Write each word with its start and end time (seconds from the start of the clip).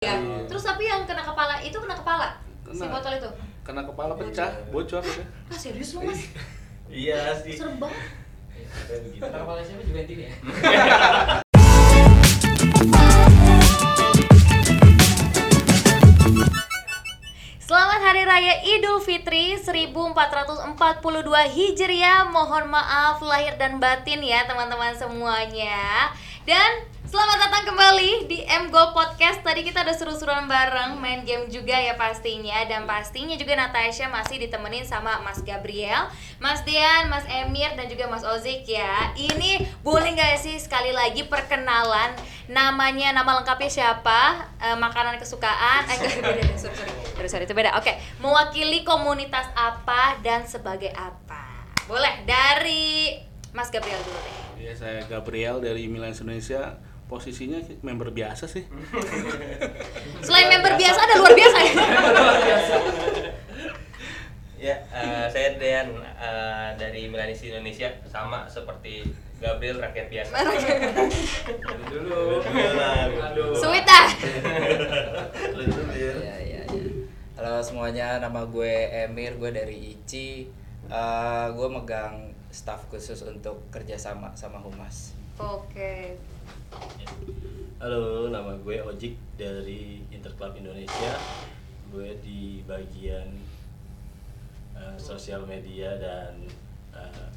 Ya. 0.00 0.16
Iya. 0.16 0.48
Terus 0.48 0.64
tapi 0.64 0.88
yang 0.88 1.04
kena 1.04 1.20
kepala 1.20 1.60
itu 1.60 1.76
kena 1.76 1.92
kepala 1.92 2.40
si 2.72 2.80
Kena. 2.80 2.88
botol 2.88 3.12
itu. 3.20 3.30
Kena 3.60 3.84
kepala 3.84 4.16
pecah, 4.16 4.48
bocor 4.72 5.04
gitu. 5.04 5.20
Ah 5.52 5.58
serius 5.60 5.92
lu 5.92 6.08
mas? 6.08 6.24
Iya 6.88 7.36
sih. 7.44 7.60
Serem 7.60 7.76
banget. 7.76 8.00
Kena 9.20 9.44
kepala 9.44 9.60
siapa 9.60 9.84
juga 9.84 10.00
ini 10.08 10.24
ya? 10.24 10.32
Selamat 17.60 18.00
Hari 18.00 18.24
Raya 18.24 18.54
Idul 18.72 19.04
Fitri 19.04 19.60
1442 19.60 20.72
Hijriah. 21.52 22.24
Mohon 22.32 22.72
maaf 22.72 23.20
lahir 23.20 23.60
dan 23.60 23.76
batin 23.76 24.24
ya 24.24 24.48
teman-teman 24.48 24.96
semuanya. 24.96 26.08
Dan 26.48 26.88
selamat 27.10 27.38
datang 27.42 27.74
kembali 27.74 28.30
di 28.30 28.46
M 28.46 28.70
Go 28.70 28.94
Podcast. 28.94 29.42
Tadi 29.42 29.66
kita 29.66 29.82
udah 29.82 29.96
seru-seruan 29.98 30.46
bareng, 30.46 30.94
main 30.94 31.26
game 31.26 31.50
juga 31.50 31.74
ya 31.74 31.98
pastinya 31.98 32.62
dan 32.70 32.86
pastinya 32.86 33.34
juga 33.34 33.58
Natasha 33.58 34.06
masih 34.06 34.38
ditemenin 34.38 34.86
sama 34.86 35.18
Mas 35.18 35.42
Gabriel, 35.42 36.06
Mas 36.38 36.62
Dian, 36.62 37.10
Mas 37.10 37.26
Emir 37.26 37.74
dan 37.74 37.90
juga 37.90 38.06
Mas 38.06 38.22
Ozik 38.22 38.62
ya. 38.62 39.10
Ini 39.18 39.58
boleh 39.82 40.14
nggak 40.14 40.38
sih 40.38 40.54
sekali 40.62 40.94
lagi 40.94 41.26
perkenalan 41.26 42.14
namanya 42.46 43.10
nama 43.10 43.42
lengkapnya 43.42 43.66
siapa, 43.66 44.46
eh, 44.62 44.78
makanan 44.78 45.18
kesukaan, 45.18 45.90
eh 45.90 45.98
beda, 46.22 46.54
sorry. 46.54 46.78
sorry, 47.18 47.26
sorry, 47.26 47.44
itu 47.50 47.58
beda. 47.58 47.74
Oke, 47.74 47.90
mewakili 48.22 48.86
komunitas 48.86 49.50
apa 49.58 50.14
dan 50.22 50.46
sebagai 50.46 50.94
apa? 50.94 51.42
Boleh 51.90 52.22
dari 52.22 53.18
Mas 53.50 53.66
Gabriel 53.66 53.98
dulu 54.06 54.14
deh. 54.22 54.62
Iya, 54.62 54.72
saya 54.78 55.02
Gabriel 55.10 55.58
dari 55.58 55.90
Milan 55.90 56.14
Indonesia. 56.14 56.78
Posisinya 57.10 57.58
member 57.82 58.14
biasa 58.14 58.46
sih. 58.46 58.62
Selain 60.26 60.46
member 60.46 60.78
biasa 60.78 60.98
ada 61.02 61.18
luar 61.18 61.34
biasa 61.34 61.58
ya. 61.58 61.74
Ya, 64.60 64.76
eh, 64.92 65.24
saya 65.32 65.56
Dean 65.56 65.88
eh, 66.04 66.68
dari 66.76 67.08
Milanis 67.08 67.40
Indonesia 67.48 67.88
sama 68.04 68.44
seperti 68.44 69.08
Gabriel 69.40 69.80
rakyat 69.80 70.12
biasa. 70.12 70.36
Dari 70.36 71.80
dulu. 71.88 72.44
Sweet 73.56 73.88
ah. 73.88 74.08
Iya 75.96 76.12
iya 76.20 76.34
iya. 76.44 76.62
Halo 77.40 77.64
semuanya, 77.64 78.20
nama 78.20 78.44
gue 78.44 79.08
Emir, 79.08 79.40
gue 79.40 79.48
dari 79.48 79.96
ICI. 79.96 80.44
Eh, 80.92 81.46
gue 81.56 81.68
megang 81.72 82.28
staff 82.52 82.84
khusus 82.92 83.24
untuk 83.24 83.64
kerjasama 83.72 84.28
sama 84.36 84.60
Humas. 84.60 85.16
Oke. 85.40 86.20
Halo, 87.80 88.28
nama 88.28 88.52
gue 88.60 88.76
Ojik 88.78 89.16
dari 89.34 90.04
Interclub 90.12 90.52
Indonesia. 90.54 91.16
Gue 91.88 92.14
di 92.20 92.60
bagian 92.62 93.26
eh, 94.76 94.96
sosial 94.96 95.42
media 95.44 95.96
dan 95.96 96.44
eh, 96.92 97.28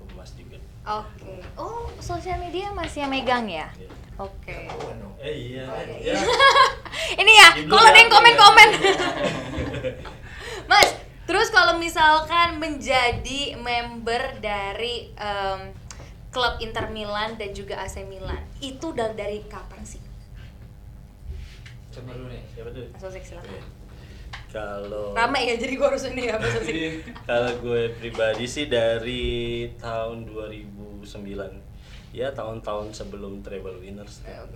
humas 0.00 0.32
juga. 0.34 0.56
Oke. 0.84 1.38
Oh, 1.54 1.92
sosial 2.00 2.40
media 2.40 2.72
masih 2.72 3.04
yang 3.04 3.12
megang 3.12 3.46
ya? 3.46 3.68
Ya. 3.76 3.88
Oke. 4.16 4.68
Eh 5.20 5.34
iya, 5.52 5.64
Oh, 5.68 5.76
kan? 5.76 5.86
iya. 6.00 6.12
ya. 6.12 6.20
Ini 7.20 7.32
ya, 7.34 7.48
kalau 7.66 7.84
ada 7.84 7.98
yang 7.98 8.08
belakang 8.08 8.08
ya. 8.08 8.14
komen-komen. 8.14 8.68
Mas, 10.70 10.88
terus 11.24 11.48
kalau 11.50 11.76
misalkan 11.76 12.56
menjadi 12.56 13.54
member 13.58 14.40
dari 14.40 15.12
em, 15.12 15.60
klub 16.34 16.58
Inter 16.58 16.90
Milan 16.90 17.38
dan 17.38 17.54
juga 17.54 17.78
AC 17.78 18.02
Milan, 18.02 18.42
itu 18.58 18.90
dari, 18.90 19.14
dari 19.14 19.38
kapan 19.46 19.86
sih? 19.86 20.02
Coba 21.94 22.10
dulu 22.18 22.26
nih. 22.26 22.42
Siapa 22.58 22.74
tuh? 22.74 22.90
Mas 22.90 23.04
Ozik 23.06 23.22
silakan. 23.22 23.62
Kalau 24.50 25.14
Rame 25.14 25.40
ya, 25.46 25.54
jadi 25.58 25.74
gua 25.78 25.94
harus 25.94 26.06
ini 26.10 26.26
ya 26.26 26.34
Mas 26.42 26.58
Ozik. 26.58 27.06
kalau 27.30 27.54
gue 27.62 27.94
pribadi 28.02 28.44
sih 28.50 28.66
dari 28.66 29.70
tahun 29.78 30.26
2009. 30.26 31.06
Ya, 32.14 32.30
tahun-tahun 32.30 32.94
sebelum 32.94 33.42
Treble 33.42 33.82
Winners. 33.82 34.22
Hmm. 34.22 34.46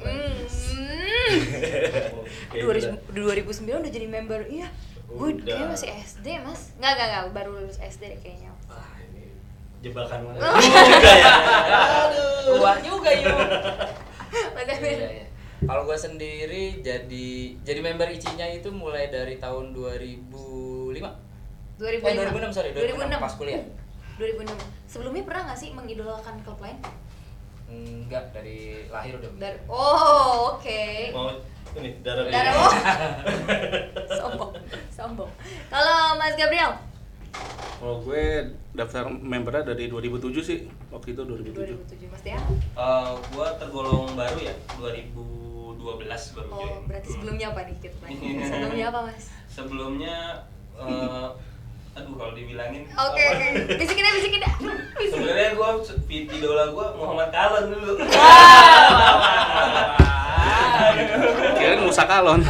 Kayak 2.55 2.95
2000 3.11 3.19
2009 3.19 3.83
udah 3.83 3.91
jadi 3.91 4.07
member, 4.07 4.47
iya. 4.47 4.71
Gue 5.09 5.35
Udah. 5.35 5.43
kayaknya 5.43 5.67
masih 5.73 5.91
SD 6.05 6.27
mas 6.45 6.77
Nggak, 6.77 6.93
nggak, 7.01 7.09
nggak, 7.09 7.25
baru 7.33 7.51
lulus 7.57 7.81
SD 7.81 8.21
kayaknya 8.21 8.53
jebakan 9.85 10.19
mana? 10.27 10.39
Oh. 10.43 10.57
Juga 10.59 11.13
ya. 11.15 11.33
Keluar 12.49 12.77
juga 12.83 13.11
yuk. 13.15 13.39
Mas 14.55 14.79
Iya 14.79 15.09
iya. 15.23 15.27
Kalau 15.59 15.83
gue 15.85 15.99
sendiri 15.99 16.79
jadi 16.87 17.29
jadi 17.67 17.81
member 17.83 18.07
ICI-nya 18.15 18.47
itu 18.63 18.71
mulai 18.71 19.11
dari 19.11 19.43
tahun 19.43 19.75
2005. 19.75 20.95
2006 21.79 22.07
Eh 22.07 22.15
2006 22.15 22.55
sorry, 22.55 22.71
2006, 22.75 22.95
2006 23.11 23.25
pas 23.27 23.35
kuliah. 23.39 23.63
2006 24.19 24.55
Sebelumnya 24.91 25.23
pernah 25.27 25.43
nggak 25.51 25.59
sih 25.59 25.71
mengidolakan 25.75 26.35
klub 26.43 26.59
lain? 26.59 26.79
Enggak, 27.69 28.33
dari 28.33 28.89
lahir 28.89 29.21
udah. 29.21 29.31
Dari, 29.37 29.57
oh 29.69 30.57
oke 30.57 30.83
Mau 31.13 31.29
ini 31.77 32.01
darah 32.01 32.25
Darah 32.33 32.53
oh. 32.57 32.73
Sombong 34.19 34.53
Sombong 34.89 35.31
Kalau 35.69 36.17
Mas 36.17 36.35
Gabriel 36.35 36.73
Kalau 37.79 38.03
gue 38.03 38.25
daftar 38.73 39.07
membernya 39.07 39.63
dari 39.65 39.87
2007 39.87 40.35
sih. 40.41 40.59
Waktu 40.89 41.13
itu 41.13 41.23
2007. 41.23 41.55
2007 41.55 42.09
Mas 42.09 42.23
Tia? 42.23 42.39
Eh, 42.75 43.11
gua 43.31 43.47
tergolong 43.55 44.13
baru 44.13 44.39
ya, 44.41 44.55
2012 44.77 45.79
baru 46.35 46.49
Oh 46.49 46.59
join. 46.59 46.83
berarti 46.87 47.09
sebelumnya 47.13 47.47
apa 47.49 47.61
nih 47.63 47.77
kita 47.79 47.97
tanya 47.99 48.19
Sebelumnya 48.51 48.87
apa 48.89 49.01
Mas? 49.07 49.25
Sebelumnya 49.47 50.17
eh, 50.75 51.29
aduh 51.95 52.15
kalau 52.15 52.33
dibilangin 52.33 52.83
Oke 52.89 53.19
apa? 53.21 53.35
oke 53.35 53.47
Bisikin 53.75 54.03
deh 54.03 54.13
bisikin 54.15 54.39
deh 54.39 54.53
Sebenarnya 55.11 55.49
gua 55.55 55.69
idola 56.09 56.65
gua 56.71 56.87
Muhammad 56.95 57.31
Kalon 57.31 57.65
dulu. 57.69 57.93
Kirain 61.59 61.81
Musa 61.81 62.05
Kalon. 62.05 62.41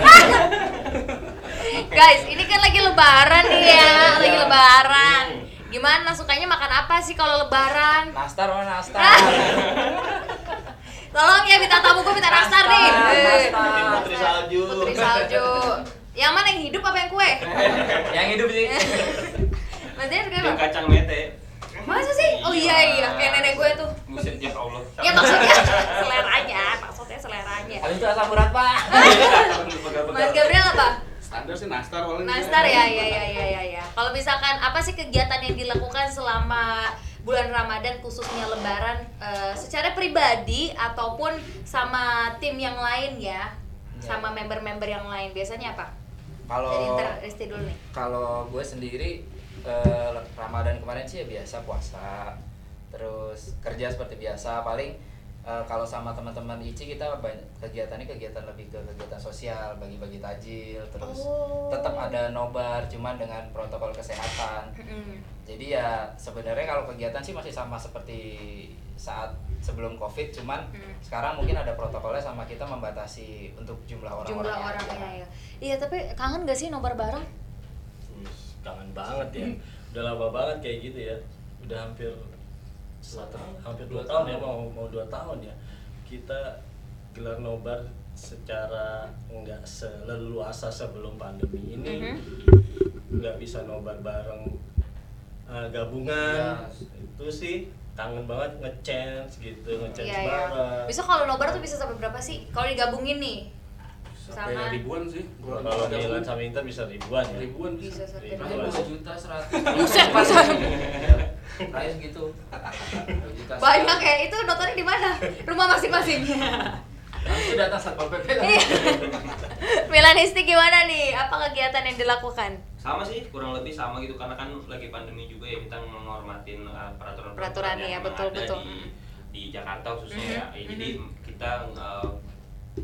Guys 1.89 2.23
ini 2.25 2.45
kan 2.45 2.61
lagi 2.61 2.79
lebaran 2.79 3.45
nih 3.45 3.63
ya 3.67 3.93
Lagi 4.17 4.29
Iya. 4.31 4.41
lebaran 4.41 5.27
Hmm. 5.29 5.47
Gimana 5.69 6.11
sukanya 6.11 6.47
makan 6.47 6.71
apa 6.75 6.97
sih 6.99 7.13
kalau 7.13 7.45
lebaran? 7.45 8.09
Nastar 8.11 8.49
mana 8.49 8.65
nastar? 8.75 9.05
Tolong 11.09 11.45
ya 11.45 11.57
minta 11.59 11.77
tamu 11.79 12.01
gue 12.01 12.15
minta 12.15 12.31
nastar 12.31 12.65
nih 12.65 12.89
Nastar, 12.89 13.13
Eh. 13.13 13.89
putri 13.95 14.17
salju. 14.17 14.61
Putri 14.67 14.95
salju 14.95 15.47
Yang 16.15 16.33
mana 16.33 16.47
yang 16.49 16.63
hidup 16.65 16.83
apa 16.83 16.97
yang 16.99 17.11
kue? 17.11 17.31
Yang 18.17 18.27
hidup 18.33 18.49
sih. 18.51 18.67
Dian 20.09 20.25
Bikin 20.25 20.41
kenapa? 20.41 20.61
kacang 20.63 20.87
mete. 20.89 21.37
Masa 21.85 22.11
sih? 22.11 22.31
Oh 22.41 22.51
iya 22.51 22.77
iya, 22.91 23.09
kayak 23.13 23.33
nenek 23.35 23.55
gue 23.55 23.69
tuh. 23.77 23.91
Buset 24.09 24.37
ya 24.37 24.51
Allah. 24.51 24.81
Ya 24.99 25.11
maksudnya 25.11 25.53
seleranya, 25.95 26.65
maksudnya 26.81 27.19
seleranya. 27.19 27.79
Habis 27.79 27.97
itu 27.97 28.07
asam 28.07 28.27
urat, 28.27 28.49
Pak. 28.51 28.79
Mas 30.15 30.31
Gabriel 30.33 30.67
apa? 30.71 30.89
Standar 31.29 31.53
sih 31.53 31.69
nastar 31.69 32.09
paling. 32.09 32.25
Nastar 32.25 32.65
ya, 32.65 32.89
ya 32.89 33.05
ya 33.05 33.25
ya 33.29 33.45
ya 33.53 33.63
ya. 33.79 33.85
Kalau 33.93 34.11
misalkan 34.17 34.57
apa 34.65 34.81
sih 34.81 34.97
kegiatan 34.97 35.45
yang 35.45 35.57
dilakukan 35.61 36.09
selama 36.09 36.89
bulan 37.21 37.53
Ramadan 37.53 38.01
khususnya 38.01 38.49
Lebaran 38.49 39.05
eh, 39.21 39.53
secara 39.53 39.93
pribadi 39.93 40.73
ataupun 40.73 41.37
sama 41.69 42.33
tim 42.41 42.57
yang 42.57 42.81
lain 42.81 43.21
ya, 43.21 43.53
sama 44.01 44.33
member-member 44.33 44.89
yang 44.89 45.05
lain 45.05 45.37
biasanya 45.37 45.77
apa? 45.77 45.93
Kalau 46.49 46.97
dulu 47.53 47.61
nih. 47.61 47.77
kalau 47.93 48.49
gue 48.49 48.65
sendiri 48.65 49.21
eh, 49.69 50.11
Ramadan 50.33 50.81
kemarin 50.81 51.05
sih 51.05 51.21
ya 51.21 51.27
biasa 51.29 51.61
puasa 51.69 52.33
terus 52.89 53.53
kerja 53.61 53.93
seperti 53.93 54.17
biasa 54.17 54.65
paling 54.65 54.97
eh, 55.49 55.63
kalau 55.65 55.83
sama 55.83 56.13
teman-teman 56.13 56.61
ICI 56.61 56.93
kita 56.93 57.09
banyak 57.17 57.41
kegiatannya 57.59 58.05
kegiatan 58.07 58.45
lebih 58.45 58.69
ke 58.69 58.77
kegiatan 58.87 59.17
sosial 59.19 59.73
bagi-bagi 59.77 60.21
tajil 60.21 60.85
terus 60.87 61.25
Oh. 61.25 61.73
tetap 61.73 61.97
ada 61.97 62.29
nobar 62.31 62.85
cuman 62.85 63.17
dengan 63.17 63.41
protokol 63.49 63.89
kesehatan 63.91 64.69
Mm-mm. 64.75 65.17
jadi 65.43 65.67
ya 65.75 65.89
sebenarnya 66.15 66.65
kalau 66.65 66.85
kegiatan 66.87 67.19
sih 67.19 67.33
masih 67.33 67.49
sama 67.51 67.75
seperti 67.75 68.21
saat 68.95 69.33
sebelum 69.59 69.97
covid 69.97 70.29
cuman 70.29 70.61
Hmm. 70.69 70.93
sekarang 71.01 71.35
mungkin 71.35 71.57
ada 71.57 71.73
protokolnya 71.73 72.21
sama 72.21 72.45
kita 72.45 72.63
membatasi 72.63 73.55
untuk 73.55 73.79
jumlah 73.85 74.07
orang-orang 74.07 74.45
Jumlah 74.45 74.57
orangnya 74.61 75.11
ya. 75.17 75.27
Iya, 75.59 75.75
tapi 75.77 75.97
kangen 76.13 76.45
gak 76.45 76.55
sih 76.55 76.69
nobar 76.69 76.93
bareng? 76.93 77.25
Kangen 78.61 78.91
banget 78.93 79.29
ya. 79.33 79.47
Udah 79.91 80.03
lama 80.05 80.27
banget 80.29 80.57
kayak 80.61 80.79
gitu 80.85 80.99
ya. 81.01 81.17
Udah 81.63 81.79
hampir 81.81 82.11
selatan 83.09 83.41
hampir 83.59 83.87
dua 83.87 84.05
tahun 84.05 84.25
ya 84.27 84.37
mau 84.37 84.69
mau 84.69 84.85
dua 84.87 85.09
tahun 85.09 85.41
ya. 85.41 85.55
Kita 86.05 86.61
gelar 87.13 87.41
nobar 87.41 87.81
secara 88.13 89.09
nggak 89.27 89.63
seleluasa 89.63 90.69
sebelum 90.69 91.17
pandemi 91.17 91.73
ini 91.73 92.03
Mhm. 92.05 92.17
nggak 93.15 93.37
bisa 93.39 93.63
nobar 93.63 93.97
bareng 93.99 94.45
uh, 95.47 95.67
gabungan 95.71 96.59
Yes. 96.61 96.85
itu 96.93 97.27
sih 97.31 97.57
kangen 97.95 98.27
banget 98.27 98.53
ngechance 98.61 99.39
gitu 99.39 99.71
ngechance 99.81 100.05
Iya, 100.05 100.19
iya. 100.19 100.29
bareng 100.29 100.87
Bisa 100.87 101.03
kalau 101.03 101.25
nobar 101.25 101.49
tuh 101.49 101.59
bisa 101.59 101.75
sampai 101.75 101.97
berapa 101.97 102.19
sih? 102.19 102.45
Kalau 102.51 102.67
digabungin 102.67 103.19
nih. 103.19 103.39
Sampai 104.29 104.55
Sama. 104.55 104.69
ribuan 104.71 105.03
sih. 105.05 105.25
Kalau 105.41 105.89
Milan 105.89 106.23
sama 106.23 106.41
Inter 106.41 106.63
bisa 106.63 106.83
ribuan 106.85 107.25
ya. 107.27 107.39
ribuan 107.41 107.73
Bisa 107.75 108.05
bisa. 108.05 108.05
sampai 108.13 108.29
Ribuan. 108.31 108.69
Dua 108.69 108.83
juta 108.85 109.13
seratus. 109.15 109.51
Buset, 109.75 110.09
buset. 110.13 110.47
Dua 111.59 113.31
juta 113.33 113.53
Banyak 113.59 113.99
ya, 113.99 114.15
itu 114.23 114.37
nontonnya 114.39 114.75
di 114.75 114.85
mana? 114.85 115.09
Rumah 115.43 115.67
masing-masing. 115.71 116.21
Langsung 117.19 117.57
datang 117.57 117.81
satpol 117.83 118.07
pp. 118.09 118.29
Iya. 118.31 118.63
Milanisti 119.89 120.41
gimana 120.45 120.87
nih? 120.87 121.13
Apa 121.13 121.49
kegiatan 121.49 121.83
yang 121.85 121.99
dilakukan? 121.99 122.53
sama 122.79 123.03
sih 123.03 123.27
kurang 123.29 123.53
lebih 123.53 123.75
sama 123.75 123.99
gitu 123.99 124.15
karena 124.15 124.33
kan 124.33 124.55
lagi 124.65 124.87
pandemi 124.89 125.27
juga 125.27 125.45
ya 125.45 125.59
kita 125.59 125.83
menghormatin 125.83 126.63
uh, 126.65 126.95
peraturan 126.95 127.35
Peraturan, 127.35 127.77
ya, 127.77 127.99
betul, 127.99 128.31
betul. 128.31 128.63
di 128.63 128.95
di 129.29 129.43
Jakarta 129.51 129.99
khususnya 129.99 130.15
Mhm, 130.15 130.31
ya. 130.31 130.45
Ya, 130.55 130.63
jadi 130.65 130.89
kita 131.27 131.51
uh, 131.75 132.07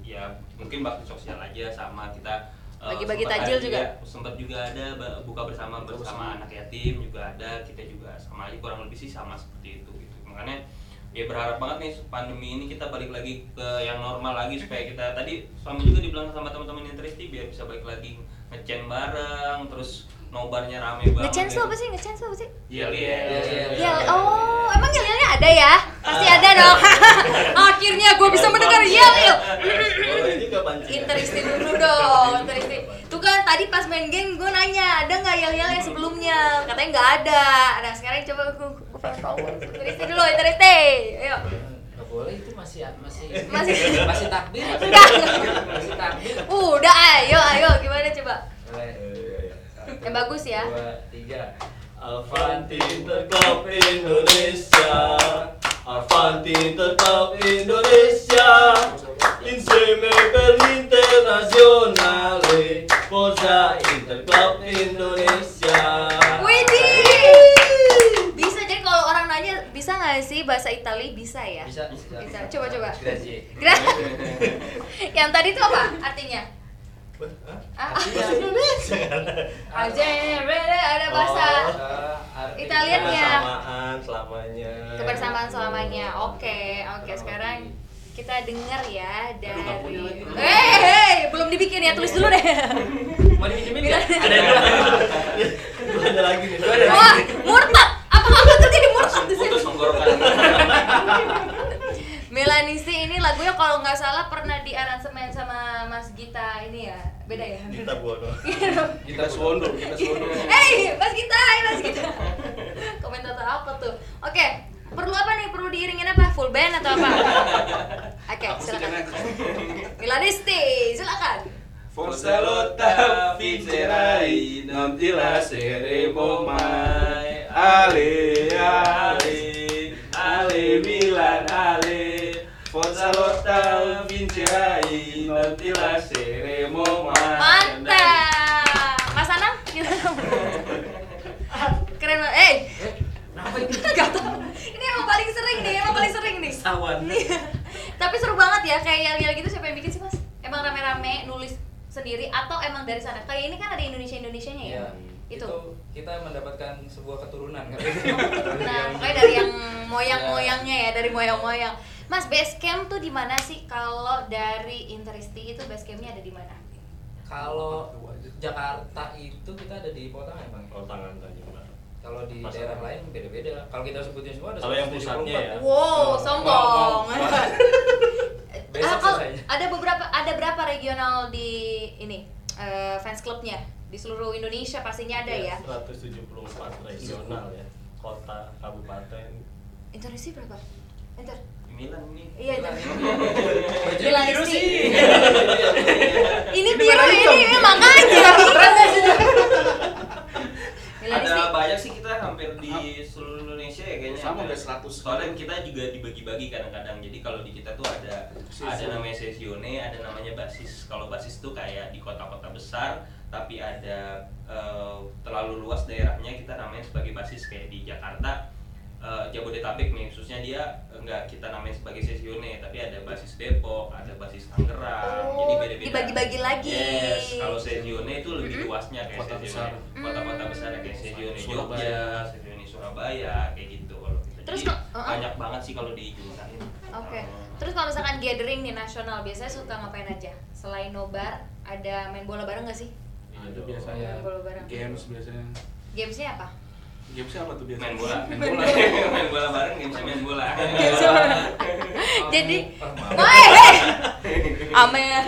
ya 0.02 0.34
mungkin 0.58 0.82
bakti 0.82 1.04
sosial 1.06 1.38
aja 1.38 1.70
sama 1.70 2.10
kita 2.10 2.50
uh, 2.82 2.90
Bagi-bagi 2.94 3.24
ada- 3.28 3.60
juga? 3.62 3.78
ya, 3.78 3.88
sempat 4.02 4.34
juga 4.34 4.58
ada 4.64 4.84
buka 5.22 5.46
bersama 5.46 5.86
bersama 5.86 6.40
anak 6.40 6.50
yatim 6.50 7.04
juga 7.04 7.36
ada 7.36 7.62
kita 7.62 7.86
juga 7.86 8.16
sama 8.18 8.50
aja 8.50 8.56
kurang 8.58 8.88
lebih 8.88 8.98
sih 8.98 9.10
sama 9.10 9.38
seperti 9.38 9.84
itu 9.84 9.90
gitu 10.02 10.16
makanya 10.26 10.66
ya 11.14 11.30
berharap 11.30 11.62
banget 11.62 11.78
nih 11.78 11.92
pandemi 12.10 12.48
ini 12.58 12.64
kita 12.66 12.90
balik 12.90 13.14
lagi 13.14 13.46
ke 13.54 13.68
yang 13.86 14.02
normal 14.02 14.34
lagi 14.34 14.58
supaya 14.58 14.82
kita 14.82 15.14
tadi 15.14 15.46
suami 15.62 15.86
juga 15.86 16.02
dibilang 16.02 16.34
sama 16.34 16.50
teman-teman 16.50 16.90
yang 16.90 16.98
tristi 16.98 17.30
biar 17.30 17.46
bisa 17.46 17.62
balik 17.70 17.86
lagi 17.86 18.18
ngecen 18.50 18.90
bareng 18.90 19.70
terus 19.70 20.10
nobarnya 20.34 20.82
rame 20.82 21.14
banget 21.14 21.30
Ngechance 21.30 21.54
tuh 21.54 21.62
gitu. 21.62 21.68
apa 21.70 21.74
sih? 21.78 21.86
Ngechance 21.94 22.18
tuh 22.18 22.26
apa 22.26 22.36
sih? 22.42 22.48
Iya, 22.66 22.86
iya. 22.90 23.16
Ya, 23.78 23.92
oh, 24.10 24.66
emang 24.74 24.90
yel-yelnya 24.90 25.28
ada 25.38 25.48
ya? 25.48 25.74
Pasti 26.02 26.26
ada 26.26 26.50
dong. 26.58 26.78
Akhirnya 27.70 28.08
gue 28.18 28.28
bisa 28.34 28.46
mendengar 28.50 28.82
juga 28.82 30.58
pancing. 30.66 30.90
Interisti 30.90 31.40
dulu 31.40 31.70
dong, 31.78 32.30
interisti. 32.42 32.76
Tuh 33.06 33.20
kan 33.22 33.46
tadi 33.46 33.70
pas 33.70 33.86
main 33.86 34.10
game 34.10 34.34
gue 34.34 34.50
nanya, 34.50 35.06
ada 35.06 35.14
nggak 35.22 35.36
yel-yel 35.38 35.70
yang 35.70 35.84
sebelumnya? 35.84 36.66
Katanya 36.66 36.88
nggak 36.98 37.08
ada. 37.22 37.46
Nah 37.86 37.92
sekarang 37.94 38.26
coba 38.26 38.42
gue 38.58 38.68
gue 38.74 38.98
pengen 38.98 39.18
tahu. 39.22 39.36
Interisti 39.70 40.02
dulu, 40.10 40.22
interisti. 40.26 40.78
Ayo. 41.22 41.38
Boleh 42.14 42.38
itu 42.38 42.50
masih 42.54 42.86
masih 43.02 43.26
Masih. 43.50 43.74
masih 44.06 44.26
takbir. 44.30 44.62
Enggak. 44.82 45.08
Masih 45.66 45.94
takbir. 45.98 46.34
Udah, 46.46 46.94
ayo, 47.22 47.40
ayo. 47.58 47.70
Gimana 47.82 48.10
coba? 48.14 48.34
Boleh. 48.70 49.23
Yang 50.04 50.14
bagus 50.14 50.44
ya. 50.44 50.62
Dua, 50.68 51.00
tiga. 51.08 51.56
Avanti 51.96 52.76
Interclub 52.76 53.64
Indonesia 53.64 55.16
Avanti 55.88 56.52
Interclub 56.52 57.32
Indonesia 57.40 58.76
Insieme 59.40 60.12
per 60.28 60.60
l'internazionale 60.60 62.84
Forza 63.08 63.80
Interclub 63.80 64.60
Indonesia 64.60 65.80
Widih. 66.44 67.56
Bisa 68.36 68.60
jadi 68.68 68.84
kalau 68.84 69.08
orang 69.08 69.24
nanya 69.24 69.64
bisa 69.72 69.96
nggak 69.96 70.20
sih 70.20 70.44
bahasa 70.44 70.68
Itali 70.68 71.16
bisa 71.16 71.40
ya? 71.40 71.64
Bisa, 71.64 71.88
bisa. 71.88 72.20
Bisa. 72.20 72.38
Coba, 72.52 72.68
coba. 72.68 72.92
Grazie. 73.00 73.48
Gra- 73.56 73.80
yang 75.16 75.32
tadi 75.32 75.48
itu 75.52 75.60
apa 75.62 75.82
artinya? 76.04 76.63
Ah, 77.74 77.90
Artinya, 77.90 78.24
aja 79.74 80.06
beda 80.40 80.78
ada 80.78 81.06
bahasa 81.10 81.44
eh, 81.44 82.14
arti- 82.34 82.58
Italiannya. 82.62 83.28
Kebersamaan 83.34 83.98
selamanya 84.00 84.72
kebersamaan 84.94 85.48
selamanya. 85.48 86.06
Oke, 86.22 86.60
oke 86.84 87.12
sekarang 87.12 87.74
kita 88.12 88.44
dengar 88.44 88.82
ya 88.86 89.34
dari 89.34 89.58
punya 89.80 90.00
lagi. 90.04 90.22
Eh, 90.32 90.74
hey, 90.78 91.14
belum 91.28 91.48
dibikin 91.48 91.82
ya, 91.82 91.92
tulis 91.92 92.10
dulu 92.10 92.28
deh. 92.28 92.44
Mau 93.34 93.46
dipinjemin 93.46 93.82
nggak? 93.84 94.02
Ada 94.06 94.36
ada 96.08 96.22
lagi 96.22 96.44
nih 96.44 96.56
ada 96.56 96.66
lagi. 96.68 96.86
Wah, 96.88 97.14
murtad. 97.44 97.88
Apakah 98.08 98.38
akan 98.40 98.58
terjadi 98.60 98.88
murtad 98.90 99.24
di 99.24 99.34
sini? 99.34 99.48
putus 99.48 99.64
tenggorokan 99.64 100.06
Melanisi 102.30 102.94
ini 103.00 103.16
lagunya 103.16 103.54
kalau 103.54 103.78
nggak 103.78 103.94
salah 103.94 104.26
pernah 104.26 104.58
di 104.60 104.74
aransemen 104.74 105.30
sama 105.30 105.86
Mas 105.86 106.10
Gita 106.12 106.62
ini 106.64 106.86
ya. 106.86 107.13
Beda 107.24 107.44
ya? 107.44 107.60
Kita 107.72 107.94
Bono 108.04 108.28
Kita 109.08 109.24
suwondo, 109.32 109.72
kita 109.72 109.96
suwondo. 109.96 110.28
Hei, 110.44 110.92
Mas 111.00 111.12
Gita, 111.16 111.38
hai 111.40 111.58
Mas 111.64 111.78
Gita. 111.80 112.04
Komentator 113.04 113.46
apa 113.48 113.70
tuh? 113.80 113.96
Oke, 114.20 114.46
perlu 114.92 115.14
apa 115.16 115.32
nih? 115.40 115.48
Perlu 115.48 115.72
diiringin 115.72 116.04
apa? 116.12 116.28
Full 116.36 116.52
band 116.52 116.84
atau 116.84 116.92
apa? 117.00 117.08
Oke, 118.36 118.46
sih 118.60 118.76
silakan. 118.76 118.92
Milanisti, 120.04 120.92
silakan. 120.92 121.48
Forza 121.94 122.42
lotta 122.44 122.92
vincerai, 123.40 124.66
non 124.68 124.98
ti 125.00 125.08
lasceremo 125.14 126.44
mai. 126.44 127.48
Ale, 127.48 128.50
ale, 128.52 129.38
ale 130.12 130.82
Milan, 130.84 131.46
ale. 131.48 132.13
Forza 132.74 133.06
lotta 133.14 134.02
vincerai, 134.10 135.30
non 135.30 135.54
ti 135.54 135.70
lasceremo 135.70 137.06
mai. 137.06 137.38
Mantap. 137.38 138.98
Mas 139.14 139.30
Anang, 139.30 139.62
gimana? 139.70 139.94
Keren 142.02 142.18
banget. 142.18 142.34
Eh, 142.34 142.54
Kenapa 143.30 143.56
itu? 143.62 143.78
Gak 143.94 144.10
tau. 144.10 144.42
Ini 144.58 144.84
emang 144.90 145.06
paling 145.06 145.30
sering 145.30 145.58
nih, 145.62 145.74
emang 145.86 145.94
paling 145.94 146.12
sering 146.18 146.36
nih. 146.42 146.50
Sawan. 146.50 147.06
Tapi 148.02 148.14
seru 148.18 148.34
banget 148.34 148.62
ya, 148.66 148.76
kayak 148.82 149.00
yel-yel 149.06 149.38
gitu 149.38 149.54
siapa 149.54 149.70
yang 149.70 149.78
bikin 149.78 149.94
sih 149.94 150.02
mas? 150.02 150.18
Emang 150.42 150.66
rame-rame 150.66 151.30
nulis 151.30 151.54
sendiri 151.86 152.26
atau 152.26 152.58
emang 152.58 152.82
dari 152.82 152.98
sana? 152.98 153.22
Kayak 153.22 153.54
ini 153.54 153.56
kan 153.62 153.78
ada 153.78 153.82
Indonesia 153.86 154.18
Indonesianya 154.18 154.66
ya? 154.66 154.74
Iya. 154.82 154.86
Itu. 155.30 155.78
kita 155.94 156.26
mendapatkan 156.26 156.82
sebuah 156.90 157.22
keturunan 157.22 157.70
kan. 157.70 157.78
Nah, 158.66 158.98
kayak 158.98 159.14
dari 159.14 159.32
yang 159.38 159.50
moyang-moyangnya 159.86 160.76
ya, 160.76 160.90
dari 160.90 161.14
moyang-moyang. 161.14 161.93
Mas, 162.14 162.30
base 162.30 162.62
camp 162.62 162.86
tuh 162.86 163.02
di 163.02 163.10
mana 163.10 163.34
sih? 163.34 163.66
Kalau 163.66 164.22
dari 164.30 164.86
Interisti 164.86 165.50
itu 165.50 165.58
base 165.66 165.82
campnya 165.82 166.14
ada 166.14 166.22
di 166.22 166.30
mana? 166.30 166.54
Kalau 167.26 167.90
Jakarta 168.38 169.18
itu 169.18 169.50
kita 169.50 169.82
ada 169.82 169.90
di 169.90 170.14
Potangan 170.14 170.46
bang. 170.46 170.62
Tangan 170.70 171.18
Tanjung 171.18 171.50
Barat 171.50 171.74
Kalau 171.98 172.22
di 172.30 172.38
Masa- 172.38 172.62
daerah 172.62 172.78
lain 172.78 173.10
beda-beda. 173.10 173.66
Kalau 173.66 173.82
kita 173.82 173.98
sebutin 173.98 174.30
semua 174.30 174.54
ada 174.54 174.62
Kalau 174.62 174.74
yang 174.78 174.86
174. 174.86 174.94
pusatnya 174.94 175.34
ya? 175.34 175.54
Wow, 175.58 175.74
Oh, 175.74 176.12
sombong. 176.14 176.46
wow, 176.46 177.02
wow. 177.02 177.10
Besok 178.70 178.98
selesai. 179.02 179.30
ada 179.50 179.64
beberapa 179.66 180.04
ada 180.06 180.32
berapa 180.34 180.62
regional 180.68 181.34
di 181.34 181.50
ini 181.98 182.30
eh, 182.54 182.94
fans 183.02 183.26
clubnya 183.26 183.58
di 183.90 183.98
seluruh 183.98 184.30
Indonesia 184.30 184.86
pastinya 184.86 185.18
ada 185.18 185.34
ya. 185.34 185.58
174 185.58 186.30
regional 186.80 187.50
ya 187.50 187.66
Kota, 187.98 188.54
kabupaten 188.62 189.30
Interisti 189.90 190.30
berapa? 190.30 190.54
Inter. 191.16 191.38
Milan 191.74 192.04
ini 192.14 192.24
Iya. 192.34 192.54
Baju 192.58 192.88
Milanisti. 194.02 194.34
biru 194.34 194.44
sih. 194.46 194.62
Ini 196.54 196.70
biru 196.74 197.04
ini, 197.14 197.24
ini 197.46 197.56
makanya. 197.62 198.30
Ada 201.04 201.52
banyak 201.52 201.78
sih 201.78 201.92
kita 202.00 202.16
hampir 202.16 202.56
di 202.58 202.72
seluruh 203.04 203.44
Indonesia 203.44 203.84
ya 203.84 204.00
kayaknya 204.00 204.18
Sama, 204.18 204.40
ada. 204.42 204.50
udah 204.50 204.58
100. 204.80 204.88
soalnya 204.88 205.36
kita 205.36 205.54
juga 205.62 205.92
dibagi-bagi 205.92 206.48
kadang-kadang 206.48 206.96
jadi 207.04 207.18
kalau 207.20 207.44
di 207.44 207.52
kita 207.52 207.76
tuh 207.76 207.84
ada 207.84 208.32
ada 208.64 208.84
namanya 208.88 209.12
sesione 209.12 209.84
ada 209.84 210.00
namanya 210.00 210.32
basis 210.32 210.88
kalau 210.88 211.12
basis 211.12 211.44
tuh 211.44 211.52
kayak 211.52 211.92
di 211.92 212.00
kota-kota 212.00 212.48
besar 212.50 213.04
tapi 213.28 213.60
ada 213.60 214.24
eh, 214.48 214.96
terlalu 215.20 215.60
luas 215.60 215.84
daerahnya 215.84 216.40
kita 216.40 216.56
namanya 216.56 216.82
sebagai 216.82 217.12
basis 217.12 217.52
kayak 217.52 217.68
di 217.68 217.84
Jakarta 217.84 218.48
eh, 219.04 219.24
Jabodetabek 219.30 219.88
nih 219.90 220.08
khususnya 220.08 220.40
dia 220.40 220.62
enggak 220.90 221.28
kita 221.28 221.46
namanya 221.46 221.74
sebagai 221.74 222.00
sesione 222.00 222.56
tapi 222.56 222.76
ada 222.78 223.04
basis 223.04 223.36
Depok 223.36 223.92
ada 223.92 224.08
basis 224.14 224.48
Tangerang 224.48 225.28
Oh, 225.28 225.36
jadi 225.36 225.54
beda-beda 225.54 225.84
dibagi-bagi 225.84 226.38
lagi. 226.40 226.72
yes 226.72 227.36
kalau 227.36 227.58
sesione 227.58 228.12
itu 228.16 228.30
lebih 228.34 228.56
Mhm. 228.56 228.64
luasnya 228.64 229.02
kayak 229.04 229.20
Kota 229.20 229.36
sesione 229.36 229.44
besar. 229.44 229.70
kota-kota 229.94 230.44
besar 230.48 230.70
kayak 230.78 230.96
sesione 230.96 231.36
Surabaya. 231.36 231.76
Jogja 231.76 232.00
sesione 232.26 232.64
Surabaya 232.64 233.34
kayak 233.52 233.68
gitu 233.70 233.94
kalau 233.98 234.18
kita. 234.18 234.40
Terus 234.42 234.60
Jadi, 234.60 234.68
kok- 234.70 234.82
uh-uh. 234.90 235.08
banyak 235.10 235.34
banget 235.36 235.60
sih 235.62 235.72
kalau 235.72 235.92
di 235.92 236.06
jurusan 236.12 236.46
ini 236.50 236.66
Oke. 236.94 237.20
Terus 237.54 237.72
kalau 237.72 237.86
misalkan 237.86 238.16
gathering 238.18 238.60
nih 238.62 238.72
nasional 238.72 239.20
biasanya 239.20 239.52
suka 239.52 239.74
ngapain 239.76 240.06
aja? 240.06 240.32
Selain 240.50 240.90
nobar, 240.90 241.32
ada 241.62 241.96
main 242.08 242.24
bola 242.24 242.42
bareng 242.42 242.64
gak 242.64 242.78
sih? 242.78 242.88
Ada 243.34 243.60
biasanya 243.60 244.10
Main 244.12 244.24
bola 244.24 244.40
bareng. 244.40 244.64
games 244.64 245.02
biasanya. 245.04 245.44
Gamesnya 245.92 246.28
apa? 246.32 246.46
Gamesnya 247.10 247.40
apa 247.44 247.52
tuh 247.54 247.64
biasanya? 247.64 247.84
main 247.84 247.96
bola 247.96 248.16
Main 248.26 248.38
bola. 248.40 248.64
main 249.14 249.26
bola 249.28 249.46
bareng 249.50 249.76
game 249.76 249.92
main 249.94 250.20
bola 250.20 250.46
Gamesnya? 250.56 251.08
Oh, 251.12 251.26
Jadi, 252.34 252.56
oh, 253.14 253.22
eh, 253.22 253.48
eh. 253.52 253.74
Amer. 254.74 255.22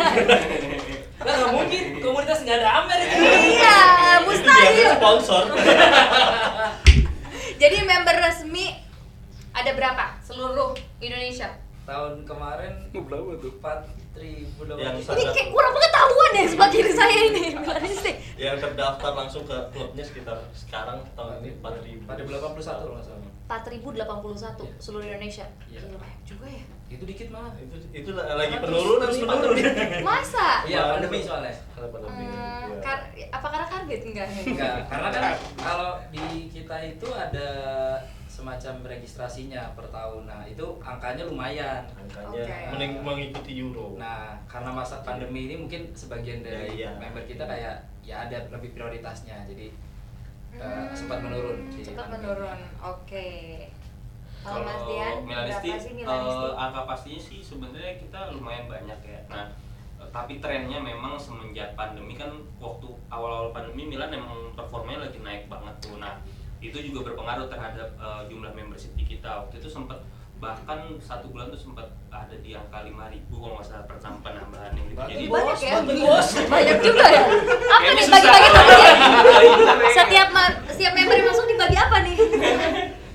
Lah 1.16 1.32
nggak 1.32 1.50
mungkin 1.52 1.82
komunitas 2.00 2.38
nggak 2.42 2.56
ada 2.58 2.68
Amer 2.80 2.98
itu. 2.98 3.16
iya, 3.52 3.78
mustahil. 4.22 4.88
sponsor 4.96 5.42
Jadi 7.62 7.76
member 7.82 8.16
resmi 8.18 8.66
ada 9.50 9.70
berapa? 9.72 10.04
Seluruh 10.20 10.74
Indonesia. 10.98 11.50
Tahun 11.84 12.22
kemarin 12.22 12.72
Berapa 12.90 13.30
tuh? 13.38 13.50
empat 13.56 13.86
ribu 13.86 14.05
Yang 14.16 14.96
Ini 15.06 15.24
kayak 15.30 15.48
kurang 15.50 15.72
pengetahuan 15.72 16.30
ya 16.32 16.44
sebelah 16.46 16.70
kiri 16.70 16.92
saya 16.92 17.18
ini 17.26 17.44
yang 18.36 18.56
terdaftar 18.56 19.12
langsung 19.14 19.44
ke 19.44 19.56
klubnya 19.70 20.04
sekitar 20.04 20.36
sekarang 20.52 21.00
tahun 21.12 21.40
ini 21.40 21.56
4000 21.56 22.04
pada 22.04 22.20
81 22.20 22.84
kalau 22.84 22.94
nggak 22.94 23.06
salah 23.06 23.20
4081 23.46 24.76
seluruh 24.76 25.06
Indonesia. 25.06 25.46
Iya. 25.66 25.80
Gila 25.82 25.96
banyak 25.96 26.20
juga 26.22 26.46
ya. 26.46 26.64
itu 26.86 27.02
dikit 27.02 27.28
malah 27.28 27.50
itu 27.58 27.74
itu 27.90 28.10
lagi 28.14 28.54
penurunan 28.62 29.10
pandemi. 29.10 29.62
Masa? 30.06 30.62
iya 30.64 30.86
pandemi 30.88 31.18
soalnya 31.18 31.50
Karena 31.74 31.88
pandemi, 31.90 32.14
Hmm, 32.14 32.30
iya. 32.30 32.78
kar- 32.78 33.06
apa 33.10 33.46
karena 33.50 33.66
kaget 33.66 34.00
enggak? 34.06 34.28
enggak 34.46 34.76
karena 34.86 35.08
kan 35.10 35.22
kalau 35.58 35.90
di 36.08 36.24
kita 36.46 36.76
itu 36.86 37.08
ada 37.10 37.48
semacam 38.36 38.84
registrasinya 38.84 39.72
per 39.72 39.88
tahun 39.88 40.28
nah 40.28 40.44
itu 40.44 40.60
angkanya 40.78 41.24
lumayan 41.24 41.80
angkanya 41.90 42.44
Oke. 42.44 42.56
mending- 42.68 43.00
mengikuti 43.00 43.52
euro 43.56 43.96
Nah, 43.96 44.36
karena 44.44 44.68
masa 44.70 45.00
pandemi 45.00 45.48
ini 45.48 45.56
mungkin 45.56 45.88
sebagian 45.90 46.44
dari 46.44 46.76
Ya, 46.76 46.92
iya. 46.92 47.00
member 47.00 47.24
kita 47.24 47.42
kayak 47.42 47.76
ya 48.04 48.22
ada 48.22 48.38
lebih 48.50 48.70
prioritasnya, 48.70 49.40
jadi 49.46 49.72
eh, 50.52 50.62
Hmm, 50.62 50.88
sempat 50.90 51.20
menurun. 51.20 51.68
pandemi. 51.68 52.12
menurun. 52.14 52.60
Oke. 52.78 53.28
Kalau 54.38 54.62
Mas 54.62 54.72
Kalau 54.74 54.86
Dian, 54.86 55.14
Milanisti, 55.22 55.68
eh, 55.68 55.80
Milanisti? 55.96 56.46
angka 56.54 56.82
pastinya 56.86 57.20
sih 57.20 57.40
sebenarnya 57.42 57.92
kita 57.98 58.20
lumayan 58.30 58.64
banyak 58.66 59.00
ya. 59.02 59.20
Nah, 59.26 59.48
eh, 59.98 60.08
tapi 60.08 60.38
trennya 60.38 60.78
memang 60.78 61.16
semenjak 61.16 61.74
pandemi 61.74 62.14
kan 62.14 62.30
waktu 62.56 62.88
awal-awal 63.08 63.50
pandemi 63.50 63.84
Milan 63.86 64.08
emang 64.10 64.32
performanya 64.52 65.04
lagi 65.04 65.18
naik 65.18 65.44
banget 65.46 65.74
tuh. 65.78 65.98
Nah, 65.98 66.14
itu 66.66 66.78
juga 66.84 67.06
berpengaruh 67.06 67.46
terhadap 67.46 67.88
eh, 67.94 68.22
jumlah 68.26 68.52
membership 68.52 68.92
di 68.92 69.04
kita. 69.04 69.42
Waktu 69.42 69.58
itu 69.58 69.68
sempat 69.68 70.00
bahkan 70.36 70.78
satu 71.00 71.32
bulan 71.32 71.48
tuh 71.48 71.56
sempat 71.56 71.88
ada 72.06 72.36
di 72.36 72.52
angka 72.52 72.84
5000 72.84 72.92
kalau 73.32 73.56
nggak 73.56 73.66
salah 73.66 73.84
penam- 73.86 74.20
penambahan 74.20 74.68
yang 74.70 74.86
gitu. 74.86 75.00
Jadi 75.08 75.24
banyak 75.26 75.58
ya? 75.58 75.74
bos. 75.96 76.28
Banyak 76.46 76.78
juga 76.82 77.04
ya. 77.08 77.22
Apa 77.66 77.88
nih 77.88 78.02
susah. 78.02 78.20
bagi-bagi 78.20 78.48
temennya? 78.52 79.00
Iya. 79.40 79.94
Setiap 79.96 80.28
ma- 80.30 80.56
setiap 80.68 80.92
member 80.92 81.16
yang 81.16 81.26
masuk 81.26 81.46
dibagi 81.46 81.76
apa 81.78 81.96
nih? 82.02 82.16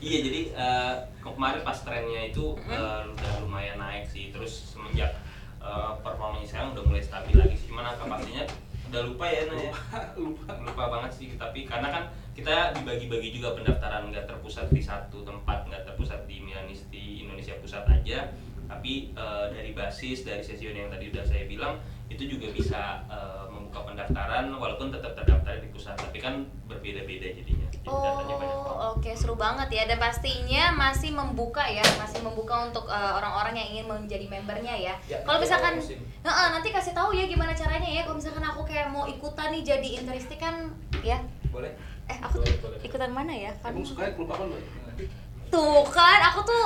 Iya 0.02 0.18
jadi 0.20 0.42
eh, 0.52 0.94
kemarin 1.22 1.62
pas 1.62 1.78
trennya 1.78 2.22
itu 2.26 2.46
eh, 2.66 3.02
udah 3.08 3.34
lumayan 3.40 3.78
naik 3.78 4.04
sih 4.04 4.34
terus 4.34 4.74
semenjak 4.74 5.14
eh, 5.58 5.92
performanya 6.02 6.42
sekarang 6.44 6.74
udah 6.74 6.84
mulai 6.84 7.02
stabil 7.02 7.38
lagi 7.38 7.54
sih 7.54 7.70
cuman 7.70 7.86
angka 7.88 8.10
pastinya 8.10 8.44
udah 8.90 9.02
lupa 9.06 9.26
ya 9.26 9.42
Nah, 9.46 9.58
ya. 9.62 9.72
lupa 10.20 10.52
lupa 10.60 10.84
banget 10.90 11.12
sih 11.14 11.28
tapi 11.36 11.64
karena 11.64 11.88
kan 11.88 12.04
kita 12.42 12.74
dibagi-bagi 12.74 13.38
juga 13.38 13.54
pendaftaran 13.54 14.10
nggak 14.10 14.26
terpusat 14.26 14.74
di 14.74 14.82
satu 14.82 15.22
tempat 15.22 15.70
nggak 15.70 15.86
terpusat 15.94 16.26
di 16.26 16.42
Milanisti 16.42 17.22
Indonesia 17.22 17.54
Pusat 17.62 18.02
aja 18.02 18.34
tapi 18.66 19.14
eh, 19.14 19.46
dari 19.54 19.78
basis 19.78 20.26
dari 20.26 20.42
session 20.42 20.74
yang 20.74 20.90
tadi 20.90 21.14
udah 21.14 21.22
saya 21.22 21.46
bilang 21.46 21.78
itu 22.10 22.26
juga 22.26 22.50
bisa 22.50 23.06
eh, 23.14 23.46
membuka 23.46 23.86
pendaftaran 23.94 24.50
walaupun 24.58 24.90
tetap 24.90 25.14
terdaftar 25.14 25.62
di 25.62 25.70
pusat 25.70 25.94
tapi 26.02 26.18
kan 26.18 26.50
berbeda-beda 26.66 27.30
jadinya 27.30 27.70
jadi. 27.70 27.86
Oh, 27.86 28.98
oke 28.98 29.14
seru 29.14 29.38
banget 29.38 29.70
ya 29.70 29.84
dan 29.86 30.02
pastinya 30.02 30.74
masih 30.74 31.14
membuka 31.14 31.66
ya, 31.66 31.82
masih 31.98 32.22
membuka 32.22 32.70
untuk 32.70 32.86
uh, 32.86 33.18
orang-orang 33.18 33.58
yang 33.58 33.68
ingin 33.74 33.86
menjadi 33.90 34.26
membernya 34.30 34.78
ya. 34.78 34.94
Ya, 35.10 35.18
Kalau 35.26 35.42
misalkan. 35.42 35.82
Heeh, 35.82 36.48
nanti 36.54 36.70
kasih 36.70 36.94
tahu 36.94 37.10
ya 37.18 37.26
gimana 37.26 37.58
caranya 37.58 37.90
ya. 37.90 38.06
Kalau 38.06 38.22
misalkan 38.22 38.46
aku 38.46 38.62
kayak 38.70 38.94
mau 38.94 39.10
ikutan 39.10 39.50
nih 39.50 39.66
jadi 39.66 39.90
interistik 39.98 40.38
kan, 40.38 40.70
ya. 41.02 41.26
Boleh? 41.50 41.74
Eh 42.12 42.18
aku 42.20 42.44
Boleh, 42.44 42.52
tuh 42.52 42.68
boleh. 42.68 42.80
ikutan 42.84 43.12
mana 43.16 43.32
ya? 43.32 43.52
Kan 43.64 43.72
emang 43.72 43.88
suka 43.88 44.12
klub 44.12 44.28
apa 44.28 44.44
mbak 44.44 44.60
tuh 45.52 45.84
kan, 45.92 46.32
aku 46.32 46.40
tuh 46.48 46.64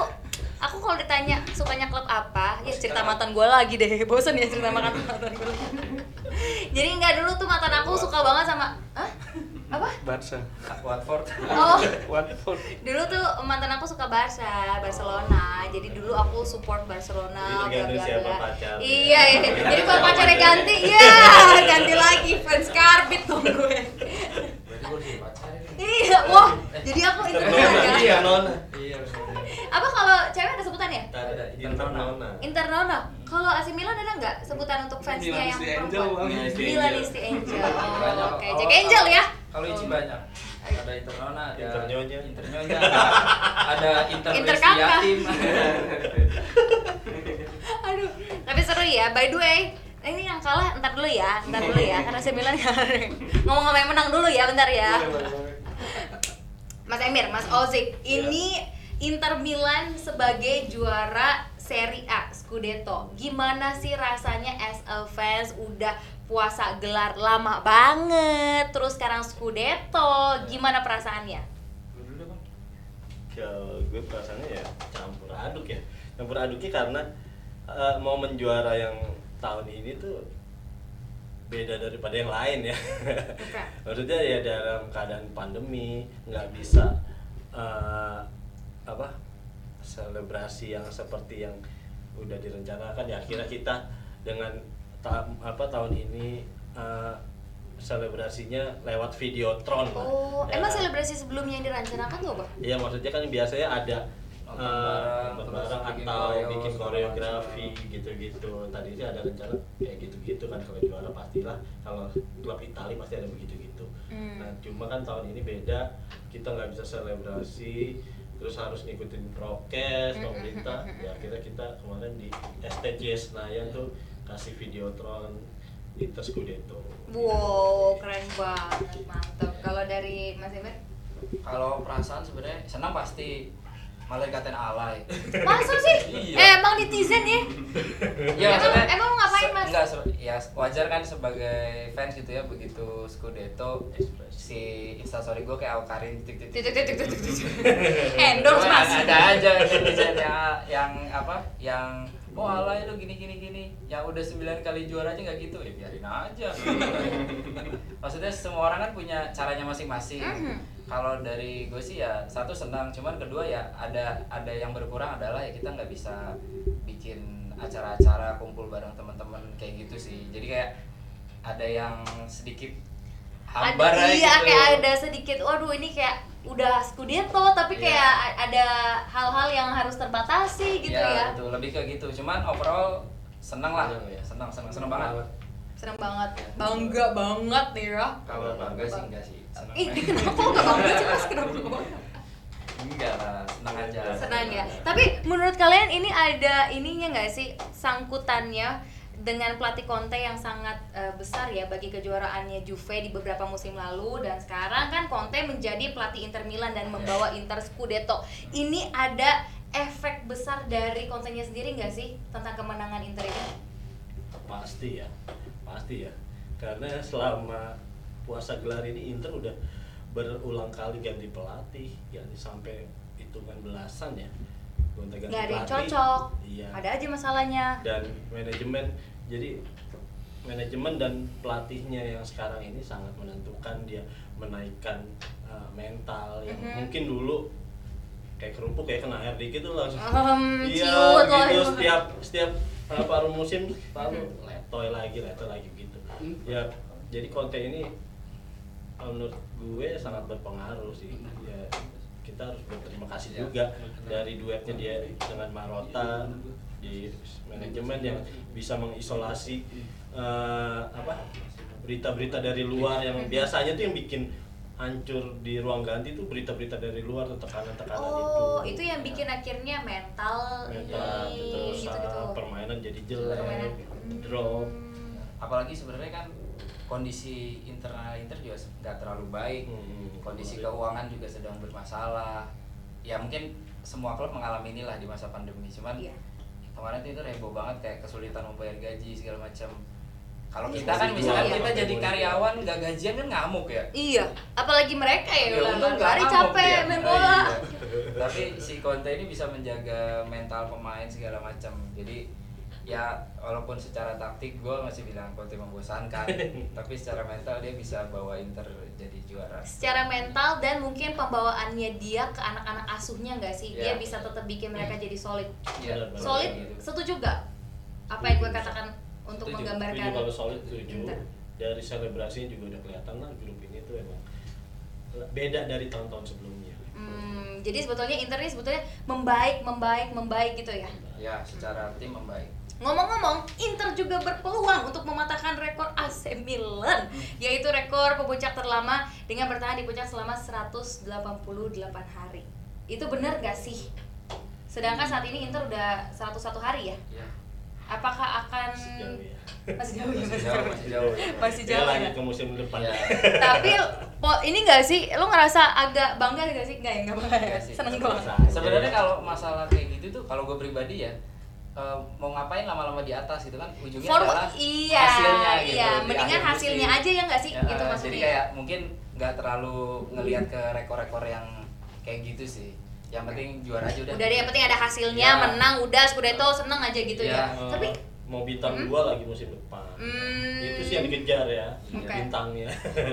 aku 0.61 0.77
kalau 0.77 0.93
ditanya 0.93 1.41
sukanya 1.57 1.89
klub 1.89 2.05
apa, 2.05 2.61
ya 2.61 2.69
cerita 2.69 3.01
mantan 3.01 3.33
gue 3.33 3.41
lagi 3.41 3.81
deh. 3.81 3.89
Bosan 4.09 4.37
ya 4.37 4.45
cerita 4.45 4.69
mantan 4.69 4.93
mantan 5.01 5.33
gue. 5.33 5.53
jadi 6.69 6.89
nggak 6.93 7.13
dulu 7.21 7.31
tuh 7.33 7.47
mantan 7.49 7.73
aku 7.81 7.97
suka 7.97 8.21
banget 8.21 8.45
sama, 8.45 8.77
Hah? 8.93 9.09
apa? 9.73 9.89
Barca 10.05 10.37
Watford. 10.85 11.25
Oh, 11.49 11.81
Watford 12.13 12.61
dulu 12.85 13.01
tuh 13.09 13.25
mantan 13.41 13.73
aku 13.73 13.89
suka 13.89 14.05
Barca, 14.05 14.77
Barcelona. 14.77 15.65
Jadi 15.73 15.89
dulu 15.89 16.13
aku 16.13 16.45
support 16.45 16.85
Barcelona. 16.85 17.65
Bla, 17.65 17.89
bla, 17.89 18.05
bla. 18.21 18.37
Iya, 18.77 19.21
iya. 19.33 19.49
Jadi 19.49 19.81
kalau 19.81 20.01
pacarnya 20.05 20.37
ganti, 20.37 20.75
iya, 20.93 21.09
ganti 21.73 21.93
lagi 21.97 22.31
fans 22.45 22.69
karbit 22.69 23.25
dong 23.25 23.41
gue. 23.41 23.77
Pacarin. 24.97 25.61
Iya, 25.75 26.19
wah. 26.31 26.49
Jadi 26.83 27.01
aku 27.03 27.21
itu 27.27 27.39
Nona, 27.39 27.79
ya. 27.83 27.95
iya 27.99 28.15
nona 28.23 28.53
Iya. 28.75 28.97
Apa 29.69 29.87
kalau 29.91 30.17
cewek 30.31 30.51
ada 30.55 30.63
sebutan 30.63 30.89
ya? 30.89 31.03
ada 31.11 31.45
Internona. 31.55 32.05
internona 32.39 32.41
Internona. 32.41 32.97
Kalau 33.25 33.49
AC 33.49 33.73
Milan 33.73 33.97
ada 33.97 34.11
nggak 34.15 34.35
sebutan 34.45 34.85
untuk 34.87 35.01
fansnya 35.01 35.51
yang 35.51 35.59
perempuan? 35.89 36.29
Milanisti 36.53 37.19
Angel. 37.19 37.59
Banyak. 37.59 38.29
Oke, 38.37 38.47
Jack 38.55 38.71
Angel 38.71 39.05
ya. 39.09 39.23
Kalau 39.51 39.65
Ici 39.71 39.85
banyak. 39.87 40.19
Ada 40.65 40.91
Internona, 40.97 41.53
ada 41.53 41.61
Internyonya. 41.61 42.19
Internyonya. 42.25 42.77
ada 43.71 43.91
Inter 44.09 44.31
Inter 44.33 44.55
West 44.57 44.63
kakak. 44.65 44.99
Yatim. 44.99 45.19
Aduh, 47.87 48.09
tapi 48.43 48.61
seru 48.65 48.83
ya. 48.83 49.13
By 49.13 49.29
the 49.29 49.37
way, 49.37 49.57
ini 50.05 50.23
yang 50.29 50.37
kalah 50.37 50.77
ntar 50.77 50.93
dulu 50.93 51.09
ya, 51.09 51.41
ntar 51.49 51.61
dulu 51.65 51.81
ya. 51.81 51.97
Karena 52.05 52.19
saya 52.21 52.33
bilang 52.37 52.55
ngomong 53.45 53.63
sama 53.65 53.77
yang 53.81 53.89
menang 53.89 54.09
dulu 54.13 54.27
ya, 54.29 54.43
bentar 54.45 54.69
ya. 54.69 54.91
Mas 56.89 57.01
Emir, 57.01 57.25
Mas 57.33 57.49
Ozik, 57.49 57.97
ini 58.05 58.61
Inter 59.01 59.41
Milan 59.41 59.97
sebagai 59.97 60.69
juara 60.69 61.49
Serie 61.57 62.05
A 62.05 62.29
Scudetto. 62.29 63.09
Gimana 63.17 63.73
sih 63.73 63.97
rasanya 63.97 64.53
as 64.61 64.85
a 64.85 65.01
fans 65.09 65.57
udah 65.57 65.97
puasa 66.29 66.77
gelar 66.77 67.17
lama 67.17 67.65
banget, 67.65 68.69
terus 68.69 69.01
sekarang 69.01 69.25
Scudetto, 69.25 70.45
gimana 70.45 70.85
perasaannya? 70.85 71.41
Kalau 73.33 73.81
gue 73.89 73.99
perasaannya 74.05 74.47
ya 74.47 74.63
campur 74.95 75.27
aduk 75.35 75.67
ya 75.67 75.81
campur 76.15 76.39
aduknya 76.39 76.71
karena 76.71 77.01
eh, 77.67 77.95
mau 77.99 78.15
menjuara 78.15 78.71
yang 78.79 78.95
tahun 79.45 79.65
ini 79.69 79.91
tuh 79.95 80.17
beda 81.45 81.77
daripada 81.77 82.15
yang 82.17 82.31
lain 82.33 82.59
ya 82.65 82.77
Oke. 83.37 83.61
maksudnya 83.85 84.17
ya 84.17 84.37
dalam 84.41 84.89
keadaan 84.89 85.25
pandemi 85.31 86.01
nggak 86.25 86.49
bisa 86.51 86.89
eh, 87.53 88.19
apa 88.83 89.07
selebrasi 89.85 90.73
yang 90.73 90.85
seperti 90.89 91.45
yang 91.45 91.53
udah 92.17 92.37
direncanakan 92.41 93.05
ya 93.05 93.21
akhirnya 93.21 93.45
kita 93.45 93.85
dengan 94.25 94.49
ta- 95.05 95.29
apa 95.37 95.63
tahun 95.69 95.93
ini 95.93 96.41
eh, 96.73 97.13
selebrasinya 97.75 98.81
lewat 98.81 99.13
videotron 99.13 99.85
Oh, 99.93 100.47
Ya 100.49 100.57
emang 100.57 100.71
selebrasi 100.71 101.13
sebelumnya 101.13 101.59
yang 101.59 101.65
dirancanakan 101.69 102.17
tuh 102.23 102.31
apa? 102.39 102.45
Iya 102.57 102.75
maksudnya 102.79 103.11
kan 103.11 103.21
biasanya 103.27 103.67
ada 103.69 103.97
bareng, 104.45 105.33
terus 105.41 105.49
bareng 105.49 105.81
atau 106.05 106.29
bikin 106.53 106.73
koreografi 106.77 107.65
macam. 107.73 107.91
gitu-gitu. 107.91 108.53
Tadi 108.69 108.89
sih 108.93 109.05
ada 109.05 109.19
rencana 109.25 109.55
kayak 109.81 109.97
gitu-gitu 109.99 110.45
kan 110.47 110.59
kalau 110.61 110.79
juara 110.79 111.09
pastilah 111.09 111.57
kalau 111.81 112.05
klub 112.45 112.59
Italia 112.61 112.95
pasti 113.01 113.13
ada 113.17 113.27
begitu-gitu. 113.27 113.85
Hmm. 114.13 114.37
Nah 114.39 114.49
cuma 114.61 114.85
kan 114.85 115.01
tahun 115.01 115.33
ini 115.33 115.41
beda 115.41 115.79
kita 116.29 116.47
nggak 116.53 116.69
bisa 116.77 116.83
selebrasi 116.85 117.99
terus 118.35 118.55
harus 118.59 118.83
ngikutin 118.83 119.31
prokes 119.31 120.19
Mm, 120.19 120.19
mm, 120.19 120.25
pemerintah 120.27 120.79
mm, 120.83 120.91
mm, 120.91 121.03
ya 121.07 121.09
akhirnya 121.15 121.39
kita 121.39 121.65
kemarin 121.79 122.13
di 122.19 122.27
STJ 122.67 123.03
Senayan 123.15 123.71
tuh 123.71 123.95
kasih 124.27 124.53
videotron 124.59 125.39
Inter 125.95 126.19
Scudetto. 126.19 126.83
Wow, 127.15 127.95
keren 128.03 128.27
banget, 128.35 129.07
mantap. 129.07 129.53
Kalau 129.63 129.83
dari 129.87 130.35
Mas 130.35 130.51
Emir? 130.51 130.75
Kalau 131.39 131.79
perasaan 131.87 132.19
sebenarnya 132.27 132.59
senang 132.67 132.91
pasti 132.91 133.47
malah 134.05 134.23
dikatain 134.23 134.53
alay. 134.53 135.01
Masa 135.41 135.75
sih? 135.75 135.97
Iya. 136.13 136.35
Eh, 136.35 136.49
emang 136.55 136.73
netizen 136.75 137.23
ya? 137.23 137.41
Iya, 138.31 138.47
Emang- 138.47 138.51
maksudnya 138.53 138.83
emang 138.87 139.07
mau 139.07 139.17
ngapain, 139.17 139.49
Mas? 139.51 139.67
Enggak, 139.67 139.85
ya 140.15 140.35
wajar 140.53 140.85
kan 140.87 141.01
sebagai 141.01 141.61
fans 141.91 142.13
gitu 142.13 142.29
ya 142.29 142.41
begitu 142.43 142.85
Scudetto 143.05 143.89
si 144.27 144.61
instastory 144.97 145.41
gue 145.41 145.53
kayak 145.53 145.79
Alkarin 145.79 146.21
titik 146.21 146.49
titik 146.49 146.71
Titik 146.71 146.85
titik 146.87 147.07
titik 147.07 147.19
titik. 147.19 147.47
Endorse 148.33 148.65
Mas. 148.65 148.89
ada 148.99 149.17
aja 149.31 149.49
netizen 149.55 150.13
yang, 150.15 150.37
yang 150.65 150.91
apa 151.07 151.35
yang 151.57 152.05
oh 152.33 152.43
alay 152.43 152.83
lu 152.83 152.93
gini 152.95 153.15
gini 153.15 153.35
gini 153.39 153.63
yang 153.85 154.03
udah 154.03 154.19
9 154.19 154.35
kali 154.59 154.85
juara 154.85 155.13
aja 155.13 155.21
nggak 155.23 155.39
gitu 155.39 155.57
ya 155.57 155.71
biarin 155.73 156.03
aja 156.03 156.47
maksudnya 158.01 158.27
semua 158.27 158.67
orang 158.67 158.79
kan 158.81 158.91
punya 158.91 159.17
caranya 159.31 159.63
masing-masing 159.63 160.19
Mhm. 160.21 160.74
Kalau 160.85 161.17
dari 161.19 161.65
gue 161.65 161.81
sih 161.81 161.97
ya 161.97 162.21
satu 162.29 162.53
senang 162.53 162.93
cuman 162.93 163.17
kedua 163.17 163.41
ya 163.41 163.65
ada 163.73 164.21
ada 164.29 164.51
yang 164.53 164.69
berkurang 164.69 165.17
adalah 165.17 165.41
ya 165.41 165.49
kita 165.49 165.73
nggak 165.73 165.89
bisa 165.89 166.37
bikin 166.85 167.49
acara-acara 167.57 168.37
kumpul 168.37 168.69
bareng 168.69 168.93
teman-teman 168.93 169.41
kayak 169.57 169.87
gitu 169.87 169.95
sih 169.97 170.29
jadi 170.29 170.45
kayak 170.45 170.69
ada 171.41 171.65
yang 171.65 171.95
sedikit 172.29 172.69
hambar 173.49 173.95
ada 173.97 174.11
iya 174.11 174.41
gitu. 174.41 174.45
kayak 174.51 174.65
ada 174.77 174.91
sedikit 174.93 175.37
waduh 175.41 175.71
ini 175.73 175.89
kayak 175.89 176.21
udah 176.45 176.77
Scudetto 176.77 177.57
tapi 177.57 177.81
Iya. 177.81 177.89
kayak 177.89 178.13
ada 178.49 178.65
hal-hal 179.09 179.49
yang 179.49 179.69
harus 179.73 179.97
terbatasi 179.97 180.85
gitu 180.85 180.93
ya. 180.93 181.33
betul 181.33 181.49
lebih 181.49 181.73
ke 181.73 181.81
gitu 181.97 182.21
cuman 182.21 182.45
overall 182.45 183.01
seneng 183.41 183.73
lah 183.73 183.89
Seneng 183.89 184.13
ya. 184.13 184.21
seneng 184.53 184.69
seneng 184.69 184.89
banget 184.93 185.25
Seneng 185.85 186.01
banget, 186.01 186.31
bangga 186.57 187.05
banget 187.13 187.67
nih 187.77 187.87
ya. 187.93 188.07
kalau 188.25 188.57
bangga 188.57 188.83
sih 188.89 189.01
enggak 189.05 189.21
sih 189.21 189.39
seneng 189.53 189.75
Ih, 189.77 189.87
kenapa 189.93 190.33
kok 190.33 190.49
gak 190.57 190.65
bangga 190.65 190.91
sih 190.97 191.05
mas? 191.05 191.23
Kenapa 191.29 191.49
gak 191.53 191.73
bangga? 191.77 191.97
enggak 192.81 193.13
lah 193.21 193.41
seneng 193.45 193.75
aja 193.77 193.99
Senang 194.17 194.49
ya. 194.49 194.65
Tapi 194.81 195.03
menurut 195.29 195.53
kalian 195.53 195.89
ini 195.93 196.09
ada 196.09 196.73
ininya 196.73 197.13
nggak 197.13 197.29
sih 197.29 197.53
sangkutannya 197.69 198.81
dengan 199.21 199.61
pelatih 199.61 199.85
Conte 199.85 200.17
yang 200.17 200.33
sangat 200.41 200.81
eh, 200.97 201.13
besar 201.21 201.53
ya 201.53 201.69
bagi 201.69 201.93
kejuaraannya 201.93 202.65
Juve 202.65 203.05
di 203.05 203.13
beberapa 203.13 203.45
musim 203.45 203.77
lalu 203.77 204.25
dan 204.25 204.41
sekarang 204.41 204.89
kan 204.89 205.05
Conte 205.05 205.37
menjadi 205.45 205.93
pelatih 205.93 206.25
Inter 206.25 206.49
Milan 206.49 206.73
dan 206.73 206.89
membawa 206.89 207.29
Inter 207.37 207.61
Scudetto. 207.61 208.25
Ini 208.49 208.89
ada 208.89 209.45
efek 209.69 210.25
besar 210.25 210.65
dari 210.65 211.05
Conte-nya 211.05 211.45
sendiri 211.45 211.77
nggak 211.77 211.93
sih 211.93 212.17
tentang 212.33 212.57
kemenangan 212.57 213.05
Inter 213.05 213.29
ini? 213.29 213.65
pasti 214.45 215.01
ya 215.01 215.07
pasti 215.65 216.05
ya. 216.05 216.13
Karena 216.55 216.87
selama 217.01 217.75
puasa 218.23 218.57
gelar 218.57 218.81
ini 218.83 219.11
Inter 219.11 219.29
udah 219.29 219.53
berulang 220.11 220.71
kali 220.71 220.97
ganti 220.99 221.27
pelatih 221.27 221.91
ganti 222.09 222.33
sampai 222.33 222.87
hitungan 223.15 223.57
belasan 223.59 224.15
ya. 224.15 224.29
Gonta-ganti 224.95 225.27
Nggak 225.27 225.43
ada 225.43 225.53
yang 225.53 225.67
cocok. 225.67 226.21
iya. 226.47 226.67
Ada 226.71 226.87
aja 226.95 227.05
masalahnya. 227.05 227.65
dan 227.83 228.01
manajemen 228.29 228.85
jadi 229.25 229.59
manajemen 230.41 230.93
dan 230.95 231.13
pelatihnya 231.41 232.01
yang 232.11 232.23
sekarang 232.23 232.61
ini 232.61 232.77
sangat 232.79 233.09
menentukan 233.17 233.81
dia 233.83 234.05
menaikkan 234.37 235.01
uh, 235.43 235.65
mental 235.73 236.45
yang 236.45 236.53
Mhm. 236.55 236.73
mungkin 236.79 237.03
dulu 237.05 237.37
kayak 238.37 238.53
kerupuk 238.53 238.85
kayak 238.85 239.01
kena 239.01 239.17
air 239.17 239.35
dikit 239.35 239.63
tuh 239.63 239.73
langsung. 239.73 239.97
Ehm, 239.97 240.69
iya 240.69 240.93
gitu 241.25 241.61
setiap 241.65 242.01
setiap 242.21 242.49
uh, 242.91 243.03
paruh 243.05 243.31
musim 243.33 243.71
lalu 243.93 244.21
letoy 244.45 244.87
lagi 244.89 245.19
letoy 245.21 245.47
lagi 245.47 245.69
gitu. 245.73 245.97
Ya 246.45 246.69
jadi 247.13 247.27
konten 247.29 247.61
ini 247.61 247.81
menurut 248.97 249.35
gue 249.61 249.89
sangat 249.97 250.25
berpengaruh 250.25 250.93
sih. 250.95 251.13
Ya 251.45 251.59
kita 252.25 252.41
harus 252.49 252.61
berterima 252.65 253.05
kasih 253.05 253.29
Ya. 253.37 253.39
juga 253.45 253.63
dari 254.09 254.41
duetnya 254.41 254.73
dia 254.73 254.95
dengan 255.21 255.49
Marota 255.53 256.25
di 256.81 257.09
manajemen 257.45 258.01
yang 258.01 258.17
bisa 258.53 258.77
mengisolasi 258.77 259.61
uh, 260.13 260.89
apa 260.89 261.21
berita-berita 261.85 262.41
dari 262.41 262.65
luar 262.65 263.05
yang 263.05 263.29
biasanya 263.29 263.77
tuh 263.77 263.89
yang 263.89 263.93
bikin 263.93 264.33
hancur 264.75 265.23
di 265.39 265.55
ruang 265.57 265.81
ganti 265.81 266.11
tuh 266.11 266.27
berita-berita 266.27 266.75
dari 266.75 266.99
luar 266.99 267.31
tekanan-tekanan 267.31 267.95
Oh, 267.97 268.59
itu 268.59 268.75
itu 268.75 268.81
yang 268.83 268.99
bikin 268.99 269.23
akhirnya 269.25 269.79
mental, 269.81 270.67
mental 270.67 271.31
ini 271.31 271.47
terus 271.49 271.79
gitu-gitu. 271.81 272.19
uh, 272.19 272.31
permainan 272.31 272.77
jadi 272.79 272.99
jelek 273.01 273.39
Permainan. 273.39 273.71
drop 274.19 274.67
Hmm. 274.67 275.15
apalagi 275.37 275.71
sebenarnya 275.71 276.11
kan 276.13 276.27
kondisi 276.85 277.63
internal 277.63 278.13
Inter 278.13 278.35
juga 278.37 278.53
nggak 278.83 278.95
terlalu 278.99 279.25
baik 279.29 279.63
Hmm. 279.65 280.11
kondisi 280.19 280.59
keuangan 280.59 281.07
juga 281.07 281.25
sedang 281.25 281.55
bermasalah 281.57 282.43
ya 282.99 283.15
mungkin 283.15 283.55
semua 283.81 284.13
klub 284.13 284.29
mengalami 284.29 284.73
inilah 284.73 284.97
di 284.97 285.05
masa 285.05 285.29
pandemi 285.29 285.69
cuman 285.69 285.95
Iya. 285.95 286.11
kemarin 286.73 286.99
itu 287.01 287.21
heboh 287.23 287.49
banget 287.49 287.75
kayak 287.79 287.97
kesulitan 288.01 288.43
membayar 288.43 288.75
gaji 288.75 289.15
segala 289.15 289.39
macam 289.41 289.71
kalau 290.55 290.71
Iya. 290.71 290.77
kita 290.79 290.93
kan 290.95 291.09
misalkan 291.11 291.45
Iya. 291.45 291.55
kita 291.57 291.69
jadi 291.75 291.95
karyawan 291.99 292.53
nggak 292.63 292.77
gajian 292.79 293.13
kan 293.17 293.27
ngamuk 293.27 293.67
ya 293.67 293.83
Iya, 293.91 294.23
apalagi 294.55 294.95
mereka 294.95 295.31
ya, 295.35 295.47
Ya, 295.51 295.59
ulang 295.69 295.99
hari 295.99 296.23
capek 296.23 296.87
main 296.87 297.03
Oh, 297.03 297.11
bola. 297.11 297.35
iya. 297.43 297.57
Tapi 298.23 298.41
si 298.55 298.79
Conte 298.79 299.09
ini 299.09 299.27
bisa 299.27 299.43
menjaga 299.45 300.23
mental 300.25 300.71
pemain 300.71 301.03
segala 301.05 301.43
macam. 301.43 301.75
Jadi 301.91 302.31
ya 302.85 303.11
walaupun 303.35 303.75
secara 303.75 304.13
taktik 304.15 304.61
gue 304.61 304.75
masih 304.79 305.03
bilang 305.03 305.33
Conte 305.33 305.55
membosankan, 305.55 306.23
tapi 306.77 306.93
secara 306.93 307.25
mental 307.25 307.57
dia 307.57 307.73
bisa 307.73 308.07
bawa 308.07 308.37
Inter 308.37 308.63
jadi 308.93 309.19
juara. 309.25 309.59
Secara 309.59 310.05
mental 310.05 310.61
dan 310.61 310.79
mungkin 310.79 311.11
pembawaannya 311.13 311.97
dia 311.97 312.29
ke 312.29 312.39
anak-anak 312.39 312.87
asuhnya 312.87 313.35
nggak 313.35 313.51
sih? 313.51 313.73
Dia 313.73 313.91
Iya. 313.91 313.99
bisa 313.99 314.21
tetap 314.21 314.45
bikin 314.45 314.71
mereka 314.71 314.95
jadi 314.95 315.17
solid. 315.17 315.49
Iya, 315.81 315.99
Benar, 315.99 316.07
benar. 316.13 316.21
Solid, 316.21 316.51
gitu. 316.53 316.73
setuju 316.79 317.13
gak? 317.19 317.39
Apa 318.07 318.23
yang 318.23 318.37
gue 318.39 318.51
katakan 318.53 318.87
untuk 319.25 319.49
Setuju. 319.49 319.55
menggambarkan 319.61 320.05
Setuju 320.05 320.17
kalau 320.17 320.31
solid 320.31 320.61
Inter? 320.69 321.19
dari 321.55 321.81
selebrasinya 321.81 322.47
juga 322.51 322.63
udah 322.75 322.81
kelihatan 322.83 323.15
lah 323.23 323.31
grup 323.39 323.57
ini 323.63 323.79
tuh 323.87 323.95
emang 323.95 324.21
beda 325.31 325.71
dari 325.71 325.87
tahun-tahun 325.87 326.25
sebelumnya 326.27 326.65
Hmm, 326.95 327.59
jadi 327.59 327.83
sebetulnya 327.83 328.15
Inter 328.15 328.39
ini 328.39 328.47
sebetulnya 328.47 328.79
membaik, 329.03 329.67
membaik, 329.67 330.15
membaik 330.15 330.55
gitu 330.55 330.71
ya. 330.71 330.87
Ya, 331.19 331.35
secara 331.43 331.91
tim 331.99 332.15
membaik. 332.15 332.47
Ngomong-ngomong, 332.79 333.43
Inter 333.59 333.91
juga 333.95 334.23
berpeluang 334.23 334.87
untuk 334.91 335.03
mematahkan 335.03 335.59
rekor 335.59 335.91
AC 335.99 336.35
Milan, 336.47 337.11
yaitu 337.43 337.67
rekor 337.67 338.15
pemuncak 338.15 338.55
terlama 338.55 339.07
dengan 339.27 339.51
bertahan 339.51 339.75
di 339.75 339.83
puncak 339.83 340.07
selama 340.07 340.39
188 340.39 341.07
hari. 342.15 342.47
Itu 342.87 343.11
benar 343.11 343.43
gak 343.43 343.59
sih? 343.59 343.91
Sedangkan 344.67 345.07
saat 345.07 345.23
ini 345.27 345.47
Inter 345.47 345.67
udah 345.67 346.11
101 346.15 346.59
hari 346.63 346.95
ya. 346.95 346.97
Ya. 347.11 347.27
Apakah 347.85 348.45
akan 348.45 348.69
ya. 348.73 349.73
masih 349.77 349.93
jauh 350.01 350.09
ya? 350.09 350.23
Masih 350.25 350.41
jauh, 350.45 350.63
masih 350.65 350.87
jauh. 350.89 351.11
Masih 351.37 351.63
jauh 351.69 351.85
lagi 351.85 352.05
ya. 352.05 352.11
ke 352.13 352.21
musim 352.21 352.47
depan 352.57 352.79
Ya. 352.81 352.93
Tapi 353.37 353.71
po- 354.17 354.41
ini 354.41 354.65
gak 354.65 354.81
sih? 354.81 355.09
Lo 355.13 355.25
ngerasa 355.29 355.61
agak 355.73 356.17
bangga 356.17 356.49
gak 356.49 356.65
sih? 356.65 356.81
Gak 356.81 356.93
ya, 356.93 357.01
gak 357.09 357.15
bangga 357.17 357.37
ya? 357.37 357.47
Nggak 357.53 357.63
sih. 357.65 357.73
Seneng 357.77 357.97
doang. 358.01 358.21
Sebenarnya 358.49 358.89
kalau 358.89 359.21
masalah 359.21 359.65
kayak 359.69 360.01
gitu 360.01 360.21
tuh 360.21 360.23
kalau 360.25 360.45
gue 360.45 360.57
pribadi 360.57 361.05
ya 361.05 361.13
eh, 361.75 361.97
mau 362.17 362.31
ngapain 362.31 362.63
lama-lama 362.63 363.03
di 363.03 363.11
atas 363.11 363.51
gitu 363.51 363.59
kan 363.59 363.67
ujungnya 363.83 364.07
For 364.07 364.23
adalah 364.23 364.47
iya, 364.55 365.03
hasilnya 365.03 365.51
gitu 365.59 365.75
iya. 365.75 365.89
di 365.91 366.07
Mendingan 366.07 366.41
hasilnya 366.41 366.87
musim. 366.87 366.99
aja 367.03 367.09
ya 367.11 367.23
nggak 367.27 367.41
sih? 367.43 367.51
Ya, 367.51 367.61
gitu 367.67 367.83
maksudnya. 367.83 368.11
Jadi 368.15 368.19
kayak 368.23 368.45
mungkin 368.55 368.79
nggak 369.15 369.33
terlalu 369.35 369.77
ngelihat 370.15 370.45
ke 370.47 370.61
rekor-rekor 370.71 371.23
yang 371.27 371.45
kayak 372.07 372.19
gitu 372.23 372.45
sih. 372.47 372.69
Yang 373.07 373.23
penting 373.25 373.49
juara 373.61 373.85
aja 373.85 373.99
udah. 374.01 374.13
udah 374.13 374.25
deh 374.25 374.37
yang 374.37 374.47
penting 374.47 374.63
ada 374.63 374.77
hasilnya 374.77 375.29
Ya. 375.29 375.39
menang 375.39 375.73
udah 375.81 376.03
Scudetto 376.03 376.47
seneng 376.51 376.79
aja 376.79 376.99
gitu 376.99 377.21
ya, 377.21 377.47
Ya. 377.47 377.67
Tapi 377.69 377.87
mau 378.25 378.41
bintang 378.41 378.73
Hmm? 378.73 378.89
dua 378.89 379.01
lagi 379.07 379.23
musim 379.23 379.47
depan 379.47 379.85
Hmm. 379.95 380.57
itu 380.59 380.81
sih 380.81 380.93
yang 380.93 381.05
dikejar 381.05 381.45
ya 381.45 381.67
Oke. 381.87 382.09
bintangnya 382.09 382.67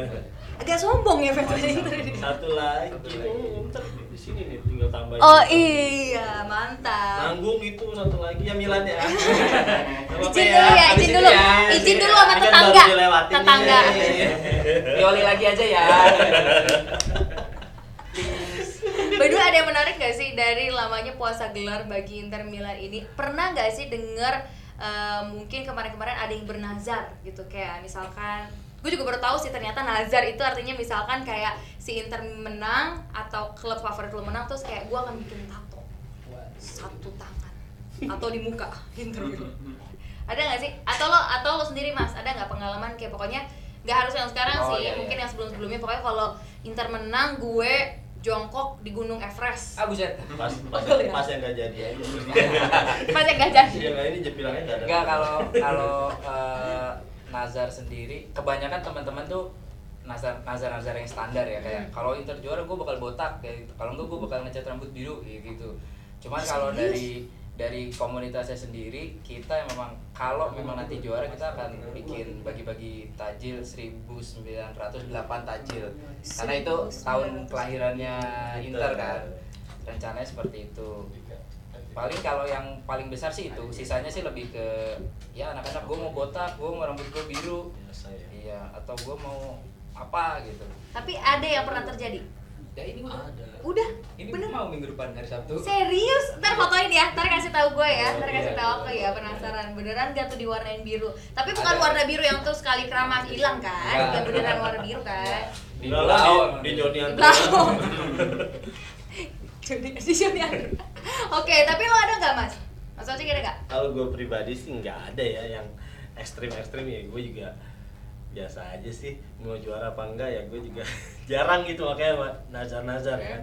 agak 0.60 0.74
sombong 0.74 1.20
ya 1.20 1.36
ini 1.36 2.16
satu 2.16 2.48
lagi 2.50 2.96
Satu 2.96 3.08
oh, 3.20 3.68
ntar 3.68 3.82
di 3.84 4.16
sini 4.16 4.48
nih 4.48 4.58
tinggal 4.62 4.88
tambahin 4.88 5.20
oh 5.20 5.42
iya 5.46 6.42
mantap 6.42 7.28
nanggung 7.28 7.60
itu 7.60 7.84
satu 7.92 8.16
lagi 8.18 8.40
ya 8.42 8.54
Milan 8.56 8.82
ya 8.82 8.98
Nggak 9.04 10.16
apa-apa 10.16 10.32
izin 10.32 10.48
dulu 10.48 10.70
ya 10.72 10.86
izin 10.96 11.10
dulu 11.12 11.28
ya. 11.28 11.46
izin 11.70 11.96
dulu 11.98 12.14
sama 12.16 12.34
tetangga 12.34 12.84
tetangga 13.28 13.78
Iya, 13.84 13.92
iya, 13.92 14.08
iya. 14.08 14.28
Pioli 14.96 15.22
lagi 15.22 15.44
aja 15.46 15.64
ya. 15.66 15.84
By 19.22 19.30
the 19.30 19.38
way, 19.38 19.46
ada 19.46 19.56
yang 19.62 19.68
menarik 19.70 19.94
gak 19.96 20.14
sih 20.18 20.34
dari 20.34 20.66
lamanya 20.68 21.14
puasa 21.14 21.54
gelar 21.54 21.86
bagi 21.86 22.18
Inter 22.18 22.42
Milan 22.42 22.74
ini? 22.74 23.06
Pernah 23.14 23.54
gak 23.54 23.70
sih 23.70 23.86
denger 23.86 24.34
eh, 24.76 25.22
mungkin 25.30 25.62
kemarin-kemarin 25.62 26.18
ada 26.18 26.32
yang 26.34 26.42
bernazar 26.42 27.14
gitu? 27.22 27.46
Kayak 27.46 27.86
misalkan 27.86 28.50
gue 28.82 28.90
juga 28.90 29.14
baru 29.14 29.22
tahu 29.22 29.38
sih 29.38 29.54
ternyata 29.54 29.86
nazar 29.86 30.26
itu 30.26 30.42
artinya 30.42 30.74
misalkan 30.74 31.22
kayak 31.22 31.54
si 31.78 32.02
Inter 32.02 32.18
menang 32.18 32.98
atau 33.14 33.54
klub 33.54 33.78
favorit 33.78 34.10
lo 34.10 34.26
menang 34.26 34.50
terus 34.50 34.66
kayak 34.66 34.90
gue 34.90 34.98
akan 34.98 35.14
bikin 35.22 35.46
tato. 35.46 35.78
Satu 36.58 37.14
tangan. 37.14 37.54
Atau 38.18 38.34
di 38.34 38.42
muka 38.42 38.66
Inter 38.98 39.22
gitu. 39.30 39.46
ada 40.26 40.40
nggak 40.42 40.60
sih? 40.66 40.70
Atau 40.82 41.06
lo 41.06 41.14
atau 41.14 41.62
lo 41.62 41.64
sendiri 41.64 41.94
mas? 41.94 42.10
Ada 42.18 42.34
nggak 42.34 42.50
pengalaman? 42.50 42.98
Kayak 42.98 43.14
pokoknya 43.14 43.46
nggak 43.86 43.98
harus 44.02 44.14
yang 44.18 44.26
sekarang 44.26 44.58
Oh, 44.62 44.68
sih 44.74 44.82
iya, 44.82 44.94
iya. 44.94 44.98
mungkin 44.98 45.14
yang 45.18 45.30
sebelum 45.30 45.48
sebelumnya 45.54 45.78
pokoknya 45.78 46.02
kalau 46.02 46.28
Inter 46.62 46.86
menang 46.90 47.38
gue 47.38 48.01
jongkok 48.22 48.80
di 48.80 48.90
Gunung 48.90 49.18
Everest 49.18 49.76
Ah 49.76 49.84
buset. 49.84 50.14
pas 50.32 50.48
pas, 50.48 50.80
ya? 50.80 51.10
pas 51.10 51.26
yang 51.26 51.40
gak 51.40 51.54
jadi 51.54 51.78
aja 51.88 52.02
pas 53.14 53.24
yang 53.24 53.36
gak 53.36 53.52
jadi 53.52 53.76
yang 53.82 54.06
ini 54.08 54.18
jepilangnya 54.20 54.62
gak 54.64 54.76
ada 54.76 54.84
Enggak 54.84 55.02
kalau 55.04 55.34
kalau 55.52 55.94
eh, 56.22 56.90
Nazar 57.28 57.66
sendiri 57.66 58.30
kebanyakan 58.30 58.80
teman-teman 58.80 59.24
tuh 59.24 59.50
nazar 60.02 60.34
nazar 60.42 60.70
nazar 60.70 60.94
yang 60.94 61.06
standar 61.06 61.44
ya 61.44 61.58
kayak 61.58 61.82
Hmm. 61.82 61.92
kalau 61.92 62.10
Inter 62.12 62.34
juara 62.36 62.58
gue 62.60 62.76
bakal 62.76 62.98
botak 62.98 63.38
kayak 63.38 63.62
gitu. 63.62 63.72
kalau 63.74 63.94
enggak 63.94 64.06
gue 64.06 64.18
bakal 64.20 64.38
ngecat 64.40 64.64
rambut 64.64 64.90
biru 64.90 65.14
kayak 65.20 65.40
gitu 65.46 65.68
cuman 66.20 66.40
kalau 66.40 66.68
dari 66.70 67.26
dari 67.62 67.94
komunitasnya 67.94 68.58
sendiri 68.58 69.22
kita 69.22 69.54
yang 69.54 69.70
memang 69.78 69.94
kalau 70.10 70.50
memang 70.50 70.74
nanti 70.74 70.98
juara 70.98 71.30
kita 71.30 71.54
akan 71.54 71.78
bikin 71.94 72.42
bagi-bagi 72.42 73.14
tajil 73.14 73.62
1908 73.62 74.74
tajil. 75.46 75.86
Karena 76.26 76.54
itu 76.58 76.76
tahun 77.06 77.46
kelahirannya 77.46 78.16
Inter 78.66 78.98
kan 78.98 79.22
rencananya 79.86 80.26
seperti 80.26 80.74
itu. 80.74 81.06
Paling 81.94 82.18
kalau 82.18 82.42
yang 82.50 82.66
paling 82.82 83.06
besar 83.14 83.30
sih 83.30 83.54
itu 83.54 83.62
sisanya 83.70 84.10
sih 84.10 84.26
lebih 84.26 84.50
ke 84.50 84.98
ya 85.30 85.54
anak-anak 85.54 85.86
gue 85.86 85.96
mau 86.02 86.10
botak 86.10 86.58
gue 86.58 86.66
mau 86.66 86.82
rambut 86.82 87.06
gue 87.14 87.24
biru 87.30 87.70
biasa 87.86 88.10
ya 88.10 88.26
iya 88.32 88.60
atau 88.74 88.98
gue 88.98 89.16
mau 89.22 89.62
apa 89.94 90.42
gitu. 90.42 90.66
Tapi 90.90 91.14
ada 91.14 91.46
yang 91.46 91.62
pernah 91.62 91.86
terjadi 91.86 92.41
Ya 92.72 92.88
ini 92.88 93.04
udah. 93.04 93.28
ada 93.28 93.44
Udah, 93.62 93.88
Ini 94.16 94.32
bener. 94.32 94.48
mau 94.48 94.66
minggu 94.66 94.96
depan 94.96 95.12
hari 95.12 95.28
Sabtu. 95.28 95.54
Serius? 95.60 96.40
Ntar 96.40 96.56
fotoin 96.56 96.88
ya, 96.88 97.12
ntar 97.12 97.28
kasih 97.28 97.52
tahu 97.52 97.76
gue 97.76 97.84
ya, 97.86 98.08
Oh, 98.10 98.18
ntar 98.18 98.32
kasih 98.32 98.52
iya, 98.52 98.58
tahu 98.58 98.70
iya. 98.72 98.80
aku 98.80 98.88
ya 98.90 99.08
penasaran 99.12 99.66
beneran 99.76 100.08
gak 100.16 100.26
tuh 100.32 100.38
diwarnain 100.40 100.80
biru? 100.80 101.12
Tapi 101.36 101.52
bukan 101.52 101.74
Ada. 101.76 101.82
warna 101.84 102.02
biru 102.08 102.24
yang 102.24 102.40
terus 102.40 102.58
sekali 102.64 102.88
keramas 102.88 103.28
hilang 103.28 103.60
kan? 103.60 103.76
Enggak. 104.08 104.16
Ya 104.16 104.20
beneran 104.24 104.56
warna 104.58 104.80
biru 104.80 105.00
kan? 105.04 105.42
Di 105.78 105.86
Pulau. 105.92 106.36
di, 106.64 106.70
Joni. 106.74 106.98
Blau. 107.12 107.62
Jadi 109.62 109.88
di 109.94 110.40
ada. 110.40 110.66
Oke, 111.38 111.56
tapi 111.68 111.82
lo 111.86 111.96
ada 111.96 112.14
nggak 112.18 112.34
mas? 112.34 112.54
Mas 112.96 113.08
Oci 113.08 113.28
ada 113.28 113.40
nggak? 113.44 113.56
Kalau 113.68 113.88
gue 113.92 114.06
pribadi 114.10 114.52
sih 114.56 114.72
nggak 114.74 115.12
ada 115.12 115.22
ya 115.22 115.60
yang 115.60 115.66
ekstrim-ekstrim 116.16 116.88
ya 116.88 117.00
gue 117.04 117.20
juga 117.20 117.52
biasa 118.32 118.60
aja 118.76 118.90
sih 118.90 119.20
mau 119.38 119.56
juara 119.60 119.92
apa 119.92 120.02
enggak 120.08 120.28
ya 120.32 120.42
gue 120.48 120.60
juga 120.64 120.82
jarang 121.30 121.68
gitu 121.68 121.84
makanya 121.84 122.14
Mak, 122.16 122.34
nazar-nazar 122.48 123.18
kan 123.20 123.42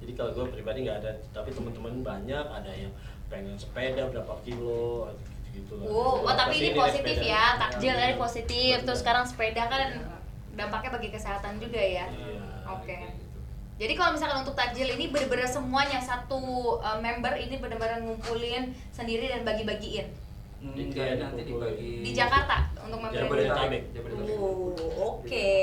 jadi 0.00 0.12
kalau 0.16 0.30
gue 0.32 0.44
pribadi 0.56 0.88
nggak 0.88 0.98
ada 1.04 1.12
tapi 1.30 1.52
teman-teman 1.52 2.00
banyak 2.00 2.44
ada 2.48 2.72
yang 2.72 2.92
pengen 3.28 3.54
sepeda 3.54 4.08
berapa 4.08 4.34
kilo 4.42 5.12
gitu 5.52 5.76
lah 5.78 5.84
Oh, 5.86 6.24
oh 6.24 6.34
tapi 6.34 6.56
ini 6.56 6.70
positif 6.72 7.20
sepeda. 7.20 7.26
ya, 7.26 7.44
takjil 7.58 7.90
Iya, 7.90 7.98
dari 7.98 8.14
positif. 8.14 8.74
Terus 8.86 9.02
sekarang 9.02 9.26
sepeda 9.26 9.66
kan 9.66 9.98
dampaknya 10.54 10.90
bagi 10.94 11.10
kesehatan 11.10 11.58
juga 11.58 11.78
ya. 11.82 12.06
Iya. 12.06 12.42
Oke. 12.70 12.98
Jadi 13.80 13.92
kalau 13.98 14.14
misalkan 14.14 14.46
untuk 14.46 14.54
takjil 14.54 14.94
ini 14.94 15.10
bener-bener 15.10 15.48
semuanya 15.48 15.98
satu 15.98 16.38
uh, 16.78 17.02
member 17.02 17.34
ini 17.34 17.58
bener-bener 17.58 17.98
ngumpulin 18.04 18.70
sendiri 18.94 19.26
dan 19.26 19.42
bagi-bagiin 19.42 20.06
Enggak, 20.60 21.06
Iya, 21.08 21.14
nanti 21.16 21.42
dibagi. 21.42 22.04
di 22.04 22.10
Jakarta 22.12 22.68
untuk 22.84 23.00
member 23.00 23.16
Jabodetabek. 23.16 23.82
Jabodetabek. 23.96 24.36
Oh, 24.36 24.76
oke. 25.16 25.56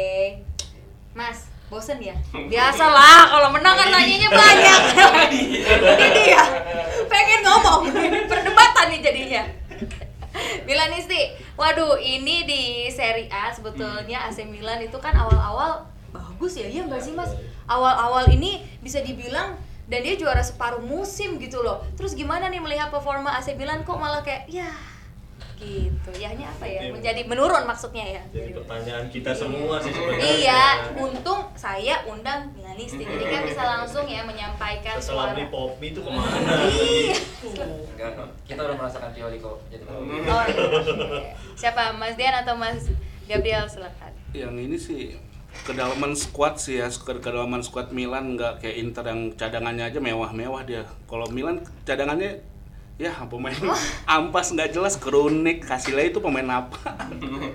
Mas, 1.14 1.40
bosen 1.70 2.02
ya? 2.02 2.18
Biasalah 2.52 3.30
kalau 3.30 3.50
menang 3.54 3.78
kan 3.78 3.90
nanyanya 3.94 4.30
banyak. 4.30 4.82
Ini 5.38 6.08
dia. 6.18 6.44
Pengen 7.06 7.42
ngomong. 7.46 7.82
Perdebatan 8.26 8.86
nih 8.90 9.00
jadinya. 9.00 9.44
Milanisti, 10.66 11.34
waduh 11.56 11.98
ini 11.98 12.46
di 12.46 12.62
Serie 12.92 13.26
A 13.32 13.50
sebetulnya 13.50 14.30
AC 14.30 14.46
Milan 14.46 14.78
itu 14.78 14.94
kan 15.00 15.16
awal-awal 15.16 15.82
bagus 16.14 16.60
ya, 16.60 16.68
iya 16.70 16.86
nggak 16.86 17.02
sih 17.02 17.18
mas? 17.18 17.34
Awal-awal 17.66 18.30
ini 18.30 18.62
bisa 18.78 19.02
dibilang 19.02 19.58
dan 19.88 20.00
dia 20.04 20.16
juara 20.20 20.44
separuh 20.44 20.84
musim 20.84 21.40
gitu 21.40 21.64
loh. 21.64 21.84
Terus 21.96 22.12
gimana 22.14 22.52
nih 22.52 22.60
melihat 22.60 22.92
performa 22.92 23.32
AC 23.40 23.56
Milan 23.56 23.88
kok 23.88 23.96
malah 23.96 24.20
kayak 24.20 24.48
ya 24.52 24.68
gitu. 25.58 26.12
Yahnya 26.14 26.46
apa 26.54 26.66
ya? 26.70 26.82
Iya. 26.86 26.92
Menjadi 26.94 27.22
menurun 27.26 27.66
maksudnya 27.66 28.06
ya. 28.06 28.22
jadi 28.30 28.54
pertanyaan 28.54 29.10
kita 29.10 29.34
semua 29.34 29.82
sih 29.82 29.90
sebenarnya 29.90 30.22
Iya, 30.22 30.64
untung 31.02 31.50
saya 31.58 32.06
undang 32.06 32.54
Milanisti. 32.54 33.02
Jadi 33.02 33.26
kan 33.26 33.42
bisa 33.42 33.64
langsung 33.66 34.06
ya 34.06 34.22
menyampaikan 34.22 35.02
setelah 35.02 35.34
beli 35.34 35.50
popi 35.50 35.98
itu 35.98 36.00
ke 36.06 36.10
mana 36.14 36.54
Iya. 36.70 37.18
Enggak, 37.98 38.30
kita 38.46 38.62
udah 38.62 38.76
merasakan 38.78 39.10
Pioli 39.18 39.42
kok. 39.42 39.58
Jadi 39.74 39.84
Oh 39.90 40.44
iya. 40.46 41.34
Siapa? 41.58 41.98
Mas 41.98 42.14
Dian 42.14 42.38
atau 42.38 42.54
Mas 42.54 42.86
Gabriel 43.26 43.66
silakan. 43.66 44.14
Yang 44.38 44.56
ini 44.62 44.78
sih 44.78 45.02
kedalaman 45.66 46.14
squad 46.14 46.60
sih 46.60 46.78
ya, 46.78 46.88
ke- 46.88 47.22
kedalaman 47.22 47.64
squad 47.64 47.90
Milan 47.90 48.36
nggak 48.36 48.62
kayak 48.62 48.76
Inter 48.78 49.06
yang 49.08 49.34
cadangannya 49.34 49.90
aja 49.90 50.00
mewah-mewah 50.00 50.62
dia. 50.64 50.84
Kalau 51.08 51.26
Milan 51.32 51.64
cadangannya 51.84 52.38
ya 52.98 53.14
pemain 53.30 53.54
ampas 54.10 54.58
nggak 54.58 54.74
jelas 54.74 54.98
kronik 54.98 55.62
Kasile 55.62 56.10
itu 56.10 56.18
pemain 56.18 56.66
apa 56.66 56.98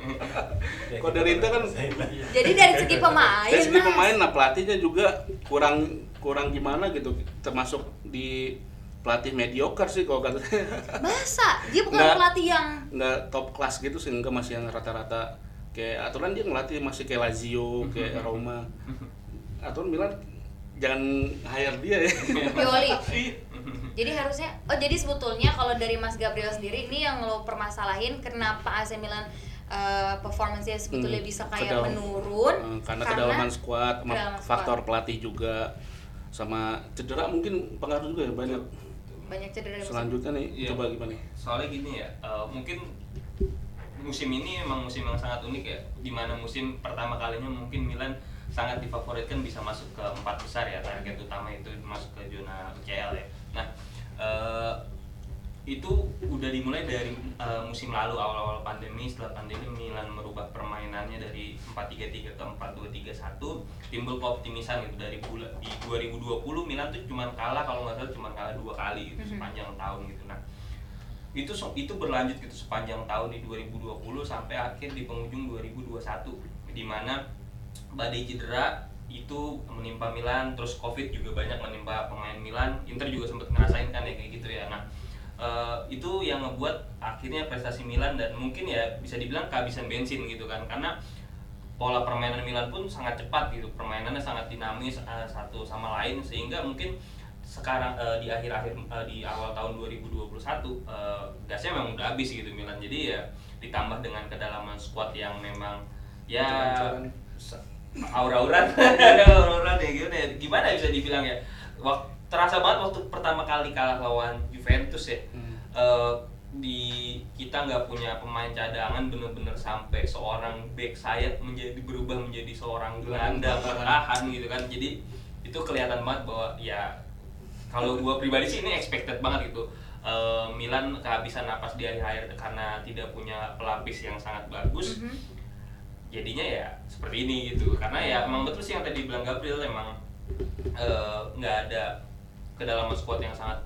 Kalau 1.02 1.10
dari 1.10 1.34
Inter 1.34 1.50
kan 1.50 1.66
ngerasain. 1.66 1.92
Jadi 2.30 2.50
dari 2.54 2.74
segi 2.78 2.96
pemain, 3.02 3.50
dari 3.50 3.62
segi 3.66 3.80
pemain 3.82 4.14
nah 4.14 4.30
pelatihnya 4.30 4.78
juga 4.78 5.10
kurang 5.42 5.82
kurang 6.22 6.54
gimana 6.54 6.94
gitu 6.94 7.10
termasuk 7.42 7.82
di 8.06 8.54
pelatih 9.02 9.34
mediocre 9.34 9.90
sih 9.90 10.06
kalau 10.06 10.22
kata 10.22 10.38
Masa? 11.02 11.58
Dia 11.74 11.82
bukan 11.82 11.98
Nggak. 11.98 12.14
pelatih 12.14 12.46
yang 12.46 12.66
nggak 12.94 13.18
top 13.34 13.50
kelas 13.50 13.82
gitu 13.82 13.98
sih 13.98 14.14
enggak 14.14 14.30
masih 14.30 14.62
yang 14.62 14.70
rata-rata 14.70 15.34
kayak 15.72 16.06
aturan 16.06 16.30
dia 16.30 16.42
ngelatih 16.42 16.78
masih 16.78 17.04
kayak 17.04 17.20
Lazio 17.24 17.88
kayak 17.88 18.20
Roma 18.22 18.64
aturan 19.58 19.88
Milan 19.88 20.12
jangan 20.74 21.00
hire 21.46 21.76
dia 21.78 21.96
ya 22.00 22.12
Pioli. 22.56 22.90
Jadi 23.92 24.10
harusnya 24.10 24.48
oh 24.64 24.74
jadi 24.74 24.92
sebetulnya 24.94 25.50
kalau 25.50 25.72
dari 25.74 25.94
Mas 25.94 26.16
Gabriel 26.16 26.50
sendiri 26.50 26.86
ini 26.86 27.02
yang 27.02 27.20
lo 27.20 27.40
permasalahin 27.42 28.18
kenapa 28.18 28.82
AC 28.82 28.96
Milan 28.96 29.28
eh, 29.66 30.14
performance-nya 30.18 30.74
sebetulnya 30.76 31.18
Hmm, 31.18 31.28
bisa 31.28 31.42
kayak 31.46 31.70
kedal- 31.70 31.84
menurun 31.86 32.56
Eh, 32.58 32.78
karena 32.82 33.04
kedalaman 33.06 33.48
squad 33.48 33.96
sama 33.98 34.12
kedalaman 34.12 34.34
squad. 34.34 34.48
faktor 34.48 34.78
pelatih 34.82 35.16
juga 35.22 35.54
sama 36.28 36.60
cedera 36.92 37.24
mungkin 37.26 37.54
pengaruh 37.76 38.08
juga 38.08 38.22
ya 38.22 38.32
banyak 38.34 38.62
banyak 39.26 39.50
cedera 39.50 39.76
selanjutnya 39.78 40.30
nih 40.34 40.46
Iya. 40.50 40.68
coba 40.68 40.82
gimana 40.88 41.10
nih 41.10 41.20
soalnya 41.32 41.68
gini 41.70 41.90
ya 41.94 42.08
eh, 42.18 42.44
mungkin 42.46 42.78
musim 44.02 44.28
ini 44.28 44.58
emang 44.58 44.84
musim 44.84 45.06
yang 45.06 45.16
sangat 45.16 45.40
unik 45.42 45.64
ya 45.64 45.78
di 45.98 46.10
mana 46.10 46.34
musim 46.34 46.76
pertama 46.78 47.16
kalinya 47.16 47.48
mungkin 47.48 47.86
Milan 47.86 48.12
sangat 48.52 48.78
difavoritkan 48.78 49.40
bisa 49.40 49.62
masuk 49.62 49.88
ke 49.96 50.02
empat 50.02 50.36
besar 50.38 50.68
ya 50.68 50.82
target 50.82 51.16
utama 51.16 51.48
itu 51.48 51.72
masuk 51.80 52.10
ke 52.12 52.28
zona 52.28 52.68
UCL 52.76 53.10
ya. 53.16 53.24
Nah 53.56 53.66
eh, 54.18 54.74
itu 55.62 55.88
udah 56.20 56.50
dimulai 56.50 56.82
dari 56.82 57.14
eh, 57.14 57.62
musim 57.64 57.94
lalu 57.94 58.18
awal-awal 58.18 58.60
pandemi. 58.60 59.06
Setelah 59.06 59.32
pandemi 59.32 59.64
Milan 59.70 60.10
merubah 60.10 60.50
permainannya 60.50 61.22
dari 61.22 61.54
4-3-3 61.72 62.34
ke 62.36 62.42
4-2-3-1 62.42 63.40
timbul 63.88 64.18
keoptimisan 64.18 64.84
gitu 64.84 64.96
dari 64.98 65.16
bulan 65.22 65.48
di 65.62 65.70
2020 65.86 66.42
Milan 66.68 66.90
tuh 66.90 67.00
cuma 67.06 67.30
kalah 67.32 67.62
kalau 67.62 67.86
nggak 67.86 68.02
salah 68.02 68.12
cuma 68.12 68.28
kalah 68.34 68.52
dua 68.52 68.74
kali 68.74 69.14
gitu 69.14 69.22
Mhm. 69.24 69.30
sepanjang 69.32 69.70
tahun 69.78 70.00
gitu. 70.10 70.22
Nah 70.28 70.38
itu 71.32 71.52
itu 71.72 71.92
berlanjut 71.96 72.36
gitu 72.44 72.52
sepanjang 72.52 73.08
tahun 73.08 73.32
di 73.32 73.40
2020 73.40 74.04
sampai 74.20 74.56
akhir 74.56 74.92
di 74.92 75.08
penghujung 75.08 75.48
2021 75.48 75.96
di 76.72 76.84
mana 76.84 77.24
badai 77.96 78.24
cedera 78.28 78.92
itu 79.12 79.60
menimpa 79.68 80.08
Milan 80.12 80.56
terus 80.56 80.80
covid 80.80 81.12
juga 81.12 81.36
banyak 81.36 81.60
menimpa 81.60 82.08
pemain 82.08 82.36
Milan. 82.40 82.80
Inter 82.88 83.12
juga 83.12 83.28
sempat 83.28 83.48
ngerasain 83.52 83.92
kan 83.92 84.08
ya 84.08 84.16
kayak 84.16 84.30
gitu 84.40 84.48
ya. 84.48 84.64
Nah 84.72 84.80
eh, 85.36 85.78
itu 85.92 86.24
yang 86.24 86.40
ngebuat 86.40 86.96
akhirnya 86.98 87.44
prestasi 87.46 87.84
Milan 87.84 88.16
dan 88.16 88.32
mungkin 88.32 88.64
ya 88.64 88.96
bisa 89.04 89.20
dibilang 89.20 89.52
kehabisan 89.52 89.86
bensin 89.86 90.24
gitu 90.24 90.48
kan. 90.48 90.64
Karena 90.64 90.96
pola 91.76 92.06
permainan 92.08 92.40
Milan 92.44 92.72
pun 92.72 92.88
sangat 92.88 93.20
cepat 93.20 93.52
gitu. 93.52 93.68
Permainannya 93.76 94.20
sangat 94.20 94.48
dinamis 94.48 94.96
eh, 95.04 95.28
satu 95.28 95.60
sama 95.60 96.00
lain. 96.00 96.24
Sehingga 96.24 96.64
mungkin 96.64 96.96
sekarang 97.52 97.92
eh, 98.00 98.16
di 98.24 98.32
akhir-akhir 98.32 98.72
eh, 98.72 99.04
di 99.04 99.16
awal 99.28 99.52
tahun 99.52 99.76
2021 99.76 100.32
eh, 100.88 101.24
gasnya 101.44 101.76
memang 101.76 101.92
udah 101.92 102.06
habis 102.16 102.32
gitu 102.32 102.48
Milan. 102.56 102.80
Jadi 102.80 103.12
ya 103.12 103.20
ditambah 103.60 104.00
dengan 104.00 104.24
kedalaman 104.32 104.80
squad 104.80 105.12
yang 105.12 105.36
memang 105.36 105.84
ya 106.24 106.72
aura-auran. 108.08 108.72
Aura-auran 108.72 109.76
ya 109.84 109.90
gimana 109.92 110.16
ya? 110.16 110.26
Gimana 110.40 110.64
bisa 110.72 110.88
dibilang 110.88 111.24
ya? 111.28 111.36
Waktu 111.76 112.08
terasa 112.32 112.64
banget 112.64 112.88
waktu 112.88 113.00
pertama 113.12 113.44
kali 113.44 113.76
kalah 113.76 114.00
lawan 114.00 114.40
Juventus 114.48 115.12
ya. 115.12 115.20
Hmm. 115.36 115.52
Eh, 115.76 116.14
di 116.52 116.80
kita 117.36 117.68
nggak 117.68 117.88
punya 117.88 118.16
pemain 118.20 118.48
cadangan 118.52 119.08
bener-bener 119.12 119.56
sampai 119.56 120.04
seorang 120.04 120.64
back 120.72 120.96
sayap 120.96 121.40
menjadi 121.44 121.80
berubah 121.84 122.16
menjadi 122.16 122.52
seorang 122.56 123.04
gelandang 123.04 123.60
bertahan 123.60 124.24
gitu 124.32 124.48
kan. 124.48 124.64
Jadi 124.72 125.04
itu 125.44 125.58
kelihatan 125.60 126.00
banget 126.00 126.22
bahwa 126.24 126.56
ya 126.56 127.01
kalau 127.72 127.96
gua 127.98 128.20
pribadi 128.20 128.44
sih 128.44 128.60
ini 128.60 128.76
expected 128.76 129.18
banget 129.18 129.48
gitu. 129.48 129.64
Eh, 130.02 130.46
Milan 130.58 130.98
kehabisan 130.98 131.46
napas 131.46 131.72
di 131.74 131.86
akhir-akhir 131.86 132.34
karena 132.36 132.82
tidak 132.82 133.14
punya 133.14 133.54
pelapis 133.56 134.02
yang 134.02 134.18
sangat 134.18 134.44
bagus 134.50 134.98
Mhm. 134.98 135.14
jadinya 136.12 136.44
ya 136.44 136.66
seperti 136.84 137.16
ini 137.24 137.36
gitu. 137.54 137.72
Karena 137.78 137.98
ya 137.98 138.16
emang 138.26 138.44
betul 138.44 138.60
sih 138.60 138.74
yang 138.74 138.84
tadi 138.84 139.06
bilang 139.06 139.24
Gabriel 139.24 139.62
emang 139.64 139.96
eh, 140.74 141.20
nggak 141.38 141.56
ada 141.68 142.02
kedalaman 142.58 142.92
squad 142.92 143.20
yang 143.20 143.32
sangat 143.32 143.58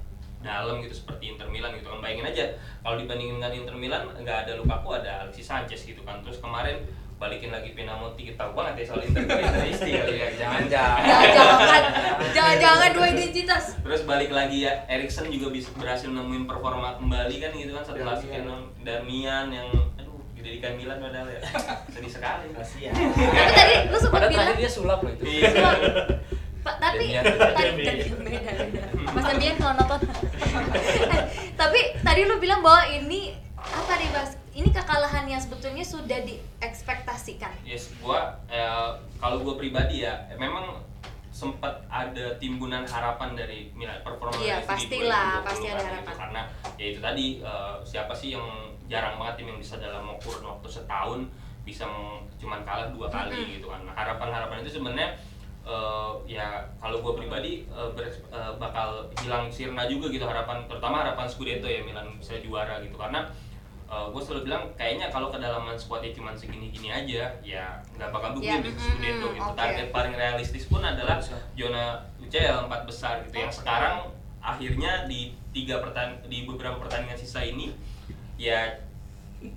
dalam 0.44 0.78
gitu 0.78 0.94
seperti 0.94 1.34
Inter 1.34 1.48
Milan 1.48 1.74
gitu 1.74 1.88
kan. 1.88 1.98
Bayangin 1.98 2.28
aja 2.30 2.44
kalau 2.84 3.00
dibandingin 3.00 3.40
dengan 3.40 3.52
Inter 3.56 3.76
Milan 3.76 4.02
nggak 4.12 4.46
ada 4.46 4.52
Lukaku 4.54 4.94
ada 4.94 5.26
Alexis 5.26 5.48
Sanchez 5.48 5.82
gitu 5.82 6.04
kan. 6.04 6.20
Terus 6.22 6.38
kemarin 6.38 6.84
balikin 7.16 7.48
lagi 7.48 7.72
Pinamonti 7.72 8.22
kita 8.26 8.52
banget 8.52 8.74
ya 8.76 8.84
soal 8.86 9.00
Inter 9.02 9.24
Interisti 9.24 9.90
kali 9.90 10.16
ya 10.16 10.28
Jangan-jangan. 10.36 11.00
Jangan-jangan, 11.00 11.82
jangan-jangan 12.30 12.90
dua 12.92 13.06
identitas. 13.08 13.64
terus 13.78 14.02
balik 14.02 14.30
lagi 14.30 14.58
ya 14.62 14.84
Erikson 14.86 15.28
juga 15.28 15.48
bisa 15.48 15.72
berhasil 15.72 16.06
nemuin 16.06 16.44
performa 16.44 16.96
kembali 16.96 17.36
kan 17.38 17.50
gitu 17.52 17.72
kan 17.72 17.82
setelah 17.82 18.14
Darmian. 18.14 18.20
sekian 18.20 18.46
Darmian 18.82 19.46
yang 19.50 19.68
aduh 19.96 20.12
dijadikan 20.34 20.72
Milan 20.74 20.98
padahal 20.98 21.26
ya 21.26 21.40
sedih 21.88 22.12
sekali 22.12 22.46
kasihan 22.52 22.92
Tapi 22.92 23.50
tadi 23.50 23.74
lu 23.86 23.96
sempat 23.96 24.20
bilang 24.22 24.44
terakhir 24.44 24.56
dia 24.58 24.70
sulap 24.70 24.98
loh 25.00 25.10
itu. 25.10 25.22
Iya. 25.24 25.48
Pak, 26.58 26.76
tapi 26.76 27.04
tadi 27.14 27.70
Demian. 27.70 27.94
beda, 28.18 28.52
beda. 28.58 28.82
Mas 29.08 29.24
Demian 29.24 29.54
kalau 29.56 29.74
nonton. 29.74 30.00
Eh, 31.06 31.22
tapi 31.54 31.78
tadi 31.98 32.20
lu 32.24 32.36
bilang 32.36 32.60
bahwa 32.60 32.82
ini 32.86 33.32
apa 33.56 33.92
nih 33.94 34.08
Mas? 34.10 34.30
Ini 34.52 34.65
kekalahan 34.76 35.24
yang 35.24 35.40
sebetulnya 35.40 35.80
sudah 35.80 36.20
diekspektasikan. 36.20 37.52
Yes, 37.62 37.96
gua 37.96 38.36
eh, 38.46 38.90
kalau 39.16 39.40
gua 39.40 39.56
pribadi 39.56 40.04
ya 40.04 40.12
memang 40.36 40.84
sempat 41.30 41.84
ada 41.86 42.32
timbunan 42.36 42.80
harapan 42.82 43.32
dari 43.32 43.68
Milan 43.72 44.00
performa 44.00 44.36
Iya, 44.36 44.64
pastilah, 44.64 45.44
2020 45.44 45.48
pasti 45.48 45.66
ada 45.66 45.74
kan, 45.74 45.84
harapan. 45.84 46.00
gitu. 46.02 46.12
karena 46.16 46.42
ya 46.74 46.86
itu 46.86 47.00
tadi 47.00 47.26
eh, 47.40 47.74
siapa 47.82 48.12
sih 48.12 48.28
yang 48.32 48.46
jarang 48.86 49.16
banget 49.16 49.34
tim 49.36 49.46
yang 49.50 49.58
bisa 49.58 49.76
dalam 49.76 50.08
kurun 50.16 50.44
waktu 50.46 50.68
setahun 50.70 51.20
bisa 51.60 51.84
cuman 52.36 52.62
kalah 52.62 52.88
dua 52.88 53.10
kali 53.10 53.34
Mm-mm. 53.34 53.54
gitu 53.54 53.66
kan 53.66 53.82
Nah, 53.82 53.92
harapan-harapan 53.92 54.62
itu 54.62 54.70
sebenarnya 54.72 55.12
eh, 55.62 56.10
ya 56.26 56.46
kalau 56.78 57.02
gue 57.02 57.12
pribadi 57.16 57.52
eh, 57.66 57.90
ber- 57.92 58.08
eh, 58.30 58.52
bakal 58.56 58.88
hilang 59.18 59.50
sirna 59.50 59.84
juga 59.84 60.08
gitu 60.08 60.24
harapan 60.24 60.64
terutama 60.64 61.02
harapan 61.02 61.26
Scudetto 61.26 61.66
ya 61.66 61.82
Milan 61.82 62.16
bisa 62.16 62.38
juara 62.38 62.80
gitu 62.80 62.96
karena 62.96 63.28
gue 63.86 64.18
selalu 64.18 64.50
bilang 64.50 64.62
kayaknya 64.74 65.06
kalau 65.14 65.30
kedalaman 65.30 65.78
squadnya 65.78 66.10
cuma 66.10 66.34
segini-gini 66.34 66.90
aja 66.90 67.30
ya 67.38 67.78
nggak 67.94 68.10
bakal 68.10 68.34
Ya, 68.42 68.58
bukti 68.58 68.66
di 68.66 68.70
mm, 68.74 68.82
Scudetto 68.82 69.26
mm, 69.30 69.34
gitu. 69.38 69.46
oke. 69.46 69.54
target 69.54 69.86
paling 69.94 70.14
realistis 70.18 70.64
pun 70.66 70.82
adalah 70.82 71.22
zona 71.54 71.84
UCL 72.18 72.66
empat 72.66 72.82
besar 72.82 73.22
gitu. 73.22 73.38
Yang 73.38 73.62
sekarang 73.62 74.10
akhirnya 74.42 75.06
di 75.06 75.38
tiga 75.54 75.78
pertan 75.78 76.18
di 76.26 76.42
beberapa 76.44 76.82
pertandingan 76.82 77.18
sisa 77.18 77.46
ini 77.46 77.70
ya 78.34 78.82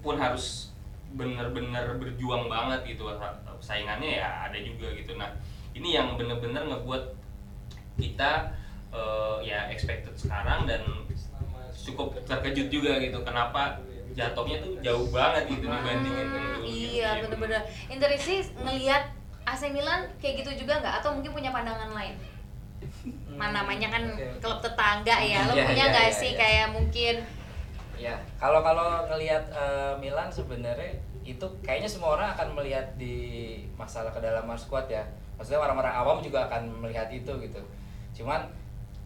pun 0.05 0.21
harus 0.21 0.69
benar-benar 1.17 1.97
berjuang 1.97 2.45
banget 2.45 2.85
gitu. 2.93 3.09
Saingannya 3.59 4.21
ya 4.21 4.45
ada 4.45 4.57
juga 4.61 4.93
gitu. 4.93 5.17
Nah 5.17 5.33
ini 5.73 5.97
yang 5.97 6.13
benar-benar 6.21 6.69
ngebuat 6.69 7.17
kita 7.97 8.53
eh, 8.93 9.37
ya 9.41 9.73
expected 9.73 10.13
sekarang 10.13 10.69
dan 10.69 10.85
cukup 11.73 12.13
terkejut 12.29 12.69
juga 12.69 13.01
gitu. 13.01 13.17
Kenapa 13.25 13.81
jatuhnya 14.13 14.57
tuh 14.59 14.73
jauh 14.79 15.07
banget 15.09 15.43
gitu 15.47 15.65
dibandingin 15.65 16.25
Hmm, 16.25 16.33
dulu 16.33 16.57
gitu. 16.65 16.69
iya 16.89 17.09
bener-bener 17.19 17.61
Inter 17.87 18.09
sih 18.15 18.39
ngelihat 18.55 19.03
AC 19.43 19.61
Milan 19.69 20.05
kayak 20.17 20.41
gitu 20.41 20.65
juga 20.65 20.77
nggak 20.77 21.01
atau 21.01 21.13
mungkin 21.13 21.31
punya 21.31 21.49
pandangan 21.49 21.89
lain 21.91 22.15
mana 23.33 23.63
namanya 23.63 23.87
kan 23.87 24.03
klub 24.37 24.59
tetangga 24.59 25.15
ya 25.15 25.47
lo 25.47 25.55
Iya, 25.55 25.65
punya 25.65 25.85
iya, 25.85 25.91
nggak 25.91 26.07
iya, 26.07 26.15
sih 26.15 26.31
iya. 26.33 26.39
kayak 26.39 26.67
mungkin 26.71 27.15
Ya, 27.99 28.15
kalau 28.39 28.63
kalau 28.63 29.03
ngelihat 29.11 29.43
eh, 29.51 29.91
Milan 29.99 30.31
sebenarnya 30.31 30.95
itu 31.19 31.43
kayaknya 31.59 31.83
semua 31.83 32.15
orang 32.15 32.31
akan 32.31 32.55
melihat 32.55 32.87
di 32.95 33.19
masalah 33.75 34.07
kedalaman 34.07 34.55
skuad 34.55 34.87
ya. 34.87 35.03
Maksudnya 35.35 35.59
orang-orang 35.59 35.91
awam 35.91 36.23
juga 36.23 36.47
akan 36.47 36.79
melihat 36.79 37.11
itu 37.11 37.27
gitu. 37.27 37.59
Cuman 38.15 38.47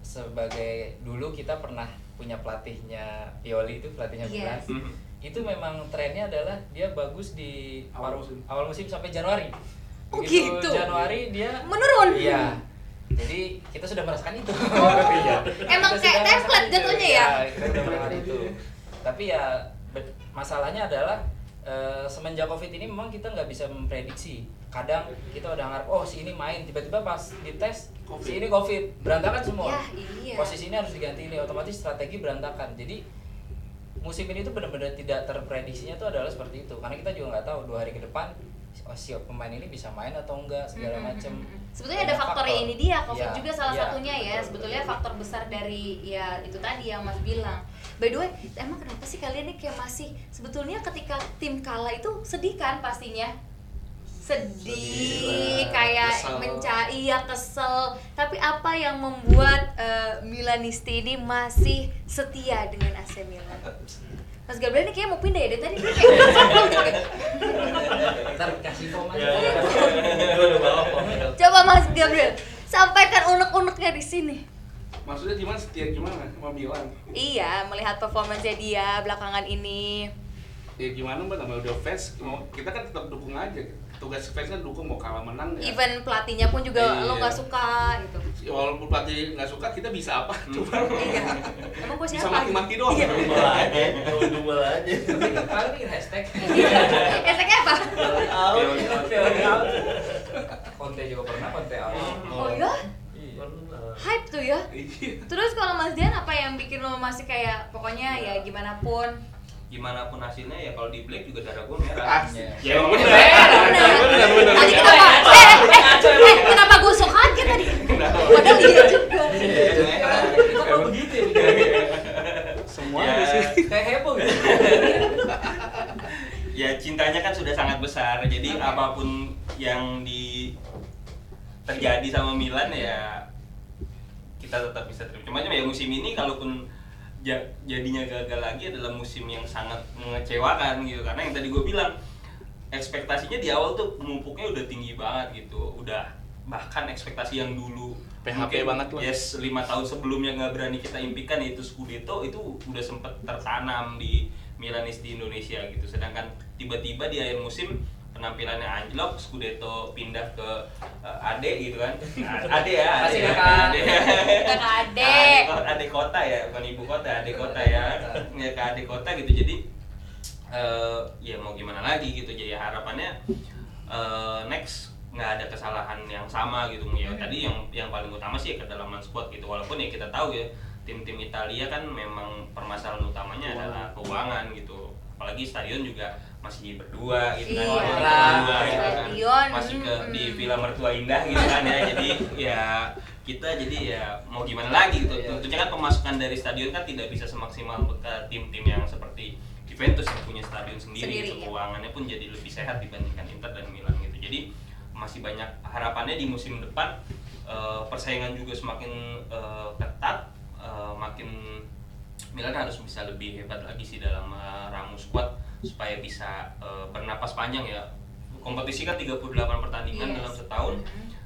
sebagai 0.06 0.94
dulu 1.02 1.34
kita 1.34 1.58
pernah 1.58 1.89
punya 2.24 2.40
pelatihnya 2.40 3.06
Pioli 3.44 3.84
itu 3.84 3.88
pelatihnya. 3.94 4.28
Yes. 4.32 4.64
Mhm. 4.72 4.92
Itu 5.20 5.40
memang 5.44 5.84
trennya 5.92 6.32
adalah 6.32 6.56
dia 6.72 6.92
bagus 6.96 7.36
di 7.36 7.84
Awal 7.92 8.16
musim. 8.20 8.40
awal 8.48 8.64
musim 8.68 8.88
sampai 8.88 9.12
Januari. 9.12 9.52
Oh, 10.08 10.24
Begitu 10.24 10.56
gitu? 10.56 10.68
Januari 10.72 11.36
dia 11.36 11.52
menurun 11.68 12.16
Iya. 12.16 12.56
Jadi 13.14 13.60
kita 13.70 13.86
sudah 13.86 14.04
merasakan 14.08 14.40
itu. 14.40 14.52
Oh, 14.56 14.90
Iya. 15.20 15.38
emang 15.68 15.92
Kita 15.96 16.02
kayak 16.02 16.24
template 16.24 16.68
jatuhnya 16.72 17.10
ya? 17.12 17.28
Iya, 17.28 17.48
kita 17.52 17.66
sudah 17.68 17.84
merasakan 17.84 18.14
itu. 18.18 18.36
Tapi 19.04 19.24
ya 19.28 19.44
masalahnya 20.32 20.82
adalah 20.88 21.20
eh, 21.63 22.06
semenjak 22.08 22.47
covid 22.47 22.71
ini 22.71 22.86
memang 22.88 23.10
kita 23.10 23.32
nggak 23.32 23.47
bisa 23.47 23.67
memprediksi. 23.67 24.47
Kadang 24.73 25.10
kita 25.32 25.54
udah 25.54 25.65
ngarep, 25.69 25.88
oh 25.88 26.04
si 26.04 26.26
ini 26.26 26.34
main, 26.34 26.65
tiba-tiba 26.65 27.06
pas 27.06 27.21
dites 27.45 27.93
Covid. 28.04 28.26
si 28.26 28.32
ini 28.41 28.47
covid, 28.49 28.84
berantakan 29.06 29.41
semua. 29.45 29.71
Ya, 29.71 29.82
iya. 30.21 30.36
Posisi 30.36 30.67
ini 30.67 30.76
harus 30.76 30.91
diganti 30.91 31.30
ini, 31.30 31.38
otomatis 31.38 31.78
strategi 31.78 32.17
berantakan. 32.17 32.73
Jadi 32.73 33.06
musim 34.02 34.26
ini 34.28 34.43
tuh 34.43 34.52
benar-benar 34.52 34.97
tidak 34.97 35.30
terprediksinya 35.30 35.95
tuh 35.95 36.10
adalah 36.10 36.28
seperti 36.28 36.65
itu. 36.65 36.76
Karena 36.82 36.95
kita 36.99 37.12
juga 37.15 37.38
nggak 37.38 37.45
tahu 37.47 37.60
dua 37.69 37.86
hari 37.86 37.93
ke 37.95 38.02
depan 38.02 38.34
oh, 38.82 38.94
si 38.94 39.14
pemain 39.20 39.50
ini 39.50 39.66
bisa 39.66 39.88
main 39.90 40.12
atau 40.12 40.40
enggak 40.40 40.66
segala 40.66 40.98
macam. 41.00 41.32
Sebetulnya 41.70 42.02
ada 42.02 42.08
Banyak 42.08 42.22
faktornya 42.22 42.54
faktor. 42.54 42.66
ini 42.66 42.74
dia, 42.76 42.98
Covid 43.04 43.24
Iya, 43.24 43.36
juga 43.36 43.52
salah 43.52 43.74
iya, 43.74 43.82
satunya 43.84 44.14
ya. 44.14 44.34
betul, 44.34 44.46
Sebetulnya 44.46 44.80
betul. 44.80 44.92
faktor 44.94 45.12
besar 45.16 45.42
dari 45.48 45.84
ya 46.04 46.26
itu 46.40 46.58
tadi 46.58 46.84
yang 46.86 47.02
Mas 47.02 47.20
bilang. 47.20 47.60
By 47.96 48.10
the 48.10 48.18
way, 48.18 48.30
emang 48.56 48.78
kenapa 48.78 49.04
sih 49.04 49.18
kalian 49.18 49.46
nih 49.46 49.58
kayak 49.58 49.76
masih 49.76 50.12
sebetulnya 50.28 50.82
ketika 50.82 51.16
tim 51.38 51.60
kalah 51.60 51.92
itu 51.92 52.10
sedih 52.22 52.54
kan 52.54 52.78
pastinya? 52.80 53.30
Sedih, 54.24 54.72
Sedih 54.72 55.68
lah, 55.68 55.72
kayak 55.76 56.12
kesel. 56.16 56.36
mencari 56.40 57.00
ya 57.04 57.20
kesel. 57.24 57.78
Tapi 58.14 58.40
apa 58.40 58.72
yang 58.72 58.96
membuat 58.98 59.76
eh, 59.76 60.24
Milanisti 60.24 61.04
ini 61.04 61.20
masih 61.20 61.92
setia 62.06 62.72
dengan 62.72 62.96
AC 62.96 63.20
Milan? 63.24 63.60
Mas 64.44 64.60
Gabriel 64.60 64.84
ini 64.84 64.92
kayak 64.92 65.08
mau 65.08 65.20
pindah 65.24 65.40
ya 65.40 65.48
dari 65.56 65.62
tadi 65.64 65.76
dia 65.80 65.92
kayak 65.96 66.96
Ntar 68.36 68.50
kasih 68.60 68.88
komen. 68.92 69.16
Ya, 69.16 69.32
ya. 69.40 69.52
Gua 70.36 70.46
udah 70.52 70.60
bawa 70.60 70.82
kok. 70.84 71.02
Coba 71.40 71.60
Mas 71.64 71.86
Gabriel, 71.96 72.36
sampaikan 72.68 73.24
unek-uneknya 73.40 73.92
di 73.96 74.04
sini. 74.04 74.38
Maksudnya 75.08 75.36
gimana 75.40 75.60
setia 75.60 75.92
gimana 75.96 76.16
sama 76.32 76.52
Milan? 76.52 76.92
Iya, 77.12 77.68
melihat 77.72 78.00
performanya 78.00 78.56
dia 78.56 79.00
belakangan 79.04 79.48
ini. 79.48 80.12
Ya 80.76 80.90
gimana 80.92 81.22
mbak, 81.24 81.38
namanya 81.38 81.70
udah 81.70 81.76
fans, 81.86 82.18
mau 82.20 82.44
kita 82.52 82.74
kan 82.74 82.84
tetap 82.84 83.08
dukung 83.08 83.38
aja. 83.38 83.62
Tugas 84.04 84.28
fans 84.30 84.50
kan 84.50 84.60
dukung 84.60 84.84
mau 84.84 85.00
kalah 85.00 85.24
menang 85.24 85.56
ya. 85.56 85.72
Even 85.72 86.04
pelatihnya 86.04 86.52
pun 86.52 86.60
juga 86.60 86.84
Iya. 86.84 87.08
lo 87.08 87.16
nggak 87.16 87.32
suka 87.32 87.68
gitu. 88.04 88.20
Ya, 88.44 88.52
Walaupun 88.52 88.92
pelatih 88.92 89.32
nggak 89.34 89.48
suka, 89.48 89.72
kita 89.72 89.88
bisa 89.89 90.28
apa? 90.28 90.36
Coba. 90.52 90.76
Iya. 90.92 91.24
Emang 91.80 91.96
gue 91.96 92.08
bisa 92.12 92.20
siapa? 92.20 92.44
maki-maki 92.44 92.76
doang. 92.76 93.00
Iya. 93.00 93.08
Dumel 93.08 93.39
aja, 93.48 93.84
dumel 94.04 94.28
dumel 94.28 94.60
aja. 94.60 94.94
Paling 95.48 95.72
bikin 95.74 95.88
hashtag. 95.88 96.24
Apa? 97.63 97.76
Out, 98.28 98.60
Feeling 99.08 99.39
out. 99.42 99.63
Conte 100.76 101.04
juga 101.08 101.24
pernah 101.24 101.48
Conte 101.50 101.76
out. 101.80 101.96
Oh 102.28 102.52
ya? 102.52 102.72
Pernah. 103.39 103.96
Hype 103.96 104.26
tuh 104.28 104.44
ya. 104.44 104.60
Iya. 104.68 105.24
Terus 105.24 105.52
kalau 105.56 105.80
Mas 105.80 105.96
Dian 105.96 106.12
apa 106.12 106.36
yang 106.36 106.60
bikin 106.60 106.84
lo 106.84 107.00
masih 107.00 107.24
kayak 107.24 107.72
pokoknya 107.72 108.20
ya 108.20 108.34
gimana 108.44 108.84
pun 108.84 109.08
gimana 109.74 110.06
pun 110.06 110.22
hasilnya 110.22 110.54
ya 110.54 110.72
kalau 110.78 110.94
di 110.94 111.02
black 111.02 111.26
juga 111.26 111.50
darah 111.50 111.66
gue 111.66 111.78
merah 111.82 112.30
ya 112.30 112.78
Emang 112.78 112.94
bener. 112.94 113.10
bener. 113.10 113.90
Bener, 114.06 114.30
bener, 114.38 114.54
Tadi 114.54 114.74
kenapa? 114.78 115.08
Eh, 115.34 115.56
eh, 115.66 116.18
eh, 116.30 116.38
kenapa 116.46 116.74
gue 116.78 116.94
sok 116.94 117.10
kaget 117.10 117.48
tadi? 117.50 117.66
Padahal 118.30 118.58
iya 118.62 118.84
juga. 118.86 119.24
Kok 120.54 120.80
begitu 120.86 121.14
ya? 121.18 121.26
Semua 122.70 123.00
Ya. 123.02 123.12
ada 123.18 123.26
sih. 123.26 123.66
Kayak 123.66 123.86
heboh 123.98 124.14
gitu. 124.16 124.34
ya 126.54 126.70
cintanya 126.78 127.20
kan 127.20 127.34
sudah 127.34 127.50
sangat 127.50 127.82
besar 127.82 128.22
jadi 128.30 128.62
apa 128.62 128.94
pun 128.94 129.34
yang 129.58 130.06
di 130.06 130.54
terjadi 131.66 132.06
sama 132.14 132.38
Milan 132.38 132.70
ya 132.70 133.26
kita 134.38 134.70
tetap 134.70 134.86
bisa 134.86 135.10
terima 135.10 135.42
cuma 135.42 135.50
ya 135.50 135.66
musim 135.66 135.90
ini 135.90 136.14
kalaupun 136.14 136.70
jadinya 137.64 138.04
gagal 138.04 138.40
lagi 138.44 138.64
adalah 138.70 138.92
musim 138.92 139.26
yang 139.32 139.48
sangat 139.48 139.80
mengecewakan 139.96 140.84
gitu. 140.84 141.02
Karena 141.02 141.22
yang 141.24 141.34
tadi 141.34 141.48
gue 141.48 141.64
bilang 141.64 141.96
ekspektasinya 142.70 143.40
di 143.40 143.50
awal 143.50 143.80
tuh 143.80 143.96
mumpuknya 144.04 144.52
udah 144.52 144.64
tinggi 144.68 145.00
banget 145.00 145.48
gitu. 145.48 145.80
Udah 145.80 146.12
bahkan 146.44 146.92
ekspektasi 146.92 147.40
yang 147.40 147.56
dulu 147.56 147.96
PHP 148.24 148.64
mungkin, 148.64 148.68
banget 148.68 148.88
lah. 148.92 149.02
yes 149.04 149.40
lima 149.40 149.64
tahun 149.64 149.84
sebelumnya 149.84 150.36
nggak 150.36 150.52
berani 150.56 150.80
kita 150.80 151.00
impikan 151.00 151.40
yaitu 151.40 151.64
Scudetto 151.64 152.24
itu 152.24 152.40
udah 152.68 152.84
sempet 152.84 153.12
tertanam 153.24 154.00
di 154.00 154.28
Milanis 154.60 155.00
di 155.00 155.16
Indonesia 155.16 155.60
gitu. 155.72 155.88
Sedangkan 155.88 156.28
tiba-tiba 156.60 157.08
di 157.08 157.20
akhir 157.20 157.40
musim 157.40 157.84
penampilannya 158.24 158.64
anjlok 158.64 159.20
Scudetto 159.20 159.92
pindah 159.92 160.24
ke 160.32 160.48
eh, 161.04 161.20
Ade 161.28 161.52
gitu 161.60 161.76
kan. 161.76 161.92
Ade 162.56 162.72
ya 162.80 163.04
Ade 163.04 163.20
ya. 163.20 163.32
kakak. 163.36 163.52
Ade. 163.68 163.80
Kakak 164.48 164.74
Ade. 164.80 165.12
Ade, 165.44 165.68
Ade 165.76 165.86
kota 165.92 166.20
ya 166.24 166.40
bukan 166.48 166.64
ibu 166.64 166.84
kota 166.88 167.10
Ade 167.20 167.32
kota 167.36 167.60
ya. 167.60 167.84
Ya 168.40 168.50
ke 168.56 168.62
Ade 168.64 168.82
kota 168.88 169.12
gitu 169.20 169.32
jadi 169.44 169.56
eh 170.56 171.02
ya 171.20 171.36
mau 171.36 171.52
gimana 171.52 171.84
lagi 171.84 172.16
gitu. 172.16 172.32
Jadi 172.32 172.56
harapannya 172.56 173.12
eh, 173.92 174.40
next 174.48 174.96
nggak 175.12 175.30
ada 175.38 175.46
kesalahan 175.52 176.00
yang 176.08 176.24
sama 176.24 176.72
gitu. 176.72 176.88
Ya 176.96 177.12
tadi 177.20 177.44
yang 177.44 177.68
yang 177.76 177.92
paling 177.92 178.08
utama 178.08 178.40
sih 178.40 178.56
ya 178.56 178.64
kedalaman 178.64 179.04
squad 179.04 179.36
gitu. 179.36 179.52
Walaupun 179.52 179.84
ya 179.84 179.92
kita 179.92 180.08
tahu 180.16 180.32
ya 180.32 180.48
tim-tim 180.88 181.20
Italia 181.20 181.68
kan 181.68 181.84
memang 181.92 182.48
permasalahan 182.56 183.04
utamanya 183.04 183.56
adalah 183.56 183.84
keuangan 183.96 184.52
gitu 184.56 184.83
apalagi 185.24 185.48
stadion 185.48 185.88
juga 185.88 186.20
masih 186.44 186.76
berdua 186.76 187.40
gitu 187.40 187.56
kan 187.56 187.64
Iya, 187.64 187.72
Berdua, 187.80 188.60
gitu 188.68 188.76
kan. 188.84 188.92
stadion, 189.00 189.48
masih 189.56 189.76
ke 189.80 189.94
mm, 189.96 190.12
di 190.12 190.24
mm. 190.28 190.34
Villa 190.36 190.58
Mertua 190.60 190.90
Indah 190.92 191.22
gitu 191.24 191.46
kan 191.48 191.64
ya 191.64 191.78
jadi 191.96 192.10
ya 192.36 192.62
kita 193.24 193.48
jadi 193.56 193.78
ya 193.96 194.04
mau 194.28 194.44
gimana 194.44 194.68
lagi 194.68 195.08
gitu 195.08 195.16
Iya. 195.16 195.32
tentunya 195.32 195.58
kan 195.64 195.70
pemasukan 195.72 196.16
dari 196.20 196.36
stadion 196.36 196.76
kan 196.76 196.84
tidak 196.84 197.08
bisa 197.08 197.24
semaksimal 197.24 197.80
ke 198.04 198.14
tim-tim 198.28 198.68
yang 198.68 198.84
seperti 198.84 199.40
Juventus 199.64 200.04
yang 200.06 200.22
punya 200.28 200.44
stadion 200.44 200.76
sendiri, 200.76 201.08
Sendiri, 201.08 201.28
gitu. 201.32 201.40
ya. 201.40 201.48
keuangannya 201.48 201.90
pun 201.96 202.04
jadi 202.04 202.26
lebih 202.28 202.52
sehat 202.52 202.84
dibandingkan 202.84 203.24
Inter 203.32 203.52
dan 203.56 203.66
Milan 203.72 203.96
gitu 204.04 204.20
jadi 204.20 204.52
masih 204.92 205.24
banyak 205.24 205.48
harapannya 205.64 206.20
di 206.20 206.28
musim 206.28 206.60
depan 206.60 207.00
eh, 207.48 207.82
persaingan 207.88 208.36
juga 208.36 208.52
semakin 208.52 208.92
eh, 209.32 209.70
ketat 209.80 210.28
eh, 210.60 210.94
makin 211.00 211.32
Milan 212.34 212.52
harus 212.52 212.76
bisa 212.78 213.06
lebih 213.06 213.39
hebat 213.39 213.62
lagi 213.62 213.82
sih 213.82 213.98
dalam 213.98 214.30
eh, 214.30 214.65
ramu 214.67 214.98
squad 214.98 215.38
supaya 215.62 215.98
bisa 215.98 216.28
eh, 216.60 216.86
bernapas 216.89 217.32
panjang 217.32 217.63
ya. 217.63 217.82
Kompetisi 218.43 218.84
kan 218.84 219.00
38 219.00 219.24
pertandingan 219.63 220.10
Yes. 220.10 220.17
dalam 220.19 220.34
setahun 220.36 220.74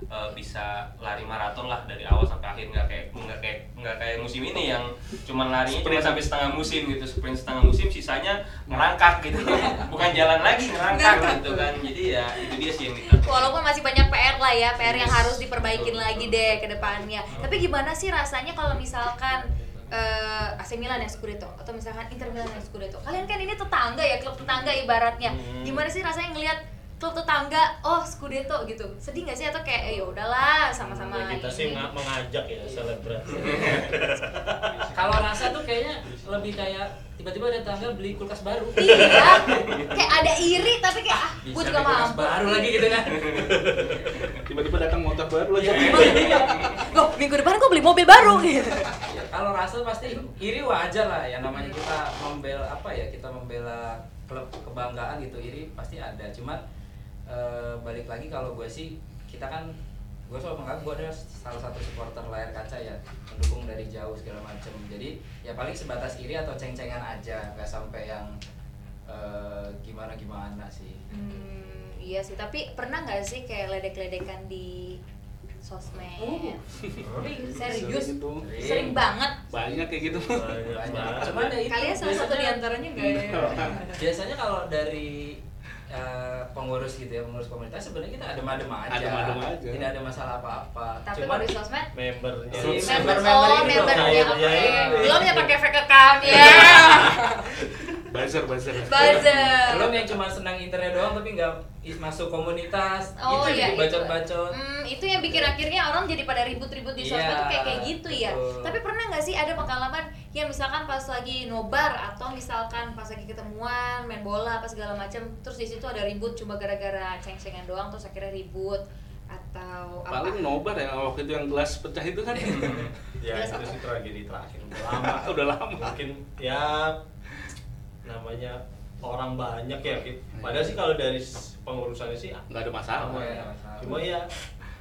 eh, 0.06 0.30
bisa 0.36 0.62
lari 0.98 1.24
maraton 1.24 1.66
lah 1.66 1.82
dari 1.84 2.04
awal 2.04 2.22
sampai 2.24 2.46
akhir. 2.48 2.66
Nggak 2.70 2.86
kayak 2.86 3.06
nggak 3.10 3.40
kayak 3.40 3.58
nggak 3.74 3.96
kayak 3.98 4.16
musim 4.20 4.44
ini 4.44 4.70
yang 4.70 4.84
cuman 5.26 5.50
larinya 5.50 5.82
cuma 5.82 5.98
sampai 5.98 6.22
setengah 6.22 6.50
musim 6.54 6.86
gitu. 6.86 7.02
Sprint 7.04 7.40
setengah 7.40 7.64
musim 7.64 7.88
sisanya 7.88 8.34
ngerangkak 8.68 9.26
gitu. 9.26 9.42
Bukan 9.92 10.10
jalan 10.14 10.44
lagi 10.44 10.70
ngerangkak 10.70 11.16
gitu 11.40 11.52
kan. 11.56 11.74
Jadi 11.82 12.04
ya 12.14 12.26
itu 12.38 12.54
dia 12.60 12.72
sih 12.72 12.84
yang 12.86 12.96
kita 12.96 13.12
Walaupun 13.34 13.62
masih 13.64 13.82
banyak 13.82 14.06
PR 14.08 14.36
lah 14.38 14.54
ya, 14.54 14.70
PR 14.76 14.94
yang 14.94 15.10
Yes. 15.10 15.18
harus 15.18 15.36
diperbaikin 15.40 15.96
Betul, 15.96 16.04
lagi 16.04 16.26
betul. 16.28 16.36
deh 16.38 16.54
ke 16.62 16.68
depannya. 16.70 17.22
Tapi 17.42 17.56
gimana 17.58 17.92
sih 17.92 18.12
rasanya 18.12 18.54
kalau 18.54 18.78
misalkan 18.78 19.50
eh, 19.90 20.50
AC 20.58 20.76
Milan 20.76 21.00
yang 21.00 21.08
Scudetto 21.08 21.48
atau 21.54 21.72
misalkan 21.72 22.08
Inter 22.10 22.28
Milan 22.28 22.48
yang 22.48 22.62
Scudetto? 22.62 23.00
Kalian 23.00 23.24
kan 23.24 23.38
ini 23.38 23.54
tetangga 23.54 24.02
ya, 24.02 24.18
klub 24.18 24.36
tetangga 24.36 24.72
ibaratnya. 24.74 25.32
Hmm. 25.32 25.64
Gimana 25.64 25.88
sih 25.88 26.00
rasanya 26.00 26.32
ngelihat 26.32 26.60
klub 26.98 27.14
tetangga 27.14 27.62
oh 27.82 28.02
Scudetto 28.02 28.66
gitu? 28.66 28.84
Sedih 28.98 29.24
nggak 29.24 29.36
sih 29.36 29.46
atau 29.46 29.62
kayak 29.62 29.82
eh, 29.86 29.96
ya 29.96 30.04
udahlah 30.04 30.70
sama-sama 30.70 31.16
Ya, 31.22 31.38
kita 31.38 31.48
sih 31.48 31.64
ini? 31.68 31.74
nga- 31.74 31.92
mengajak 31.92 32.46
ya 32.46 32.62
selebrasi 32.66 33.36
Kalau 34.98 35.14
rasa 35.16 35.52
tuh 35.52 35.62
kayaknya 35.62 35.94
lebih 36.28 36.54
kayak 36.54 36.86
tiba-tiba 37.14 37.46
ada 37.48 37.62
tangga 37.64 37.94
beli 37.94 38.14
kulkas 38.14 38.42
baru. 38.42 38.66
Iya, 38.74 38.98
kayak 39.90 40.12
ada 40.16 40.32
iri 40.38 40.74
tapi 40.78 41.02
kayak 41.02 41.18
ah, 41.20 41.32
gue 41.44 41.64
juga 41.64 41.82
mampu. 41.82 42.18
baru 42.20 42.48
lagi 42.52 42.70
gitu 42.72 42.88
kan. 42.88 43.04
tiba-tiba 44.44 44.78
datang 44.80 45.02
motor 45.02 45.26
baru 45.28 45.52
lagi 45.52 45.68
Iya. 45.70 46.40
Loh, 46.92 47.14
minggu 47.16 47.36
depan 47.36 47.58
gue 47.58 47.70
beli 47.70 47.84
mobil 47.84 48.06
baru 48.06 48.34
gitu. 48.40 48.70
Kalau 49.28 49.52
rasa 49.52 49.84
pasti 49.84 50.16
iri 50.40 50.62
wajar 50.64 51.06
lah 51.08 51.24
ya 51.28 51.44
namanya 51.44 51.70
kita 51.70 51.98
membela 52.24 52.66
apa 52.68 52.90
ya 52.92 53.06
kita 53.12 53.28
membela 53.28 54.02
klub 54.28 54.48
kebanggaan 54.52 55.24
gitu 55.24 55.38
iri 55.40 55.72
pasti 55.76 56.00
ada. 56.00 56.28
Cuman 56.32 56.60
eh, 57.28 57.76
balik 57.84 58.08
lagi 58.08 58.28
kalau 58.32 58.56
gue 58.56 58.68
sih 58.68 59.00
kita 59.28 59.48
kan 59.48 59.72
gue 60.28 60.36
selalu 60.36 60.60
menganggap 60.60 60.84
gue 60.84 60.94
adalah 61.00 61.16
salah 61.16 61.62
satu 61.64 61.80
supporter 61.80 62.24
layar 62.28 62.52
kaca 62.52 62.76
ya 62.76 62.96
mendukung 63.32 63.64
dari 63.64 63.88
jauh 63.88 64.16
segala 64.16 64.44
macam. 64.44 64.76
Jadi 64.92 65.24
ya 65.44 65.56
paling 65.56 65.76
sebatas 65.76 66.20
iri 66.20 66.36
atau 66.36 66.56
ceng-cengan 66.56 67.00
aja 67.00 67.56
nggak 67.56 67.68
sampai 67.68 68.12
yang 68.12 68.28
eh, 69.08 69.68
gimana 69.84 70.16
gimana 70.20 70.68
sih. 70.68 71.00
Hmm, 71.16 71.96
iya 72.04 72.20
sih, 72.20 72.36
tapi 72.36 72.76
pernah 72.76 73.08
nggak 73.08 73.24
sih 73.24 73.48
kayak 73.48 73.72
ledek-ledekan 73.72 74.52
di 74.52 75.00
sosmed? 75.68 76.08
Uh, 76.18 76.56
Serius? 77.52 77.52
Sering 77.52 77.92
gitu. 77.92 78.32
Sering 78.58 78.90
banget. 78.94 79.32
banyak 79.48 79.86
kayak 79.86 80.04
gitu 80.06 80.20
banyak 80.24 80.72
Banyak. 80.72 80.94
banget 80.96 81.24
Cuman 81.28 81.46
ya 81.46 81.60
itu 81.60 81.70
Kalian 81.70 81.92
salah 81.94 82.16
satu 82.16 82.24
biasanya- 82.26 82.40
di 82.40 82.46
antaranya 82.50 82.90
nggak 82.90 83.06
ya? 83.06 83.22
biasanya 84.02 84.36
kalau 84.36 84.60
dari 84.68 85.10
eh, 85.88 86.42
pengurus 86.52 86.94
gitu 86.98 87.08
ya 87.10 87.22
pengurus 87.22 87.48
komunitas 87.48 87.80
sebenarnya 87.82 88.12
kita 88.14 88.26
adem-adem 88.30 88.68
aja 88.70 88.92
Adem-adem 88.94 89.38
aja. 89.42 89.68
tidak 89.70 89.88
ada 89.90 90.02
masalah 90.02 90.34
apa-apa 90.38 90.88
Tapi 91.02 91.20
kalau 91.22 91.40
di 91.42 91.48
sosmed 91.50 91.88
membernya 91.94 92.52
Si 92.54 92.68
member, 92.86 93.16
member-member 93.16 93.32
oh 93.34 93.48
ini 93.58 93.68
member 93.70 93.96
dong, 93.96 94.08
ya, 94.08 94.24
cair, 94.24 94.26
oke. 94.26 94.40
ya. 94.42 94.84
Belum 94.98 95.22
ya 95.22 95.34
pakai 95.34 95.58
fake 95.58 95.80
account 95.82 96.20
ya. 96.24 96.44
buzzer 98.08 98.44
buzzer 98.44 98.74
Buzzer. 98.84 99.68
belum 99.74 99.92
yang 99.94 100.06
cuma 100.06 100.26
senang 100.28 100.56
internet 100.58 100.92
doang 100.92 101.14
tapi 101.14 101.30
nggak 101.34 101.52
is- 101.54 101.77
masuk 101.96 102.28
komunitas 102.28 103.16
Oh 103.16 103.46
gitu 103.46 103.56
iya 103.56 103.72
jadi 103.72 103.80
bacot-bacot 103.80 104.52
Hmm, 104.52 104.84
itu 104.84 105.04
yang 105.04 105.22
bikin 105.22 105.40
akhirnya 105.40 105.82
orang 105.88 106.04
jadi 106.04 106.24
pada 106.24 106.44
ribut-ribut 106.44 106.92
di 106.92 107.04
sosmed 107.04 107.24
Iya, 107.24 107.34
tuh 107.34 107.48
kayak 107.48 107.64
kayak 107.64 107.80
gitu 107.84 108.10
ya. 108.10 108.32
betul. 108.32 108.60
Tapi 108.62 108.78
pernah 108.82 109.04
nggak 109.08 109.24
sih 109.24 109.34
ada 109.34 109.54
pengalaman 109.54 110.04
yang 110.32 110.48
misalkan 110.48 110.84
pas 110.84 111.04
lagi 111.04 111.38
nobar 111.46 111.92
atau 112.12 112.28
misalkan 112.30 112.92
pas 112.92 113.08
lagi 113.08 113.26
ketemuan 113.26 114.04
main 114.04 114.22
bola 114.22 114.60
apa 114.60 114.66
segala 114.66 114.94
macam 114.94 115.24
terus 115.40 115.56
di 115.56 115.66
situ 115.66 115.82
ada 115.82 116.04
ribut 116.04 116.34
cuma 116.34 116.56
gara-gara 116.56 117.16
ceng-cengan 117.18 117.64
doang 117.64 117.88
terus 117.88 118.06
akhirnya 118.06 118.30
ribut 118.32 118.84
atau 119.26 120.02
apa? 120.02 120.24
paling 120.24 120.40
nobar 120.40 120.74
ya 120.74 120.94
waktu 120.94 121.24
itu 121.24 121.32
yang 121.34 121.48
gelas 121.48 121.78
pecah 121.78 122.00
itu 122.02 122.22
kan 122.22 122.36
ya 123.26 123.34
Jelas 123.36 123.50
itu 123.50 123.58
apa? 123.58 123.66
sih 123.66 123.80
tragedi 123.80 124.22
terakhir 124.24 124.60
udah 124.64 124.82
lama 124.88 125.14
udah 125.28 125.46
lama 125.48 125.66
mungkin 125.74 126.10
ya 126.38 126.64
namanya 128.04 128.54
orang 129.00 129.34
banyak 129.34 129.80
ya 129.80 129.96
Ki. 130.00 130.18
padahal 130.38 130.62
sih 130.62 130.74
kalau 130.74 130.94
dari 130.94 131.22
pengurusannya 131.62 132.14
sih 132.14 132.30
nggak 132.48 132.62
ada 132.62 132.72
masalah 132.72 133.06
ada 133.08 133.46
masalah. 133.46 133.78
cuma 133.78 133.98
ya 133.98 134.20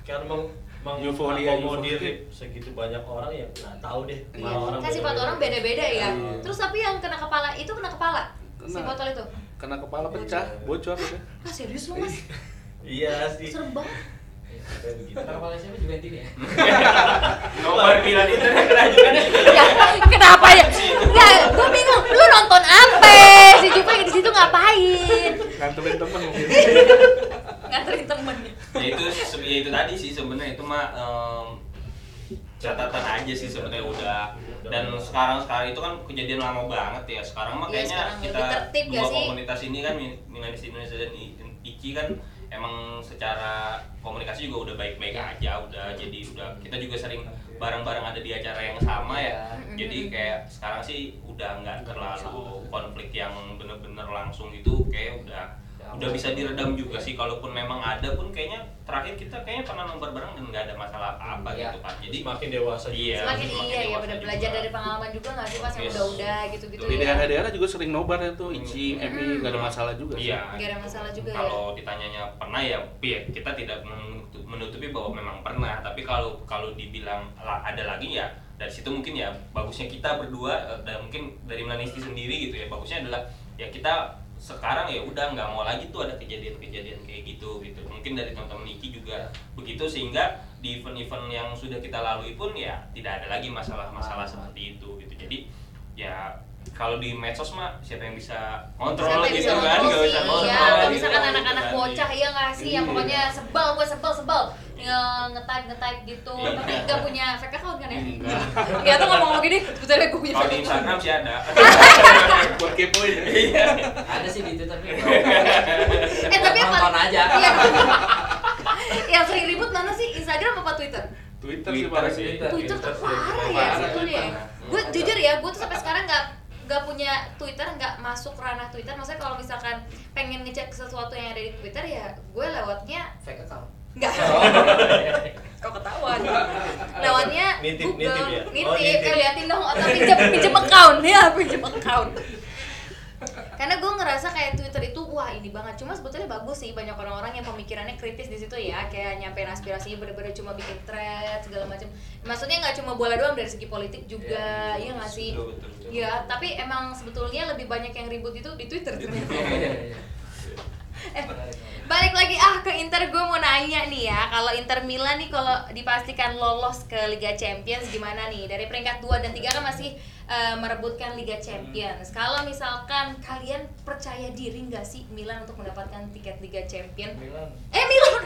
karena 0.03 0.25
meng 0.25 0.43
Euforia, 1.03 1.59
mengakomodir 1.59 1.99
segitu 2.31 2.71
banyak 2.71 3.03
orang 3.03 3.27
ya 3.29 3.43
nggak 3.53 3.77
tahu 3.81 4.07
deh 4.07 4.21
Iya, 4.33 4.55
orang 4.55 4.79
kan 4.79 4.87
sifat 4.89 5.15
orang 5.19 5.37
beda-beda 5.37 5.83
ya. 5.83 6.15
Iya. 6.15 6.39
Terus 6.39 6.57
tapi 6.57 6.79
yang 6.79 6.97
kena 6.97 7.19
kepala 7.19 7.51
itu 7.53 7.67
kena 7.69 7.91
kepala 7.91 8.23
si 8.63 8.71
Kena. 8.73 8.87
botol 8.87 9.07
itu. 9.11 9.25
kena 9.57 9.77
kepala 9.77 10.07
pecah 10.07 10.45
bocor 10.63 10.95
gitu 10.95 11.17
Ah 11.43 11.51
serius 11.51 11.89
lu 11.89 11.99
mas? 11.99 12.15
iya 12.87 13.27
sih 13.29 13.51
Serem 13.51 13.75
banget. 13.75 14.15
Kata 15.11 15.31
kepala 15.33 15.55
siapa 15.55 15.75
juga 15.77 15.95
ini 15.97 16.19
ya 16.19 16.27
nobar 17.61 17.99
bilang 18.01 18.29
itu 18.29 18.47
kena 18.47 18.85
juga 18.87 19.11
ya, 19.59 19.65
kenapa 20.07 20.49
ya? 20.53 20.65
Enggak, 20.97 21.35
gue 21.51 21.69
bingung. 21.73 22.03
Lu 22.05 22.25
nonton 22.29 22.63
apa? 22.63 23.11
Si 23.57 23.69
Jupe 23.71 23.93
di 23.99 24.13
situ 24.13 24.29
ngapain? 24.29 25.33
nganterin 25.57 25.97
temen 25.97 26.21
mungkin 26.23 26.47
Nganterin 27.67 28.07
temen. 28.07 28.37
ya 28.73 28.85
itu 28.87 29.03
ya 29.41 29.57
itu 29.59 29.71
tadi 29.71 29.95
sih 29.95 30.11
sebenarnya 30.11 30.53
itu 30.53 30.63
mah 30.63 30.85
em, 30.93 31.47
catatan 32.57 33.05
aja 33.05 33.33
sih 33.33 33.47
sebenarnya 33.47 33.83
udah 33.83 34.23
dan 34.65 34.85
sekarang 34.97 35.39
sekarang 35.41 35.67
itu 35.71 35.81
kan 35.81 35.93
kejadian 36.05 36.41
lama 36.41 36.67
banget 36.67 37.05
ya 37.11 37.23
sekarang 37.23 37.55
mah 37.57 37.67
Iya, 37.67 37.73
kayaknya 37.73 37.95
sekarang 37.95 38.17
kita 38.19 38.39
dua 38.39 38.47
gak 38.93 39.05
sih? 39.07 39.17
komunitas 39.23 39.61
ini 39.63 39.79
kan 39.81 39.95
Min- 39.95 40.19
Minanis 40.27 40.63
Indonesia 40.63 40.97
dan 40.97 41.11
I- 41.13 41.35
Ici 41.63 41.91
kan 41.93 42.09
emang 42.47 42.75
secara 43.01 43.75
komunikasi 43.99 44.47
juga 44.47 44.71
udah 44.71 44.75
baik-baik 44.77 45.17
aja 45.17 45.59
udah 45.61 45.91
jadi 45.93 46.19
udah 46.29 46.49
kita 46.61 46.77
juga 46.79 46.95
sering 46.97 47.27
bareng-bareng 47.57 48.05
ada 48.05 48.21
di 48.21 48.31
acara 48.33 48.61
yang 48.63 48.79
sama 48.81 49.17
ya. 49.21 49.57
Mm-mm. 49.57 49.77
jadi 49.77 49.99
kayak 50.09 50.39
sekarang 50.49 50.81
sih 50.85 51.21
udah 51.27 51.51
nggak 51.65 51.79
terlalu 51.85 52.65
konflik 52.73 53.11
yang 53.13 53.33
bener-bener 53.61 54.09
langsung 54.09 54.53
itu 54.53 54.85
kayak 54.89 55.21
udah 55.25 55.57
udah 55.89 56.09
bisa 56.09 56.29
diredam 56.31 56.73
juga 56.73 56.97
sih 56.97 57.13
kalaupun 57.13 57.51
memang 57.51 57.79
ada 57.79 58.11
pun 58.13 58.29
kayaknya 58.29 58.59
terakhir 58.83 59.15
kita 59.15 59.37
kayaknya 59.41 59.65
pernah 59.65 59.85
nobar 59.85 60.11
bareng 60.11 60.33
dan 60.33 60.45
nggak 60.45 60.63
ada 60.65 60.75
masalah 60.75 61.15
apa-apa 61.15 61.51
Iya. 61.53 61.69
gitu 61.69 61.79
kan 61.81 61.95
jadi 61.99 62.17
semakin 62.21 62.49
dewasa 62.51 62.89
juga. 62.89 62.99
Iya. 62.99 63.19
Semakin 63.19 63.47
semakin 63.47 63.67
iya 63.67 63.79
ya 63.79 63.87
juga. 63.97 64.17
belajar 64.21 64.51
dari 64.53 64.69
pengalaman 64.69 65.11
juga 65.11 65.29
nggak 65.33 65.47
sih 65.47 65.59
pas 65.59 65.73
yang 65.73 65.83
Yes. 65.83 65.93
udah-udah 65.93 66.39
gitu-gitu 66.49 66.83
di 66.83 66.95
ya. 66.95 67.01
daerah-daerah 67.01 67.51
juga 67.51 67.67
sering 67.69 67.91
nobar 67.91 68.19
ya 68.19 68.33
tuh 68.33 68.51
Ici, 68.51 68.87
Hmm. 68.93 69.05
Emi 69.05 69.25
nggak 69.39 69.53
ada 69.53 69.61
masalah 69.63 69.93
juga 69.95 70.15
sih 70.17 70.27
iya 70.27 70.39
Gak 70.53 70.69
ada 70.69 70.79
masalah 70.81 71.11
juga 71.11 71.31
ya. 71.31 71.37
kalau 71.37 71.63
ditanyanya 71.73 72.23
pernah 72.37 72.61
ya 72.61 72.79
ya 73.01 73.19
kita 73.27 73.51
tidak 73.53 73.79
menutup- 73.83 74.45
menutupi 74.45 74.87
bahwa 74.89 75.11
memang 75.13 75.37
pernah 75.41 75.79
tapi 75.81 76.01
kalau 76.03 76.41
kalau 76.43 76.73
dibilang 76.73 77.27
la- 77.39 77.63
ada 77.63 77.83
lagi 77.87 78.13
ya 78.13 78.27
dari 78.55 78.69
situ 78.69 78.89
mungkin 78.89 79.13
ya 79.15 79.29
bagusnya 79.51 79.85
kita 79.87 80.17
berdua 80.17 80.55
eh, 80.67 80.79
dan 80.83 81.01
mungkin 81.01 81.29
dari 81.45 81.61
Melanisti 81.61 82.01
sendiri 82.01 82.49
gitu 82.49 82.57
ya 82.57 82.67
bagusnya 82.67 83.03
adalah 83.03 83.21
ya 83.55 83.69
kita 83.69 83.93
sekarang 84.47 84.87
ya 84.87 85.03
udah 85.03 85.35
nggak 85.35 85.49
mau 85.51 85.67
lagi 85.67 85.91
tuh 85.91 86.07
ada 86.07 86.15
kejadian-kejadian 86.15 87.03
kayak 87.03 87.23
gitu 87.27 87.59
gitu. 87.67 87.83
Mungkin 87.91 88.15
dari 88.15 88.31
teman-teman 88.31 88.63
Iki 88.79 89.03
juga 89.03 89.27
begitu 89.59 89.91
sehingga 89.91 90.39
di 90.63 90.79
event-event 90.79 91.27
yang 91.27 91.51
sudah 91.51 91.83
kita 91.83 91.99
lalui 91.99 92.39
pun 92.39 92.55
ya 92.55 92.79
tidak 92.95 93.19
ada 93.23 93.27
lagi 93.35 93.51
masalah-masalah 93.51 94.23
seperti 94.23 94.79
itu 94.79 95.03
gitu. 95.03 95.15
Jadi 95.19 95.51
ya 95.99 96.39
kalau 96.79 97.03
di 97.03 97.11
medsos 97.11 97.51
mah 97.59 97.75
siapa 97.83 98.07
yang 98.07 98.15
bisa 98.15 98.71
kontrol 98.79 99.11
Siapa 99.11 99.27
gitu 99.35 99.51
bisa 99.51 99.51
kan? 99.59 99.81
Nggak 99.83 100.03
bisa 100.07 100.07
iya, 100.07 100.23
kontrol 100.31 100.47
kalau 100.47 100.79
gitu 100.79 100.95
misalkan 100.95 101.19
kan, 101.19 101.31
anak-anak 101.35 101.65
gitu 101.67 101.75
kan. 101.75 101.79
bocah 101.83 102.11
iya 102.15 102.29
nggak 102.31 102.51
sih? 102.55 102.71
Yang 102.71 102.85
Iya. 102.87 102.91
pokoknya 102.95 103.21
sebel 103.35 103.67
gue 103.75 103.87
sebel 103.91 104.13
sebel 104.15 104.43
nge-type 104.77 105.65
nge-type 105.67 106.01
gitu 106.05 106.35
Iya. 106.37 106.51
tapi 106.55 106.73
nggak 106.83 107.01
punya 107.01 107.27
fake 107.37 107.57
account 107.57 107.79
kan 107.79 107.89
ya 107.89 107.99
Enggak. 107.99 108.41
ya 108.83 108.95
tuh 108.95 109.07
ngomong 109.09 109.41
gini 109.41 109.59
sebetulnya 109.63 110.07
gue 110.07 110.21
punya 110.21 110.35
kalau 110.35 110.45
di 110.45 110.53
fake 110.53 110.63
account 110.63 110.77
Instagram 110.85 110.99
sih 110.99 111.13
ada 111.13 111.35
buat 112.59 112.73
kepoin 112.75 113.11
ya 113.11 113.23
Iya. 113.27 113.67
ada 114.05 114.29
sih 114.29 114.41
gitu 114.43 114.65
tapi 114.69 114.87
eh 116.27 116.39
tapi 116.39 116.57
yang 116.57 116.69
Nonton 116.69 116.85
paling 116.87 117.05
aja. 117.07 117.23
iya. 117.35 117.51
yang 119.09 119.25
sering 119.25 119.47
ribut 119.47 119.71
mana 119.71 119.91
sih 119.91 120.09
Instagram 120.15 120.61
apa 120.61 120.73
Twitter 120.75 121.05
Twitter, 121.37 121.71
sih 121.71 121.79
Twitter 121.79 121.93
paling 121.93 122.13
sih. 122.13 122.25
Twitter. 122.27 122.49
Twitter 122.51 122.77
tuh 122.77 122.93
parah 122.99 123.47
ya 123.47 123.55
Parah, 123.55 123.75
sebetulnya 123.77 124.13
ya. 124.13 124.25
parah. 124.27 124.47
Gue 124.67 124.81
jujur 124.91 125.15
ya, 125.17 125.33
gue 125.39 125.47
tuh 125.47 125.61
sampai 125.61 125.79
sekarang 125.79 126.03
nggak 126.05 126.25
nggak 126.67 126.83
punya 126.83 127.13
Twitter, 127.37 127.67
nggak 127.71 127.93
masuk 128.01 128.35
ranah 128.35 128.67
Twitter. 128.67 128.91
Maksudnya 128.91 129.21
kalau 129.21 129.37
misalkan 129.39 129.77
pengen 130.11 130.43
ngecek 130.43 130.73
sesuatu 130.73 131.15
yang 131.15 131.31
ada 131.31 131.39
di 131.39 131.53
Twitter 131.55 131.85
ya, 131.87 132.05
gue 132.17 132.47
lewatnya 132.49 133.15
fake 133.21 133.47
account 133.47 133.69
nggak. 133.97 134.13
Kok 135.63 135.73
ketahuan? 135.73 136.21
Lewatnya 136.97 137.47
Nitip, 137.59 137.87
Google, 137.89 138.07
nitip 138.07 138.27
ya? 138.29 138.41
nitip, 138.47 138.67
Oh, 138.69 138.77
nitip. 138.77 139.03
eh, 139.03 139.15
liatin 139.17 139.47
dong 139.47 139.65
atau 139.65 139.87
pinjam 139.89 140.19
pinjam 140.31 140.55
account 140.55 141.01
ya, 141.03 141.23
pinjam 141.33 141.63
account. 141.65 142.13
Karena 143.57 143.81
gue 143.81 143.89
ngerasa 143.89 144.29
kayak 144.29 144.61
Twitter 144.61 144.93
itu 144.93 145.01
wah 145.09 145.33
ini 145.33 145.49
banget. 145.49 145.81
Cuma 145.81 145.97
sebetulnya 145.97 146.29
bagus 146.29 146.61
sih 146.61 146.77
banyak 146.77 146.93
orang-orang 146.93 147.33
yang 147.33 147.47
pemikirannya 147.49 147.97
kritis 147.97 148.29
di 148.29 148.37
situ 148.37 148.53
ya, 148.53 148.85
kayak 148.87 149.17
nyampein 149.17 149.49
aspirasinya 149.49 149.97
bener-bener 149.97 150.37
cuma 150.37 150.53
bikin 150.53 150.77
thread 150.85 151.41
segala 151.41 151.65
macam. 151.65 151.89
Maksudnya 152.23 152.61
nggak 152.61 152.77
cuma 152.77 152.93
bola 152.95 153.17
doang 153.17 153.33
dari 153.33 153.49
segi 153.49 153.65
politik 153.67 154.05
juga, 154.05 154.77
iya 154.77 154.93
nggak 154.93 155.09
sih? 155.09 155.33
Betul, 155.33 155.57
betul, 155.57 155.69
betul. 155.73 155.89
Iya, 155.89 156.29
tapi 156.29 156.49
emang 156.55 156.93
sebetulnya 156.93 157.43
lebih 157.49 157.65
banyak 157.65 157.91
yang 157.91 158.07
ribut 158.07 158.37
itu 158.37 158.51
di 158.55 158.69
Twitter 158.69 158.93
ternyata. 158.95 159.33
Eh. 161.15 161.25
Balik 161.87 162.19
lagi 162.19 162.35
ah 162.35 162.59
ke 162.67 162.73
Inter 162.83 163.15
gue 163.15 163.23
mau 163.23 163.39
nanya 163.39 163.87
nih 163.87 164.11
ya 164.11 164.27
Kalau 164.27 164.51
Inter 164.59 164.83
Milan 164.83 165.23
nih 165.23 165.31
kalau 165.31 165.55
dipastikan 165.71 166.35
lolos 166.35 166.83
ke 166.91 166.99
Liga 167.07 167.39
Champions 167.39 167.87
gimana 167.95 168.27
nih? 168.27 168.51
Dari 168.51 168.67
peringkat 168.67 168.99
2 168.99 169.23
dan 169.23 169.31
3 169.31 169.55
kan 169.55 169.63
masih 169.63 169.95
eh, 170.27 170.55
merebutkan 170.59 171.15
Liga 171.15 171.39
Champions 171.39 172.11
Kalau 172.11 172.43
misalkan 172.43 173.15
kalian 173.23 173.71
percaya 173.87 174.35
diri 174.35 174.67
nggak 174.67 174.83
sih 174.83 175.07
Milan 175.15 175.47
untuk 175.47 175.63
mendapatkan 175.63 176.11
tiket 176.11 176.43
Liga 176.43 176.67
Champions? 176.67 177.15
Milan 177.23 177.55
Eh 177.71 177.85
Milan! 177.87 178.25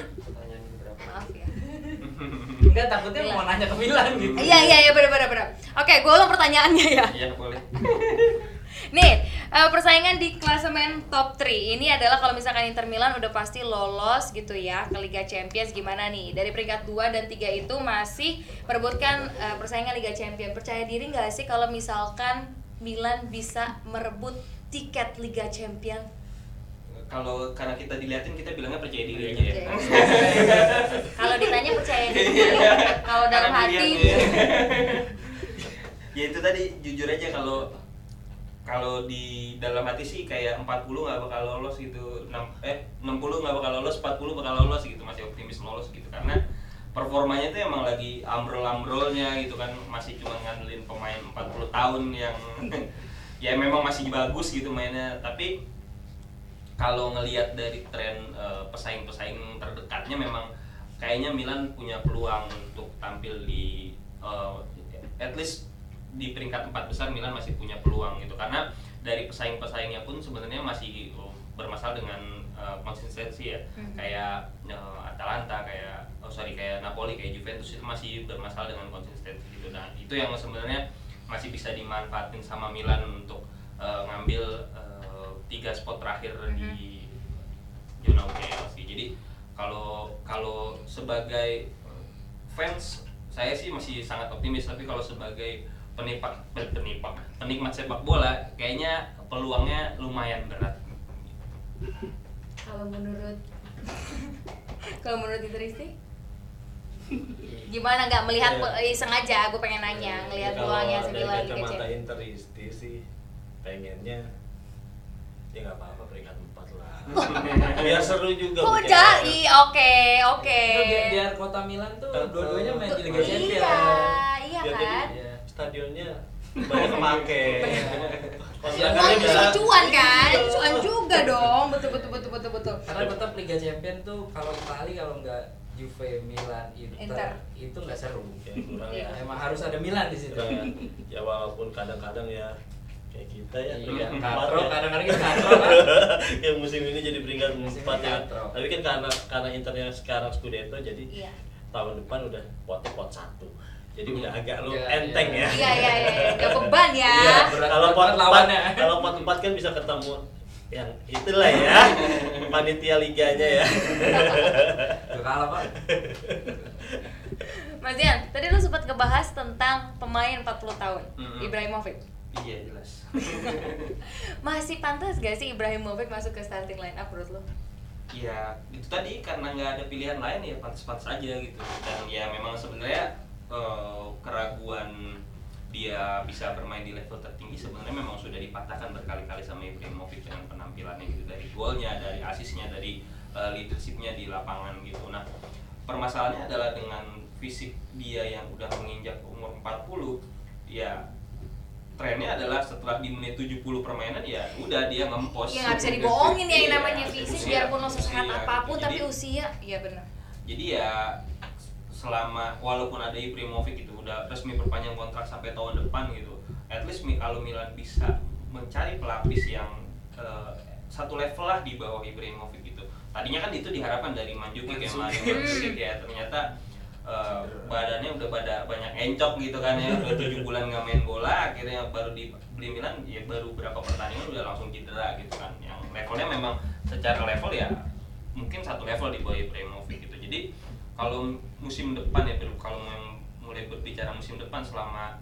Maaf 1.01 1.29
ya 1.33 1.49
enggak 2.71 2.93
takutnya 2.93 3.33
mau 3.33 3.49
nanya 3.49 3.65
ke 3.65 3.77
Milan 3.77 4.21
gitu 4.21 4.37
Iya 4.37 4.59
iya 4.69 4.77
iya 4.85 4.91
bener 4.93 5.09
bener 5.09 5.29
bener 5.33 5.47
Oke 5.77 6.05
gue 6.05 6.13
ulang 6.13 6.29
pertanyaannya 6.29 6.87
ya 6.93 7.07
Iya 7.09 7.29
boleh. 7.37 7.57
Nih, 8.97 9.23
eh, 9.51 9.69
persaingan 9.75 10.23
di 10.23 10.39
klasemen 10.39 11.11
top 11.11 11.35
3 11.35 11.75
ini 11.75 11.91
adalah 11.91 12.23
kalau 12.23 12.39
misalkan 12.39 12.71
Inter 12.71 12.87
Milan 12.87 13.19
udah 13.19 13.35
pasti 13.35 13.67
lolos 13.67 14.31
gitu 14.31 14.55
ya 14.55 14.87
ke 14.87 14.99
Liga 15.03 15.27
Champions 15.27 15.75
gimana 15.75 16.07
nih? 16.07 16.31
Dari 16.31 16.55
peringkat 16.55 16.87
2 16.87 17.11
dan 17.11 17.27
3 17.27 17.67
itu 17.67 17.75
masih 17.83 18.39
merebutkan 18.71 19.27
eh, 19.35 19.57
persaingan 19.59 19.99
Liga 19.99 20.15
Champions. 20.15 20.55
Percaya 20.55 20.87
diri 20.87 21.11
nggak 21.11 21.35
sih 21.35 21.51
kalau 21.51 21.67
misalkan 21.69 22.55
Milan 22.79 23.29
bisa 23.29 23.83
merebut 23.85 24.39
tiket 24.71 25.19
Liga 25.19 25.51
Champions? 25.51 26.07
Kalau 27.11 27.51
karena 27.59 27.75
kita 27.75 27.99
diliatin 27.99 28.39
kita 28.39 28.55
bilangnya 28.55 28.79
percaya 28.79 29.03
diri 29.03 29.35
aja 29.35 29.43
ya. 29.43 29.55
kalau 31.19 31.35
ditanya 31.43 31.71
percaya 31.75 32.07
diri, 32.15 32.39
kalau 33.03 33.27
dalam 33.27 33.51
hati 33.51 33.89
ya. 33.99 34.17
ya 36.19 36.25
itu 36.31 36.39
tadi 36.39 36.63
jujur 36.79 37.11
aja 37.11 37.35
kalau 37.35 37.67
kalau 38.71 39.03
di 39.11 39.59
dalam 39.59 39.83
hati 39.83 40.07
sih 40.07 40.23
kayak 40.23 40.63
40 40.63 40.87
nggak 40.87 41.19
bakal 41.27 41.43
lolos 41.43 41.75
gitu 41.75 42.23
6 42.31 42.39
eh 42.63 42.87
60 43.03 43.19
nggak 43.19 43.55
bakal 43.59 43.71
lolos 43.83 43.99
40 43.99 44.39
bakal 44.39 44.55
lolos 44.63 44.83
gitu 44.87 45.03
masih 45.03 45.27
optimis 45.27 45.59
lolos 45.59 45.91
gitu. 45.91 46.07
Karena 46.07 46.39
performanya 46.95 47.51
tuh 47.51 47.67
emang 47.67 47.83
lagi 47.83 48.23
ambrol-ambrolnya 48.23 49.43
gitu 49.43 49.59
kan 49.59 49.75
masih 49.91 50.23
cuma 50.23 50.39
ngandelin 50.47 50.87
pemain 50.87 51.19
40 51.35 51.67
tahun 51.75 52.03
yang 52.15 52.37
ya 53.45 53.59
memang 53.59 53.83
masih 53.83 54.07
bagus 54.07 54.55
gitu 54.55 54.71
mainnya. 54.71 55.19
Tapi 55.19 55.67
kalau 56.79 57.11
ngelihat 57.19 57.59
dari 57.59 57.83
tren 57.91 58.31
eh, 58.39 58.63
pesaing-pesaing 58.71 59.59
terdekatnya 59.59 60.15
memang 60.15 60.47
kayaknya 61.03 61.35
Milan 61.35 61.75
punya 61.75 61.99
peluang 62.07 62.47
untuk 62.71 62.87
tampil 63.03 63.43
di 63.51 63.99
eh, 64.23 64.55
at 65.19 65.35
least 65.35 65.70
di 66.15 66.35
peringkat 66.35 66.71
empat 66.71 66.91
besar 66.91 67.13
Milan 67.15 67.35
masih 67.35 67.55
punya 67.55 67.79
peluang 67.83 68.19
gitu. 68.23 68.35
Karena 68.35 68.71
dari 69.01 69.31
pesaing-pesaingnya 69.31 70.03
pun 70.03 70.19
sebenarnya 70.19 70.61
masih 70.61 71.15
oh, 71.15 71.35
bermasalah 71.55 71.99
dengan 71.99 72.45
eh, 72.57 72.77
konsistensi 72.83 73.55
ya. 73.55 73.61
Mhm. 73.77 73.95
kayak 73.95 74.51
eh, 74.67 75.01
Atalanta 75.07 75.63
kayak 75.67 76.09
oh 76.21 76.31
sorry 76.31 76.57
kayak 76.57 76.83
Napoli 76.83 77.17
kayak 77.17 77.37
Juventus 77.37 77.77
itu 77.77 77.85
masih 77.85 78.25
bermasalah 78.27 78.71
dengan 78.71 78.89
konsistensi 78.91 79.47
gitu. 79.55 79.71
Nah 79.71 79.91
itu 79.95 80.13
yang 80.17 80.33
sebenarnya 80.35 80.91
masih 81.31 81.55
bisa 81.55 81.71
dimanfaatin 81.71 82.43
sama 82.43 82.73
Milan 82.75 83.07
untuk 83.07 83.47
eh, 83.79 84.03
ngambil 84.09 84.43
eh, 84.75 85.31
tiga 85.51 85.71
spot 85.75 86.03
terakhir 86.03 86.35
di 86.55 87.07
zona 88.01 88.25
UCL 88.25 88.65
sih 88.73 88.89
jadi 88.89 89.13
kalau 89.53 90.09
kalau 90.25 90.73
sebagai 90.89 91.69
fans 92.57 93.05
saya 93.31 93.55
sih 93.55 93.71
masih 93.71 94.03
sangat 94.03 94.29
optimis. 94.29 94.67
Tapi 94.67 94.85
kalau 94.85 95.01
sebagai 95.01 95.65
penipak 95.93 96.33
pen- 96.51 96.73
penipak 96.73 97.15
penikmat 97.37 97.73
sepak 97.73 98.01
bola 98.01 98.31
kayaknya 98.55 98.93
peluangnya 99.27 99.95
lumayan 99.97 100.47
berat. 100.47 100.75
Kalau 102.57 102.87
menurut 102.87 103.39
kalau 105.03 105.17
menurut 105.19 105.43
itu 105.43 105.57
Risti 105.57 105.89
gimana 107.67 108.07
nggak 108.07 108.23
melihat 108.25 108.53
Iya. 108.53 108.63
pe- 108.63 108.77
eh, 108.83 108.95
sengaja 108.95 109.39
gue 109.51 109.59
pengen 109.59 109.81
nanya 109.81 110.27
ngelihat 110.27 110.53
Ya, 110.53 110.57
kalau 110.57 110.67
peluangnya 110.69 110.97
dari 110.97 111.07
sembilan 111.07 111.35
Liga 111.37 111.47
kacamata 111.49 111.71
Champions 111.71 111.95
Interisti 111.97 112.65
sih 112.69 112.97
pengennya 113.61 114.19
ya 115.51 115.61
nggak 115.61 115.77
apa-apa 115.77 116.03
peringkat 116.07 116.37
empat 116.41 116.67
lah. 116.73 116.95
Biar 117.83 117.99
seru 118.01 118.31
juga 118.33 118.61
Oh, 118.63 118.79
bikin 118.79 118.87
jai, 118.89 119.39
oke, 119.49 119.95
oke. 120.31 120.63
Biar, 120.81 121.11
biar 121.11 121.31
kota 121.35 121.61
Milan 121.65 121.93
tuh 121.99 122.11
dua-duanya 122.31 122.73
main 122.73 122.91
di 122.93 123.03
Liga 123.05 123.19
Iya, 123.19 123.27
Champions. 123.27 123.67
iya 124.45 124.61
Biar 124.63 124.77
kan. 124.77 125.07
Iya. 125.61 125.69
stadionnya 125.69 126.11
banyak 126.51 126.91
kepake 126.91 127.45
Uang 128.61 128.75
Kontrakannya 128.77 129.17
itu 129.17 129.57
cuan 129.57 129.85
kan, 129.89 130.31
cuan 130.51 130.73
juga 130.79 131.19
dong, 131.25 131.65
betul 131.71 131.91
betul 131.91 132.11
betul 132.11 132.31
betul 132.31 132.51
betul. 132.53 132.77
Karena 132.83 133.05
tetap 133.07 133.31
Liga 133.33 133.57
Champions 133.57 134.01
tuh 134.03 134.29
kalau 134.29 134.53
Itali 134.53 134.93
kalau 134.95 135.15
nggak 135.19 135.43
Juve, 135.73 136.21
Milan, 136.23 136.69
Inter, 136.75 137.01
Inter. 137.01 137.31
itu 137.57 137.79
nggak 137.79 137.97
seru. 137.97 138.21
Ya, 138.43 138.53
kurang 138.53 138.91
Iya. 138.91 139.09
ya. 139.09 139.17
Emang 139.19 139.39
harus 139.39 139.61
ada 139.61 139.79
Milan 139.79 140.07
di 140.07 140.19
situ. 140.19 140.37
Ya. 140.37 140.61
ya 141.09 141.21
walaupun 141.23 141.73
kadang-kadang 141.73 142.29
ya 142.29 142.53
kayak 143.09 143.27
kita 143.27 143.59
ya 143.59 143.75
Iya, 143.75 143.87
peringkat 143.87 144.11
empat 144.13 144.35
katro, 144.37 144.59
ya. 144.59 144.69
kadang-kadang 144.69 145.07
kita 145.09 145.19
katro 145.25 145.51
kan. 145.57 145.71
yang 146.45 146.57
musim 146.59 146.81
ini 146.85 147.01
jadi 147.01 147.19
peringkat 147.19 147.51
Musim 147.57 147.81
empat 147.81 147.99
ya. 147.99 148.11
katro. 148.19 148.43
Tapi 148.51 148.67
kan 148.69 148.81
karena 148.83 149.09
karena 149.25 149.49
Internya 149.51 149.87
sekarang 149.89 150.29
Scudetto 150.29 150.77
jadi 150.77 151.05
Iya. 151.09 151.33
tahun 151.71 151.97
depan 151.97 152.29
udah 152.29 152.45
potnya 152.63 152.91
pot 152.93 153.09
satu. 153.09 153.49
Jadi 154.01 154.11
udah 154.17 154.33
agak 154.33 154.57
lu 154.61 154.73
Iya, 154.73 154.83
enteng 154.91 155.29
iya. 155.29 155.45
ya. 155.45 155.49
Iya 155.53 155.71
iya 155.77 155.93
iya, 155.95 156.13
gak 156.35 156.51
beban 156.57 156.91
ya. 156.91 157.13
Iya, 157.13 157.37
kalau 157.63 157.89
pot 157.93 158.17
lawannya. 158.17 158.61
kalau 158.73 158.97
pot 158.99 159.15
empat 159.15 159.37
kan 159.39 159.53
bisa 159.53 159.71
ketemu 159.71 160.15
yang 160.71 160.89
itulah 161.05 161.51
ya 161.51 161.83
panitia 162.53 162.97
liganya 162.97 163.49
ya. 163.59 163.65
Kalah 165.21 165.49
pak. 165.51 165.63
Mas 167.81 167.97
Dian, 167.97 168.29
tadi 168.29 168.47
lu 168.47 168.57
sempat 168.57 168.85
ngebahas 168.85 169.33
tentang 169.33 169.97
pemain 169.97 170.37
40 170.39 170.47
tahun, 170.77 171.03
Mm-mm. 171.17 171.41
Ibrahimovic. 171.43 171.97
iya 172.39 172.63
jelas 172.63 173.03
Masih 174.47 174.79
pantas 174.79 175.19
gak 175.19 175.35
sih 175.35 175.51
Ibrahimovic 175.51 176.07
masuk 176.07 176.31
ke 176.31 176.41
starting 176.41 176.79
line 176.79 176.95
up 176.95 177.11
menurut 177.11 177.35
lu? 177.35 177.43
ya 178.11 178.59
itu 178.69 178.83
tadi 178.85 179.19
karena 179.21 179.55
nggak 179.55 179.71
ada 179.73 179.85
pilihan 179.87 180.19
lain 180.19 180.43
ya 180.43 180.59
pantas-pantas 180.59 181.07
aja 181.09 181.31
gitu 181.39 181.55
dan 181.81 182.11
ya 182.11 182.27
memang 182.29 182.59
sebenarnya 182.59 183.15
eh, 183.51 184.07
keraguan 184.23 185.19
dia 185.71 186.19
bisa 186.27 186.51
bermain 186.53 186.83
di 186.83 186.91
level 186.91 187.19
tertinggi 187.19 187.55
sebenarnya 187.57 187.95
memang 187.95 188.19
sudah 188.19 188.35
dipatahkan 188.37 188.91
berkali-kali 188.91 189.39
sama 189.39 189.63
Ibrahimovic 189.63 190.27
dengan 190.27 190.43
penampilannya 190.49 191.07
gitu 191.07 191.23
dari 191.25 191.47
golnya 191.49 191.95
dari 191.97 192.19
asisnya 192.21 192.67
dari 192.67 193.03
eh, 193.31 193.51
leadershipnya 193.55 194.15
di 194.15 194.27
lapangan 194.27 194.83
gitu 194.83 195.11
nah 195.11 195.23
permasalahannya 195.87 196.47
adalah 196.47 196.75
dengan 196.75 197.05
fisik 197.39 197.73
dia 197.95 198.23
yang 198.29 198.47
udah 198.51 198.69
menginjak 198.79 199.17
umur 199.25 199.55
40 199.59 200.21
ya 200.69 201.09
trennya 201.97 202.33
adalah 202.35 202.61
setelah 202.61 202.97
di 202.99 203.13
menit 203.13 203.37
70 203.37 203.61
permainan 203.81 204.25
ya 204.25 204.45
udah 204.57 204.89
dia 204.89 205.05
ngempos 205.07 205.53
Ya 205.53 205.69
nggak 205.69 205.79
bisa 205.79 205.91
dibohongin 205.97 206.47
ya 206.47 206.57
yang 206.57 206.65
Iya, 206.65 206.75
namanya 206.79 207.05
fisik 207.07 207.37
usia, 207.37 207.49
biarpun 207.49 207.79
lo 207.79 207.89
sehat 207.89 208.25
usia, 208.25 208.37
apa 208.41 208.55
pun 208.65 208.75
gitu. 208.75 208.85
tapi 208.85 208.97
Jadi- 208.97 209.07
usia, 209.07 209.47
iya 209.61 209.79
benar. 209.81 210.05
jadi 210.49 210.65
ya 210.75 210.91
selama 212.01 212.57
walaupun 212.65 212.97
ada 212.97 213.19
Ibrahimovic 213.21 213.85
itu 213.85 213.93
udah 213.93 214.25
resmi 214.33 214.57
perpanjang 214.57 214.97
kontrak 214.97 215.29
sampai 215.29 215.53
tahun 215.53 215.85
depan 215.85 216.09
gitu 216.17 216.41
at 216.73 216.89
least 216.89 217.05
kalau 217.05 217.45
Milan 217.45 217.77
bisa 217.77 218.25
mencari 218.49 218.97
pelapis 218.97 219.53
yang 219.53 219.69
eh, 220.17 220.53
satu 220.91 221.15
level 221.21 221.47
lah 221.47 221.63
di 221.63 221.79
bawah 221.79 222.03
Ibrahimovic 222.03 222.63
gitu. 222.67 222.83
Tadinya 223.11 223.47
kan 223.47 223.51
itu 223.55 223.71
diharapkan 223.71 224.15
dari 224.15 224.35
Mandzukic 224.35 224.79
kayak 224.79 224.95
Mario 224.99 225.23
Mandzukic 225.23 225.75
ya. 225.79 225.93
Ternyata 226.03 226.59
eh, 227.07 227.43
badannya 227.71 228.11
udah 228.19 228.29
pada 228.31 228.55
banyak 228.67 228.93
encok 228.99 229.33
gitu 229.39 229.59
kan 229.63 229.79
ya. 229.79 229.95
Udah 230.03 230.15
tujuh 230.19 230.41
bulan 230.43 230.67
nggak 230.67 230.83
main 230.87 231.03
bola 231.07 231.55
akhirnya 231.55 231.87
baru 231.95 232.11
dibeli 232.15 232.69
Milan 232.75 233.07
ya 233.07 233.23
baru 233.27 233.55
berapa 233.55 233.79
pertandingan 233.79 234.35
udah 234.35 234.43
langsung 234.51 234.75
cedera 234.75 235.15
gitu 235.23 235.35
kan. 235.39 235.55
Yang 235.63 235.79
levelnya 235.95 236.27
memang 236.27 236.55
secara 236.87 237.23
level 237.23 237.53
ya 237.55 237.71
mungkin 238.35 238.63
satu 238.63 238.83
level 238.87 239.11
di 239.15 239.19
bawah 239.23 239.39
Ibrahimovic 239.39 240.11
gitu. 240.11 240.17
Jadi 240.19 240.39
kalau 241.01 241.33
musim 241.57 241.97
depan 241.97 242.29
ya 242.29 242.37
kalau 242.61 242.85
mulai 243.41 243.65
berbicara 243.73 244.13
musim 244.13 244.37
depan 244.37 244.61
selama 244.61 245.17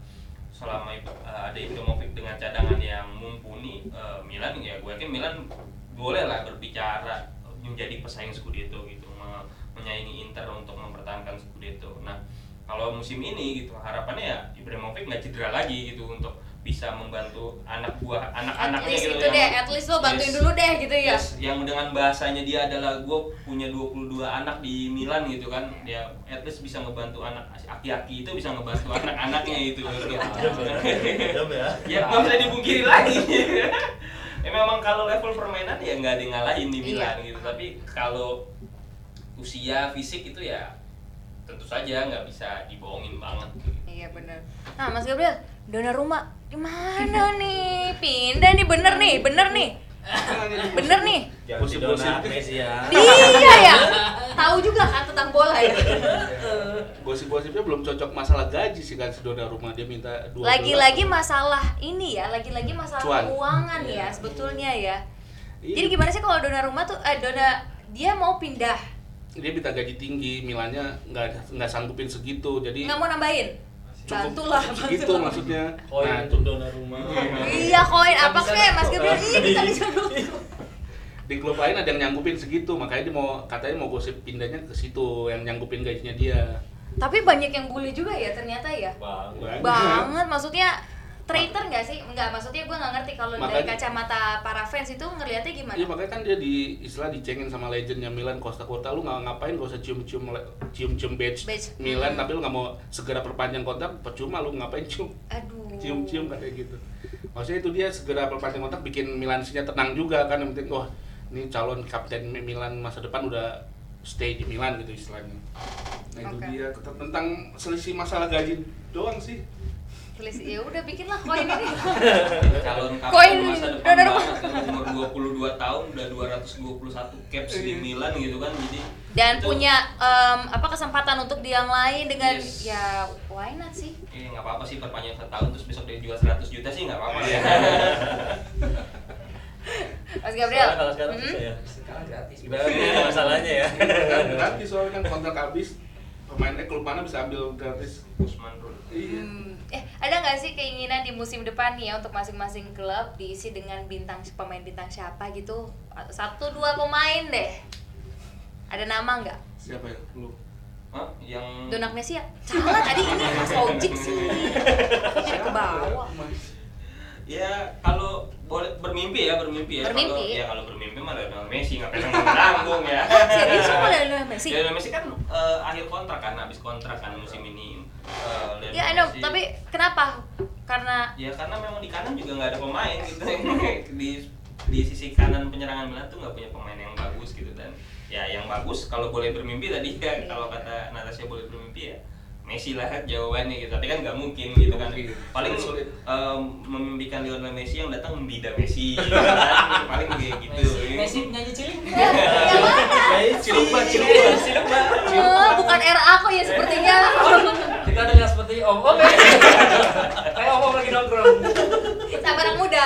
selama 0.50 0.90
eh, 0.90 1.06
ada 1.22 1.54
Ibrahimovic 1.54 2.18
dengan 2.18 2.34
cadangan 2.34 2.82
yang 2.82 3.06
mumpuni 3.14 3.86
eh, 3.86 4.18
Milan 4.26 4.58
ya 4.58 4.82
gue 4.82 4.90
yakin 4.90 5.06
Milan 5.14 5.46
boleh 5.94 6.26
lah 6.26 6.42
berbicara 6.42 7.30
menjadi 7.62 8.02
pesaing 8.02 8.34
Scudetto 8.34 8.90
gitu 8.90 9.06
me- 9.14 9.46
menyaingi 9.78 10.26
Inter 10.26 10.50
untuk 10.50 10.74
mempertahankan 10.74 11.38
Scudetto. 11.38 12.02
Nah 12.02 12.26
kalau 12.66 12.98
musim 12.98 13.22
ini 13.22 13.62
gitu 13.62 13.78
harapannya 13.78 14.26
ya 14.34 14.38
Ibrahimovic 14.58 15.06
nggak 15.06 15.22
cedera 15.30 15.54
lagi 15.54 15.94
gitu 15.94 16.10
untuk 16.10 16.42
bisa 16.68 16.92
membantu 16.92 17.56
anak 17.64 17.96
buah 17.96 18.28
anak-anaknya 18.28 18.92
gitu 18.92 19.16
itu 19.16 19.24
yang- 19.24 19.32
deh, 19.32 19.48
at 19.56 19.68
least 19.72 19.88
lo 19.88 19.98
bantuin 19.98 20.28
Yes. 20.28 20.36
dulu 20.36 20.50
deh 20.52 20.72
gitu 20.76 20.92
ya. 20.92 21.16
Yes, 21.16 21.24
yang 21.40 21.64
dengan 21.64 21.86
bahasanya 21.90 22.44
dia 22.44 22.68
adalah 22.68 23.00
gue 23.00 23.18
punya 23.40 23.72
22 23.72 24.20
anak 24.20 24.60
di 24.60 24.92
Milan 24.92 25.24
gitu 25.24 25.48
kan 25.48 25.64
dia 25.82 26.04
at 26.24 26.44
least 26.44 26.60
bisa 26.60 26.76
ngebantu 26.78 27.24
anak 27.24 27.40
aki-aki 27.64 28.20
itu 28.20 28.30
bisa 28.30 28.52
ngebantu 28.52 28.92
anak-anaknya 28.92 29.58
itu 29.66 29.80
untuk 29.80 30.12
Jam 30.12 30.20
ya. 30.60 30.76
Jam 31.32 31.48
ya. 31.48 31.68
ya 31.88 31.98
nggak 32.04 32.20
bisa 32.22 32.36
dipungkiri 32.38 32.84
lagi 32.84 33.16
ya 34.44 34.50
memang 34.50 34.78
kalau 34.78 35.04
level 35.04 35.32
permainan 35.32 35.76
ya 35.78 35.96
nggak 35.96 36.12
ada 36.14 36.20
yang 36.20 36.32
ngalahin 36.32 36.68
di 36.68 36.80
Milan 36.84 37.16
Iya. 37.16 37.26
gitu 37.26 37.40
tapi 37.40 37.66
kalau 37.86 38.44
usia 39.34 39.88
fisik 39.90 40.20
itu 40.26 40.40
ya 40.42 40.68
tentu 41.42 41.64
saja 41.64 42.04
nggak 42.04 42.28
bisa 42.28 42.68
dibohongin 42.68 43.16
banget 43.16 43.48
gitu. 43.56 43.72
Iya 43.88 44.12
bener. 44.12 44.36
Nah 44.76 44.92
Mas 44.92 45.02
Gabriel, 45.02 45.32
Donnarumma 45.64 46.28
di 46.28 46.37
mana 46.56 47.36
nih? 47.36 47.92
Pindah 47.98 48.56
nih 48.56 48.64
bener 48.64 48.94
nih, 48.96 49.14
bener 49.20 49.46
nih, 49.52 49.68
bener 50.72 50.98
nih. 51.04 51.20
Gosip-gosip. 51.48 52.08
Dona 52.08 52.38
ya. 52.40 52.70
Iya 52.88 53.54
ya. 53.60 53.76
Tahu 54.38 54.56
juga 54.62 54.86
kan 54.86 55.02
tentang 55.04 55.28
bola 55.34 55.58
ya. 55.60 55.74
Gosip-gosipnya 57.04 57.60
belum 57.64 57.84
cocok 57.84 58.10
masalah 58.14 58.46
gaji 58.48 58.80
sih 58.80 58.96
kan 58.96 59.12
si 59.12 59.20
rumah 59.24 59.72
dia 59.74 59.84
minta 59.84 60.08
12. 60.32 60.44
Lagi-lagi 60.44 61.04
masalah 61.04 61.64
ini 61.80 62.16
ya, 62.16 62.30
lagi-lagi 62.30 62.72
masalah 62.72 63.02
Cuan. 63.02 63.24
keuangan 63.28 63.80
Iya. 63.84 63.96
ya 63.98 64.06
sebetulnya 64.12 64.70
ya. 64.72 64.96
Iya. 65.60 65.74
Jadi 65.74 65.86
gimana 65.90 66.10
sih 66.12 66.22
kalau 66.22 66.38
Donnarumma 66.38 66.86
tuh 66.86 66.96
eh 67.02 67.18
Dona 67.18 67.66
dia 67.90 68.12
mau 68.14 68.36
pindah, 68.38 68.76
dia 69.34 69.50
minta 69.50 69.72
gaji 69.72 69.96
tinggi, 69.96 70.44
Milannya 70.44 70.84
nggak 71.08 71.56
nggak 71.56 71.70
sanggupin 71.72 72.06
segitu, 72.06 72.60
jadi 72.60 72.84
nggak 72.86 73.00
mau 73.00 73.08
nambahin? 73.08 73.67
Bantulah. 74.08 74.62
cukup 74.64 74.78
segitu 74.88 75.12
maksudnya. 75.20 75.62
Oh, 75.92 76.00
Nah, 76.00 76.24
untuk 76.24 76.40
Donnarumma. 76.42 76.98
Iya 77.44 77.80
koin 77.84 78.16
apa 78.16 78.40
kek 78.40 78.70
Mas. 78.72 78.88
Gabriel? 78.88 79.18
Iya 79.28 79.40
kita 79.44 79.60
bisa 79.68 79.84
dulu. 79.92 80.08
di 81.28 81.36
klub 81.36 81.60
lain 81.60 81.76
ada 81.76 81.84
yang 81.84 82.00
nyanggupin 82.00 82.40
segitu, 82.40 82.72
makanya 82.72 83.04
dia 83.04 83.12
mau 83.12 83.44
katanya 83.44 83.76
mau 83.84 83.92
gosip 83.92 84.16
pindahnya 84.24 84.64
ke 84.64 84.72
situ 84.72 85.28
yang 85.28 85.44
nyanggupin 85.44 85.84
gajinya 85.84 86.16
dia. 86.16 86.40
Tapi 86.96 87.20
banyak 87.20 87.52
yang 87.52 87.68
bully 87.68 87.92
juga 87.92 88.16
ya 88.16 88.32
ternyata 88.32 88.72
ya. 88.72 88.96
Bang. 88.96 89.36
Banyak. 89.36 89.60
banget 89.60 90.26
maksudnya 90.26 90.68
traitor 91.28 91.62
nggak 91.68 91.84
sih 91.84 92.00
nggak 92.00 92.32
maksudnya 92.32 92.64
gue 92.64 92.76
nggak 92.80 92.92
ngerti 92.96 93.12
kalau 93.20 93.36
dari 93.36 93.62
kacamata 93.68 94.40
para 94.40 94.64
fans 94.64 94.88
itu 94.88 95.04
ngelihatnya 95.04 95.52
gimana 95.52 95.76
Iya 95.76 95.84
makanya 95.84 96.10
kan 96.16 96.20
dia 96.24 96.36
di 96.40 96.80
istilah 96.80 97.12
dicengin 97.12 97.52
sama 97.52 97.68
legendnya 97.68 98.08
Milan 98.08 98.40
Costa 98.40 98.64
Curta 98.64 98.96
lu 98.96 99.04
nggak 99.04 99.28
ngapain 99.28 99.52
gak 99.60 99.68
usah 99.68 99.80
cium-cium 99.84 100.24
cium-cium 100.72 101.20
badge, 101.20 101.44
Badge. 101.44 101.76
Milan 101.76 102.16
Hmm. 102.16 102.20
tapi 102.24 102.30
lu 102.32 102.40
nggak 102.40 102.54
mau 102.56 102.72
segera 102.88 103.20
perpanjang 103.20 103.60
kontrak 103.60 103.92
percuma 104.00 104.40
lu 104.40 104.56
ngapain 104.56 104.88
cium 104.88 105.12
aduh 105.28 105.68
cium-cium 105.76 106.32
kayak 106.32 106.64
gitu. 106.64 106.76
Maksudnya 107.36 107.58
itu 107.60 107.70
dia 107.76 107.88
segera 107.92 108.26
perpanjang 108.26 108.64
kontrak 108.64 108.80
bikin 108.80 109.20
Milansinya 109.20 109.68
tenang 109.68 109.92
juga 109.92 110.24
kan 110.26 110.40
yang 110.40 110.56
penting 110.56 110.72
wah 110.72 110.88
ini 111.28 111.52
calon 111.52 111.84
kapten 111.84 112.32
Milan 112.32 112.80
masa 112.80 113.04
depan 113.04 113.28
udah 113.28 113.60
stay 114.00 114.40
di 114.40 114.48
Milan 114.48 114.80
gitu 114.80 114.96
istilahnya. 114.96 115.36
Nah 116.16 116.20
itu 116.24 116.36
Oke. 116.40 116.46
dia 116.48 116.66
tentang 116.72 117.52
selisih 117.60 117.92
masalah 117.92 118.32
gaji 118.32 118.64
doang 118.96 119.20
sih. 119.20 119.44
Tulis 120.18 120.34
ya 120.36 120.58
udah 120.58 120.82
bikinlah 120.82 121.20
koin 121.20 121.46
ini 121.46 121.66
calon 122.66 122.98
Koin 122.98 123.38
kapten 123.38 123.38
masa 123.46 123.66
depan 123.70 123.94
banget 124.02 124.36
kan, 124.42 124.50
umur 124.66 124.84
22 125.06 125.54
tahun 125.56 125.82
udah 125.88 126.06
221 126.10 127.30
caps 127.30 127.52
di 127.54 127.62
Iya. 127.68 127.76
Milan 127.78 128.12
gitu 128.12 128.36
kan 128.36 128.50
jadi 128.50 128.80
dan 129.10 129.32
itu- 129.34 129.46
punya 129.46 129.74
em, 129.94 130.40
apa 130.48 130.66
kesempatan 130.68 131.16
untuk 131.20 131.38
di 131.38 131.50
yang 131.50 131.66
lain 131.66 132.04
dengan 132.06 132.34
Yes. 132.34 132.66
ya 132.66 132.84
why 133.26 133.54
not 133.54 133.70
sih 133.70 133.94
eh 134.08 134.26
nggak 134.28 134.42
apa-apa 134.42 134.64
sih 134.64 134.76
perpanjang 134.76 135.14
satu 135.14 135.30
tahun 135.30 135.48
terus 135.50 135.64
besok 135.64 135.84
dia 135.86 135.98
jual 135.98 136.14
100 136.14 136.44
juta 136.48 136.68
sih 136.68 136.82
nggak 136.84 136.98
apa-apa 136.98 137.18
ya 137.22 137.38
Mas 140.18 140.34
Gabriel 140.34 140.64
Soalnya 140.64 140.78
kalau 140.78 140.92
sekarang 140.92 141.14
Hmm? 141.14 141.22
bisa 141.22 141.38
ya. 141.38 141.54
Sekarang 141.62 142.04
gratis. 142.06 142.36
Gimana 142.40 142.64
nih 142.64 142.80
masalahnya 143.02 143.52
ya? 143.54 143.68
gratis 144.32 144.66
soalnya 144.66 144.90
kan 144.90 145.02
kontrak 145.06 145.36
habis 145.36 145.68
pemainnya 146.26 146.64
klub 146.64 146.80
mana 146.82 147.04
bisa 147.04 147.22
ambil 147.22 147.52
gratis. 147.54 148.08
Usman 148.16 148.56
Rul 148.58 148.72
Iya. 148.88 149.20
Hmm, 149.20 149.57
eh 149.68 149.82
ada 150.00 150.24
nggak 150.24 150.40
sih 150.40 150.56
keinginan 150.56 151.04
di 151.04 151.12
musim 151.12 151.44
depan 151.44 151.76
nih 151.76 151.92
ya 151.92 152.00
untuk 152.00 152.08
masing-masing 152.14 152.72
klub 152.72 153.12
diisi 153.20 153.52
dengan 153.52 153.84
bintang 153.84 154.24
pemain 154.32 154.64
bintang 154.64 154.88
siapa 154.88 155.28
gitu 155.36 155.68
satu 156.08 156.48
dua 156.56 156.72
pemain 156.72 157.28
deh 157.28 157.52
ada 158.72 158.84
nama 158.88 159.20
nggak 159.20 159.48
Siapa 159.58 159.90
ya? 159.90 159.98
Lu. 160.14 160.30
Hah? 160.88 161.04
yang 161.20 161.68
Donak 161.68 161.92
Messi 161.92 162.16
ya? 162.16 162.24
Salah 162.40 162.80
tadi 162.80 163.04
ini 163.04 163.26
Mas 163.36 163.52
Ojik 163.52 163.92
sih. 163.92 164.16
Ke 165.28 165.50
bawah. 165.52 166.08
Ya 167.28 167.76
kalau 167.84 168.32
boleh 168.48 168.80
bermimpi 168.80 169.28
ya 169.28 169.36
bermimpi 169.36 169.84
ya. 169.84 169.92
Bermimpi? 169.92 170.08
kalau 170.08 170.24
ya 170.32 170.44
kalau 170.48 170.62
bermimpi 170.64 170.98
mah 170.98 171.12
Lionel 171.12 171.44
Messi 171.52 171.76
ngapain 171.76 172.00
yang 172.00 172.24
nanggung 172.24 172.82
ya. 172.88 173.02
Serius 173.36 173.64
sama 173.68 173.86
Lionel 173.92 174.24
Messi? 174.24 174.48
Lionel 174.48 174.72
Messi 174.72 174.88
kan 174.88 175.04
eh, 175.12 175.58
akhir 175.60 175.84
kontrak 175.92 176.18
kan 176.24 176.34
habis 176.40 176.58
kontrak 176.58 176.96
kan 176.96 177.12
musim 177.20 177.44
ini. 177.44 177.84
Eh, 178.08 178.50
Lionel 178.64 178.72
Ya, 178.72 178.96
Messi- 178.96 179.20
tapi 179.20 179.40
kenapa? 179.68 180.24
Karena 180.64 181.12
ya 181.20 181.28
karena 181.36 181.56
memang 181.60 181.80
di 181.84 181.92
kanan 181.92 182.16
juga 182.16 182.32
nggak 182.40 182.48
ada 182.56 182.58
pemain 182.58 182.98
gitu. 183.04 183.22
Di 184.00 184.10
di 184.68 184.80
sisi 184.84 185.16
kanan 185.16 185.48
penyerangan 185.48 185.88
Milan 185.88 186.08
tuh 186.08 186.20
nggak 186.20 186.32
punya 186.32 186.48
pemain 186.48 186.76
yang 186.76 186.92
bagus 186.96 187.36
gitu. 187.36 187.52
Dan 187.52 187.76
ya 188.08 188.24
yang 188.24 188.48
bagus 188.48 188.88
kalau 188.88 189.12
boleh 189.12 189.36
bermimpi 189.36 189.68
tadi 189.68 190.00
ya 190.00 190.24
kalau 190.24 190.48
kata 190.48 190.96
Natasha 190.96 191.28
boleh 191.28 191.44
bermimpi 191.44 191.92
ya 191.92 191.96
Messi 192.48 192.72
lah 192.72 192.88
jawabannya 193.04 193.60
gitu 193.60 193.76
tapi 193.76 193.86
kan 193.92 194.00
nggak 194.00 194.16
mungkin 194.16 194.56
gitu 194.56 194.72
kan 194.80 194.88
paling 195.36 195.52
Sulit. 195.60 195.84
em, 196.08 196.38
memimpikan 196.64 197.20
Lionel 197.20 197.52
Messi 197.52 197.84
yang 197.84 197.92
datang 197.92 198.16
membida 198.16 198.56
Messi 198.56 198.94
gitu 198.96 199.12
kan 199.12 199.84
paling 199.84 200.08
kayak 200.16 200.40
gitu 200.40 200.62
Messi 200.96 201.28
nyanyi 201.28 201.52
cilik. 201.52 201.76
yang 201.84 202.14
mana? 202.16 203.36
Cilupa, 203.38 203.78
cilupa, 203.84 204.30
cilupa. 204.40 204.78
Oh, 205.12 205.50
bukan 205.60 205.78
era 205.78 206.02
aku 206.18 206.32
ya 206.32 206.42
sepertinya. 206.42 206.96
Kita 207.86 208.00
dengar 208.08 208.28
seperti 208.28 208.64
om 208.64 208.80
om 208.80 208.96
ya. 208.96 209.08
Kayak 210.32 210.50
om 210.56 210.62
om 210.64 210.72
lagi 210.74 210.90
nongkrong. 210.90 211.36
Sabar 212.18 212.44
anak 212.44 212.56
muda. 212.58 212.84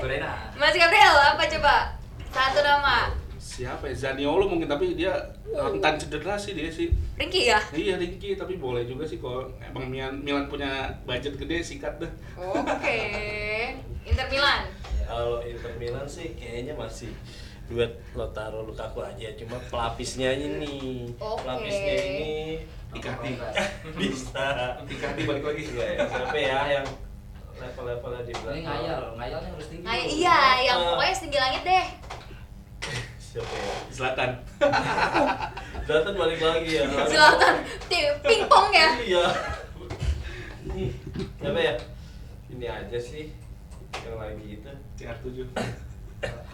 Gorena. 0.00 0.30
Mas 0.56 0.76
Gabriel, 0.76 1.16
apa 1.16 1.42
coba? 1.48 1.74
Satu 2.30 2.60
nama. 2.62 3.19
Siapa 3.60 3.84
ya? 3.92 3.94
Zaniolo 3.94 4.48
mungkin 4.48 4.72
tapi 4.72 4.96
dia 4.96 5.12
rentan 5.52 6.00
cedera 6.00 6.40
sih 6.40 6.56
dia 6.56 6.72
sih. 6.72 6.88
Ringki 7.20 7.52
ya? 7.52 7.60
Iya 7.76 8.00
Ringki 8.00 8.40
tapi 8.40 8.56
boleh 8.56 8.88
juga 8.88 9.04
sih 9.04 9.20
kalau 9.20 9.52
emang 9.60 9.84
Milan, 9.92 10.24
Milan 10.24 10.48
punya 10.48 10.88
budget 11.04 11.36
gede 11.36 11.60
sikat 11.60 12.00
dah. 12.00 12.12
Oke. 12.40 13.00
Inter 14.08 14.26
Milan. 14.32 14.64
Kalau 15.04 15.44
Inter 15.44 15.76
Milan 15.76 16.08
sih 16.08 16.32
kayaknya 16.40 16.72
masih 16.72 17.12
duet 17.68 18.00
Lautaro 18.16 18.66
Lukaku 18.66 18.98
aja 18.98 19.30
cuma 19.38 19.54
pelapisnya 19.70 20.34
ini 20.34 21.06
Oke. 21.22 21.44
pelapisnya 21.44 21.94
ini 22.00 22.32
Icardi. 22.96 23.32
bisa 24.00 24.74
Icardi 24.88 25.22
balik 25.28 25.44
lagi. 25.44 25.62
Iya, 25.68 25.86
ya. 26.00 26.04
siapa 26.08 26.38
ya 26.40 26.60
yang 26.80 26.86
level-levelnya 27.60 28.22
di 28.24 28.32
belakang 28.40 28.56
Ini 28.56 28.62
ngayal, 28.64 29.02
ngayalnya 29.20 29.48
harus 29.52 29.66
tinggi. 29.68 29.84
Nah, 29.84 29.94
iya, 30.00 30.38
yang 30.64 30.78
pokoknya 30.96 31.12
setinggi 31.12 31.38
langit 31.38 31.62
deh. 31.68 31.86
Siapa 33.30 33.46
ya 33.52 33.74
Selatan. 33.88 34.30
Zlatan 35.80 36.14
balik 36.14 36.40
lagi 36.40 36.70
ya 36.72 36.84
Selatan, 37.06 37.54
tim 37.86 38.10
pingpong 38.20 38.68
ya. 38.72 38.88
iya 39.00 39.26
Hmm, 40.60 40.90
siapa 41.36 41.58
ya 41.58 41.74
ini 42.48 42.66
aja 42.66 42.98
sih 43.00 43.32
yang 43.96 44.16
lagi 44.16 44.44
itu 44.52 44.70
CR7. 44.94 45.48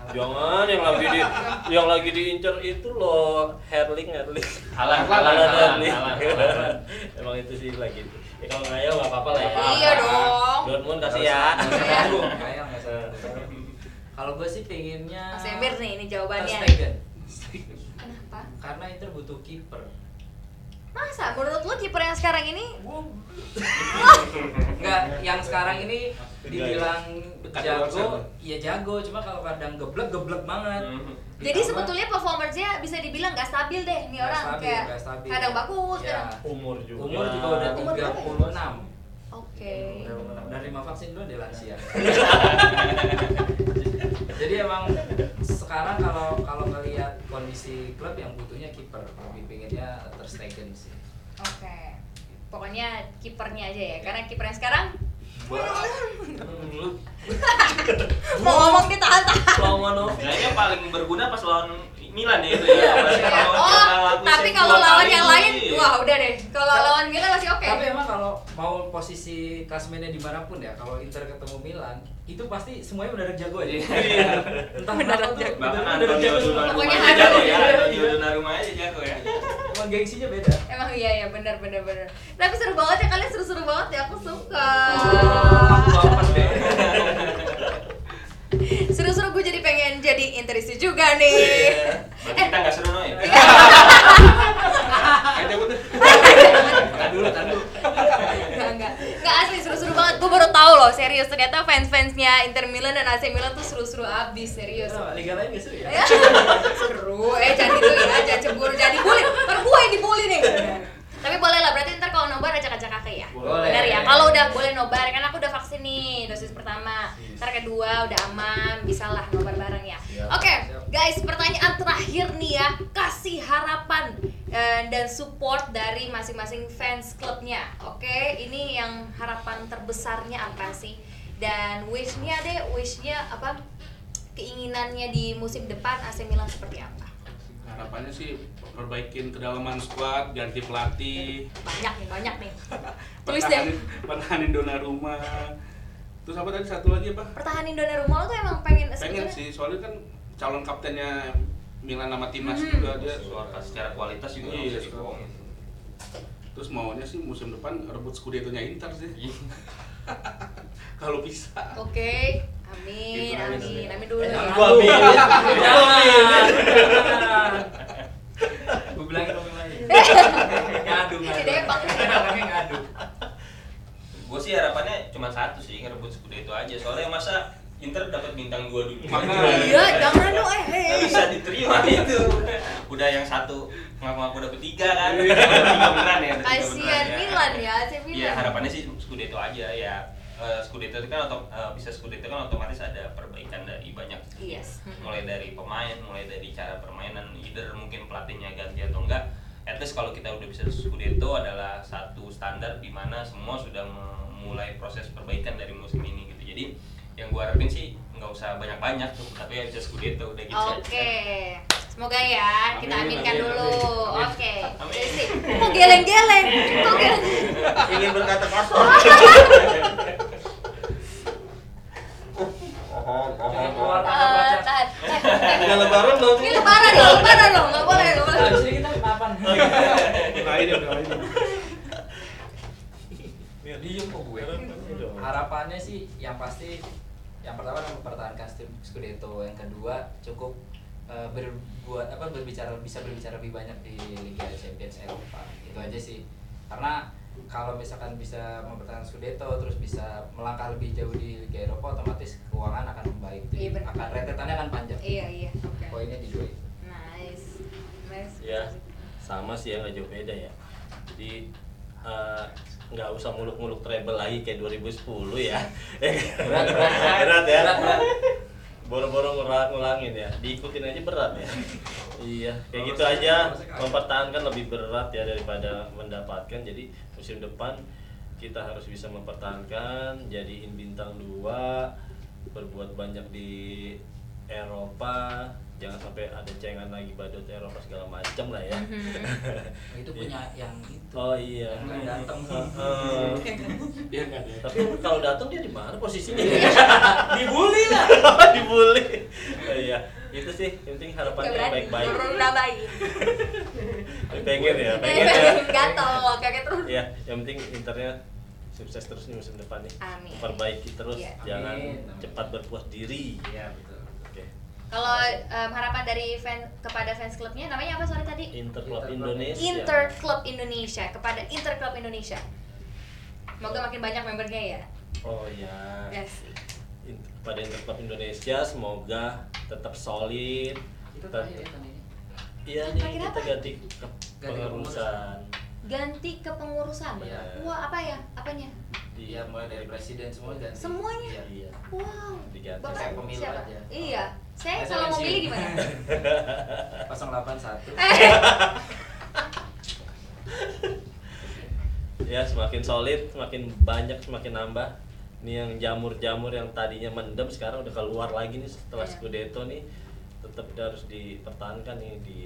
jangan 0.09 0.65
yang 0.65 0.79
lagi 0.81 1.07
di 1.11 1.21
yang 1.69 1.87
lagi 1.87 2.11
diincar 2.11 2.55
itu 2.61 2.87
loh 2.89 3.59
Herling 3.67 4.07
Herling 4.07 4.47
Halan, 4.73 5.01
Halan, 5.05 5.35
Herling. 5.83 5.93
emang 7.19 7.35
itu 7.37 7.53
sih 7.57 7.71
lagi 7.75 7.99
itu 8.01 8.17
ya 8.39 8.47
kalau 8.47 8.65
ngayal 8.65 8.93
nggak 8.95 9.11
apa-apa 9.11 9.31
lah 9.33 9.43
ya 9.43 9.51
Iya 9.75 9.91
dong. 9.99 10.61
Dortmund 10.67 11.01
kasih 11.03 11.23
ya 11.25 11.43
Ngayal 11.59 12.65
nggak 12.65 12.81
usah. 12.81 13.66
Kalau 14.17 14.33
gue 14.35 14.49
sih 14.49 14.65
pengennya 14.65 15.25
Mas 15.31 15.45
Emir 15.47 15.77
nih, 15.77 15.91
ini 15.95 16.05
jawabannya. 16.07 16.59
Ter 16.59 16.73
Stegen. 17.29 17.67
Kenapa? 17.95 18.39
Karena 18.57 18.85
Inter 18.89 19.13
butuh 19.13 19.39
kiper. 19.41 19.83
Masa 20.91 21.37
menurut 21.37 21.61
lu 21.61 21.77
kiper 21.77 22.01
yang 22.01 22.17
sekarang 22.17 22.45
ini 22.47 22.81
Enggak, 24.73 25.01
yang 25.29 25.37
sekarang 25.39 25.77
ini 25.79 26.17
dibilang 26.43 27.21
Dekat 27.45 27.61
jago, 27.61 28.25
ya 28.41 28.57
jago, 28.57 28.97
cuma 29.01 29.21
kalau 29.21 29.45
kadang 29.45 29.77
geblek 29.77 30.09
geblek 30.09 30.43
banget. 30.43 30.89
Mhm. 30.89 31.13
jadi 31.37 31.53
Ditambah- 31.53 31.69
sebetulnya 31.69 32.07
performance-nya 32.09 32.81
bisa 32.81 32.97
dibilang 32.99 33.31
gak 33.31 33.45
stabil 33.45 33.85
deh 33.85 34.01
nih 34.09 34.17
Nggak 34.17 34.25
orang 34.25 34.41
stabil, 34.49 34.65
kayak 34.65 34.85
nggak 34.89 35.01
stabil. 35.05 35.29
kadang 35.29 35.53
bagus 35.55 36.01
Ya. 36.01 36.09
kadang 36.09 36.41
umur 36.49 36.77
juga 36.81 37.01
Umur 37.05 37.25
juga 37.29 37.47
udah 37.51 37.71
Umur 37.77 37.93
berapa 37.93 38.17
ya? 38.17 38.25
36. 38.25 38.73
Oke. 39.29 39.77
Dan 40.49 40.61
lima 40.63 40.81
vaksin 40.81 41.09
dulu 41.13 41.25
dia 41.27 41.39
lansia. 41.39 41.77
Jadi 44.37 44.55
emang 44.61 44.93
sekarang 45.41 45.97
kalau 45.97 46.37
kalau 46.45 46.65
ngelihat 46.69 47.17
kondisi 47.33 47.97
klub 47.97 48.13
yang 48.21 48.37
butuhnya 48.37 48.69
kiper, 48.69 49.01
lebih 49.01 49.43
pengennya 49.49 50.13
Ter 50.13 50.27
Stegen 50.29 50.69
sih. 50.77 50.93
Oke. 51.41 51.97
Pokoknya 52.53 53.09
kipernya 53.19 53.73
aja 53.73 53.83
ya, 53.97 53.99
karena 54.05 54.29
kiper 54.29 54.47
yang 54.47 54.57
sekarang 54.57 54.87
mau 58.43 58.55
ngomong 58.67 58.91
ditahan-tahan. 58.91 59.57
Lomanovic 59.63 60.19
Kayaknya 60.19 60.51
paling 60.59 60.91
berguna 60.91 61.31
pas 61.31 61.39
lawan 61.47 61.79
Milan 62.11 62.43
ya 62.43 62.51
itu 62.59 62.67
ya. 62.67 62.75
Iya. 62.75 62.91
kalau 63.31 63.55
Oh, 63.55 64.19
tapi 64.27 64.51
kalau 64.51 64.75
lawan 64.81 65.07
yang 65.07 65.29
lain, 65.29 65.71
wah 65.77 66.03
udah 66.03 66.17
deh. 66.17 66.35
Kalau 66.51 66.75
lawan 66.75 67.13
Milan 67.13 67.31
masih 67.39 67.53
oke. 67.53 67.63
Tapi 67.63 67.95
emang 67.95 68.09
kalau 68.09 68.43
mau 68.59 68.91
posisi 68.91 69.69
klasmennya 69.71 70.11
di 70.11 70.19
mana 70.19 70.43
pun 70.49 70.59
ya 70.59 70.75
kalau 70.75 70.99
Inter 70.99 71.29
ketemu 71.29 71.57
Milan 71.63 72.03
itu 72.27 72.43
pasti 72.51 72.83
semuanya 72.83 73.15
mendadak 73.15 73.39
jago 73.39 73.63
aja. 73.63 73.71
Iya. 73.71 74.43
entah 74.83 74.95
Mendadak 74.99 75.39
jago. 75.39 75.63
bahkan 75.63 75.83
mendadak 75.87 76.19
jago. 76.19 76.39
Pokoknya 76.75 76.99
jago 77.15 77.39
ya. 77.47 77.55
Antonio 77.55 78.03
Donnarumma 78.19 78.51
aja 78.59 78.73
jago 78.75 79.01
ya. 79.07 79.17
Emang 79.79 79.89
gengsinya 79.95 80.27
beda. 80.35 80.51
Emang 80.67 80.91
iya 80.91 81.11
ya 81.23 81.27
benar 81.31 81.63
benar 81.63 81.87
benar. 81.87 82.11
Tapi 82.35 82.55
seru 82.59 82.75
banget 82.75 83.07
ya. 83.07 83.15
Kalian 83.15 83.31
seru-seru 83.31 83.63
banget 83.63 83.89
ya. 83.95 84.01
Aku 84.11 84.19
suka. 84.19 84.71
Seru-seru 88.91 89.31
gue 89.31 89.43
jadi 89.47 89.63
pengen 89.63 90.03
jadi 90.03 90.43
interisi 90.43 90.75
juga 90.83 91.15
nih. 91.23 91.31
berarti 92.27 92.43
kita 92.43 92.57
nggak 92.59 92.75
seru 92.75 92.91
noy. 92.91 93.15
Tahan 95.07 95.47
dulu 95.53 95.65
dulu 97.13 97.27
Enggak 99.27 99.43
asli 99.43 99.59
seru-seru 99.59 99.91
banget. 99.91 100.23
Gue 100.23 100.31
baru 100.31 100.47
tahu 100.55 100.73
loh, 100.79 100.91
serius 100.95 101.27
ternyata 101.27 101.67
fans-fansnya 101.67 102.47
Inter 102.47 102.71
Milan 102.71 102.95
dan 102.95 103.11
AC 103.11 103.27
Milan 103.35 103.51
tuh 103.53 103.67
seru-seru 103.67 104.07
abis, 104.07 104.55
serius. 104.55 104.95
Oh, 104.95 105.11
liga 105.19 105.35
lain 105.35 105.51
gak 105.51 105.67
seru 105.67 105.83
ya 105.83 105.91
seru. 106.79 107.35
Eh, 107.35 107.51
jangan 107.59 107.75
gitu 107.75 107.91
ya, 107.91 108.19
jangan 108.23 108.41
cemburu, 108.47 108.75
jangan 108.79 108.93
dibully. 108.95 109.23
Ntar 109.27 109.59
gue 109.59 109.79
yang 109.83 109.93
dibully 109.99 110.25
nih. 110.31 110.41
Tapi 111.23 111.37
boleh 111.41 111.59
lah, 111.59 111.73
berarti 111.73 111.97
ntar 111.97 112.13
kalau 112.13 112.29
nobar 112.29 112.53
ajak-ajak 112.55 112.91
kakek 113.01 113.17
ya? 113.25 113.29
Boleh. 113.33 113.73
Benar 113.73 113.85
ya? 113.89 113.99
Kalau 114.05 114.25
udah 114.31 114.45
boleh 114.53 114.71
nobar, 114.77 115.07
kan 115.09 115.23
aku 115.27 115.37
udah 115.41 115.53
vaksin 115.53 115.81
nih, 115.81 116.29
dosis 116.29 116.53
pertama. 116.53 117.11
Ntar 117.37 117.51
kedua 117.57 118.07
udah 118.07 118.19
aman, 118.33 118.85
bisa 118.85 119.09
lah 119.09 119.25
nobar 119.33 119.57
bareng 119.57 119.85
ya. 119.85 119.99
Siap. 119.99 120.29
Oke, 120.37 120.55
guys, 120.93 121.19
pertanyaan 121.25 121.75
terakhir 121.81 122.27
nih 122.37 122.53
ya. 122.61 122.69
Kasih 122.93 123.41
harapan 123.43 124.17
eh, 124.53 124.89
dan 124.93 125.07
support 125.09 125.73
dari 125.73 126.13
masing-masing 126.13 126.69
fans 126.69 127.17
klubnya. 127.17 127.65
Oke, 127.85 128.37
ini 128.41 128.77
yang 128.77 129.09
harapan 129.17 129.65
terbesarnya 129.67 130.53
apa 130.53 130.71
sih? 130.77 130.97
Dan 131.37 131.89
wish-nya 131.93 132.37
deh, 132.45 132.73
wish-nya 132.73 133.21
apa? 133.33 133.61
Keinginannya 134.37 135.17
di 135.17 135.33
musim 135.33 135.65
depan 135.65 135.97
AC 136.05 136.29
Milan 136.29 136.45
seperti 136.45 136.85
apa? 136.85 137.16
Harapannya 137.67 138.09
sih 138.09 138.39
perbaikin 138.73 139.31
kedalaman 139.31 139.77
squad, 139.77 140.33
ganti 140.33 140.61
pelatih, 140.61 141.51
Banyak 141.59 141.95
nih, 141.99 142.09
banyak 142.09 142.35
nih. 142.39 142.51
Tulis 143.27 143.43
deh. 143.43 143.51
pertahanin, 143.53 143.77
pertahanin 144.03 144.51
Donnarumma. 144.51 145.17
Terus 146.23 146.37
apa 146.37 146.49
tadi 146.51 146.67
satu 146.67 146.89
lagi 146.91 147.11
apa? 147.11 147.25
Pertahanin 147.33 147.75
Donnarumma 147.75 148.17
lo 148.17 148.27
tuh 148.27 148.37
emang 148.37 148.59
pengen 148.63 148.87
Pengen 148.89 148.99
sebetulnya- 149.27 149.33
sih, 149.33 149.49
soalnya 149.49 149.79
kan 149.81 149.93
calon 150.37 150.63
kaptennya 150.63 151.35
Milan 151.81 152.09
sama 152.09 152.27
timnas 152.29 152.59
Mhm. 152.59 152.71
juga 152.73 152.91
dia. 152.99 153.15
Suara 153.17 153.59
secara 153.59 153.89
kualitas 153.93 154.31
juga 154.33 154.51
Iya, 154.53 154.63
bisa 154.65 154.79
dibohongin 154.85 155.31
Terus 156.53 156.69
maunya 156.71 157.05
sih 157.05 157.21
musim 157.21 157.53
depan 157.53 157.85
rebut 157.85 158.11
Scudetto-nya 158.11 158.59
Inter 158.61 158.89
sih. 158.91 159.13
Iya. 159.15 159.35
Kalau 160.97 161.21
bisa. 161.21 161.53
Oke, 161.77 162.41
amin, 162.69 163.15
Gitu 163.15 163.35
amin, 163.37 163.59
sih. 163.61 163.81
amin. 163.87 164.07
Dulu. 164.07 164.23
Eh, 164.23 164.29
ya. 164.29 164.41
Gua 164.51 164.67
ambil. 164.69 164.97
Gua 165.55 165.83
ambil. 165.83 166.23
gue 168.89 169.05
bilangin 169.05 169.33
ngomong 169.33 169.55
lagi 169.55 169.77
ngadu 170.87 171.17
ngadu. 171.17 171.53
ngadu 172.43 172.79
gue 174.27 174.41
sih 174.43 174.53
harapannya 174.53 175.09
cuma 175.09 175.29
satu 175.31 175.63
sih 175.63 175.79
ngerebut 175.79 176.11
Scudetto 176.11 176.51
aja. 176.51 176.75
Soalnya 176.75 177.07
masa 177.09 177.55
Inter 177.77 178.09
dapat 178.09 178.33
bintang 178.33 178.67
dua 178.67 178.89
dulu. 178.89 179.05
Makanya. 179.05 179.53
Iya, 179.63 179.83
jangan 180.01 180.33
dong, 180.33 180.49
eh, 180.49 180.65
eh. 180.73 180.99
bisa 181.05 181.29
diterima 181.29 181.85
itu. 181.85 182.19
Udah 182.89 183.05
yang 183.07 183.21
satu 183.23 183.69
ngaku-ngaku 184.01 184.37
dapet 184.43 184.61
tiga 184.65 184.89
kan. 184.91 185.13
Tiga 185.15 185.37
beneran 185.93 186.21
ya 186.25 186.35
Kasihan 186.41 187.05
ya. 187.07 187.17
Milan 187.21 187.53
ya, 187.55 187.73
AC 187.85 187.93
Milan. 188.03 188.17
Iya 188.17 188.31
harapannya 188.33 188.71
sih 188.73 188.83
Scudetto 188.97 189.37
aja 189.37 189.67
ya 189.71 189.95
Scudetto 190.61 191.01
itu 191.01 191.09
kan 191.09 191.27
otom- 191.27 191.49
eh, 191.49 191.71
bisa 191.73 191.89
Scudetto 191.89 192.29
kan 192.29 192.47
otomatis 192.47 192.77
ada 192.79 193.09
perbaikan 193.17 193.65
dari 193.65 193.97
banyak. 193.97 194.21
Yes. 194.37 194.85
mulai 195.01 195.25
dari 195.25 195.57
pemain 195.57 195.97
mulai 196.05 196.29
dari 196.29 196.53
cara 196.53 196.77
permainan 196.77 197.33
either 197.41 197.73
mungkin 197.73 198.05
pelatihnya 198.05 198.53
ganti 198.53 198.85
atau 198.85 199.01
enggak. 199.01 199.33
At 199.67 199.81
least 199.81 199.97
kalau 199.97 200.13
kita 200.13 200.29
udah 200.31 200.47
bisa 200.47 200.69
Scudetto 200.69 201.35
adalah 201.35 201.81
satu 201.81 202.29
standar 202.29 202.79
di 202.79 202.93
mana 202.93 203.25
semua 203.25 203.57
sudah 203.57 203.83
memulai 203.83 204.77
proses 204.77 205.09
perbaikan 205.11 205.57
dari 205.57 205.73
musim 205.73 206.05
ini 206.05 206.31
gitu. 206.31 206.43
Jadi 206.53 206.65
yang 207.17 207.33
gua 207.33 207.49
harapin 207.49 207.67
sih 207.67 207.97
nggak 208.17 208.31
usah 208.33 208.57
banyak-banyak 208.57 209.11
tuh 209.13 209.29
tapi 209.37 209.53
ya 209.61 209.63
bisa 209.69 209.81
Scudetto 209.81 210.33
udah 210.33 210.45
gitu 210.45 210.57
aja. 210.57 210.77
Oke. 210.81 211.13
Semoga 211.97 212.21
ya 212.21 212.77
kita 212.77 212.93
Amin, 212.93 213.21
aminkan 213.21 213.35
amin, 213.41 213.45
dulu. 213.45 213.73
Oke. 214.21 214.55
Sih, 214.93 215.27
kok 215.33 215.71
geleng-geleng? 215.73 216.47
Kok 216.85 216.95
geleng? 217.01 217.23
ingin 217.97 218.11
berkata 218.13 218.47
tahan. 218.53 218.67
Eh, 223.07 223.29
Udah 225.63 225.77
lebaran 225.79 226.17
dong. 226.19 226.39
Ini 226.43 226.51
lebaran 226.59 226.93
loh, 226.99 227.11
lebaran 227.23 227.51
loh, 227.55 227.65
nggak 227.71 227.85
boleh, 227.87 228.07
nggak 228.13 228.27
boleh. 228.27 228.41
Habis 228.45 228.67
ini 228.67 228.83
kita 228.83 228.91
kapan? 228.99 229.31
Bukain 230.37 230.67
ya, 230.67 230.77
bukain. 230.83 231.07
Diem 233.87 234.07
kok 234.11 234.23
gue. 234.27 234.43
Harapannya 235.23 235.79
sih 235.79 236.11
yang 236.19 236.35
pasti 236.43 236.83
yang 237.47 237.55
pertama 237.55 237.79
adalah 237.79 237.95
mempertahankan 237.95 238.49
Scudetto, 238.83 239.47
yang 239.47 239.55
kedua 239.55 240.03
cukup 240.19 240.51
eh, 241.07 241.29
berbuat 241.31 242.11
apa 242.11 242.35
berbicara 242.35 242.75
bisa 242.83 242.99
berbicara 243.07 243.39
lebih 243.39 243.55
banyak 243.55 243.79
di 243.87 243.95
Liga 244.19 244.51
Champions 244.51 244.99
Eropa. 245.07 245.47
Itu 245.63 245.79
aja 245.79 245.99
sih. 245.99 246.27
Karena 246.67 247.07
kalau 247.47 247.79
misalkan 247.79 248.19
bisa 248.19 248.67
mempertahankan 248.67 249.07
Scudetto 249.07 249.47
terus 249.63 249.79
bisa 249.79 250.27
melangkah 250.35 250.75
lebih 250.75 250.91
jauh 250.91 251.15
di 251.15 251.47
Liga 251.47 251.71
Eropa 251.71 251.95
otomatis 251.95 252.43
keuangan 252.51 252.91
akan 252.91 253.05
membaik. 253.15 253.47
Jadi 253.55 253.71
Iya, 253.71 253.81
akan 253.87 254.07
rentetannya 254.11 254.55
akan 254.59 254.69
panjang. 254.75 255.01
Iya, 255.07 255.27
iya. 255.31 255.51
Oke. 255.63 255.87
Poinnya 255.87 256.19
di 256.19 256.29
dua 256.35 256.45
itu. 256.51 256.63
Nice. 256.83 257.47
Nice. 258.11 258.37
ya 258.43 258.63
sama 259.23 259.59
sih 259.59 259.75
ya 259.75 259.83
nggak 259.83 259.99
jauh 259.99 260.07
beda 260.07 260.31
ya 260.31 260.51
jadi 261.11 261.51
eh, 262.07 262.45
nggak 262.87 263.11
usah 263.19 263.35
muluk-muluk 263.35 263.83
treble 263.83 264.15
lagi 264.15 264.47
kayak 264.47 264.63
2010 264.63 265.51
ya. 265.51 265.59
Berat, 266.39 266.67
berat, 266.71 266.93
berat. 266.95 267.47
ya. 267.55 267.63
Boro-boro 268.87 269.43
ngulang 269.43 269.75
ngulangin 269.75 270.15
ya. 270.15 270.31
Diikutin 270.39 270.87
aja 270.87 271.03
berat 271.03 271.33
ya. 271.39 271.49
Iya 272.17 272.57
kayak 272.73 272.97
gitu 272.97 273.03
aja. 273.05 273.53
mempertahankan 273.77 274.41
lebih 274.41 274.73
berat 274.73 275.13
ya 275.13 275.29
daripada 275.29 275.91
mendapatkan. 275.93 276.65
Jadi 276.65 276.89
musim 277.13 277.43
depan 277.43 277.77
kita 278.41 278.63
harus 278.63 278.89
bisa 278.89 279.09
mempertahankan 279.13 280.31
jadiin 280.33 280.73
bintang 280.77 281.17
dua 281.21 281.93
berbuat 282.53 282.97
banyak 282.97 283.27
di 283.35 283.53
Eropa 284.47 285.51
jangan 285.77 285.99
sampai 286.01 286.25
ada 286.27 286.53
cengan 286.57 286.89
lagi 286.89 287.13
badut 287.13 287.45
Eropa 287.45 287.77
segala 287.79 288.05
macam 288.07 288.47
lah 288.49 288.61
ya 288.61 288.79
Itu 289.93 290.11
punya 290.11 290.41
yang 290.59 290.73
itu. 290.83 291.13
oh 291.13 291.35
iya 291.35 291.69
Yang 291.71 291.85
nggak 291.85 292.01
datang. 292.25 292.41
Heeh. 292.43 293.31
Dia 294.09 294.23
nggak 294.25 294.41
ada. 294.41 294.55
tapi 294.63 294.77
kalau 294.99 295.19
datang 295.21 295.47
dia 295.47 295.61
di 295.61 295.69
mana 295.69 295.93
posisinya 295.97 296.41
Dibully 297.39 297.85
lah. 297.89 298.07
dibully 298.55 299.05
Oh, 299.63 299.75
iya 299.75 299.99
itu 300.29 300.51
sih 300.51 300.69
yang 300.83 300.97
penting 300.97 301.13
harapannya 301.13 301.49
baik-baik 301.71 302.07
baru 302.09 302.37
nambahin. 302.37 302.89
pengen 304.43 304.77
ya 304.77 304.93
pengen 304.99 305.25
ya 305.25 305.53
Gatel, 305.67 306.13
kaget 306.39 306.63
terus. 306.63 306.85
ya 306.87 307.03
yang 307.25 307.37
penting 307.41 307.57
internya 307.73 308.11
sukses 308.71 309.01
terus 309.03 309.25
nih 309.27 309.35
musim 309.35 309.57
depan 309.57 309.81
nih 309.81 309.93
Amin. 309.99 310.37
perbaiki 310.37 310.93
terus 310.93 311.17
Iya. 311.17 311.33
jangan 311.43 311.73
Amin, 311.75 311.97
cepat 312.21 312.47
berpuas 312.51 312.85
diri 312.87 313.41
Iya 313.47 313.73
betul. 313.73 313.96
Kalau 314.87 315.19
em, 315.51 315.71
harapan 315.71 316.03
dari 316.05 316.39
fan 316.39 316.63
kepada 316.79 317.11
fans 317.13 317.35
klubnya 317.35 317.67
namanya 317.67 317.99
apa 317.99 318.05
sorry 318.07 318.23
tadi? 318.23 318.55
Inter 318.55 318.83
Club 318.83 319.03
Inter 319.03 319.13
Indonesia 319.13 319.63
Inter 319.67 320.01
Club 320.15 320.41
Indonesia 320.45 321.05
kepada 321.11 321.41
Inter 321.47 321.75
Club 321.77 321.95
Indonesia. 321.97 322.39
Semoga 323.51 323.79
makin 323.83 324.01
banyak 324.01 324.23
membernya 324.23 324.63
ya. 324.75 324.81
oh 325.23 325.49
ya 325.49 326.07
Yes. 326.13 326.45
Pada 327.41 327.59
Inter 327.59 327.81
Club 327.83 327.99
Indonesia 328.01 328.59
semoga 328.63 329.25
tetap 329.65 329.91
solid 329.93 330.77
Itu 331.13 331.25
Tetap- 331.25 331.47
ya 331.47 331.63
ini. 331.65 331.93
iya 332.65 332.83
nih 332.89 333.01
terakhir 333.01 333.17
kita 333.17 333.31
apa? 333.33 333.41
ganti 333.43 333.71
Ganti 334.37 334.61
pengurusan 334.61 335.37
Ganti 335.87 336.31
kepengurusan. 336.43 337.15
Iya. 337.23 337.63
Wah, 337.63 337.87
apa 337.87 337.99
ya? 337.99 338.19
Apanya? 338.35 338.67
Iya 339.17 339.41
mulai 339.49 339.67
dari 339.67 339.85
presiden 339.85 340.29
semua 340.29 340.53
ganti. 340.55 340.77
Semuanya? 340.77 341.31
Iya. 341.33 341.45
iya 341.49 341.71
Wow. 341.89 342.37
diganti 342.51 342.83
Bapak 342.83 342.97
Kayak 342.97 343.13
pemilu 343.17 343.41
siapa? 343.41 343.61
aja. 343.63 343.79
Iya. 343.89 344.25
Saya 344.53 344.75
Saya 344.79 344.87
kalau 344.87 345.01
mau 345.03 345.09
pensiun. 345.11 345.25
milih 345.25 345.41
gimana? 345.43 345.69
081. 347.09 347.97
Eh, 347.97 348.13
ya 352.33 352.43
semakin 352.43 352.83
solid 352.83 353.21
semakin 353.31 353.63
banyak 353.83 354.19
semakin 354.19 354.53
nambah 354.53 354.89
ini 355.41 355.53
yang 355.55 355.71
jamur-jamur 355.79 356.51
yang 356.51 356.67
tadinya 356.73 357.13
mendem 357.13 357.47
sekarang 357.47 357.81
udah 357.81 357.95
keluar 357.95 358.29
lagi 358.31 358.59
nih 358.59 358.67
setelah 358.67 359.07
Iya. 359.07 359.13
Scudetto 359.15 359.61
nih 359.65 359.83
tetap 360.43 360.67
harus 360.77 361.03
dipertahankan 361.07 361.97
nih 361.97 362.15
di 362.21 362.39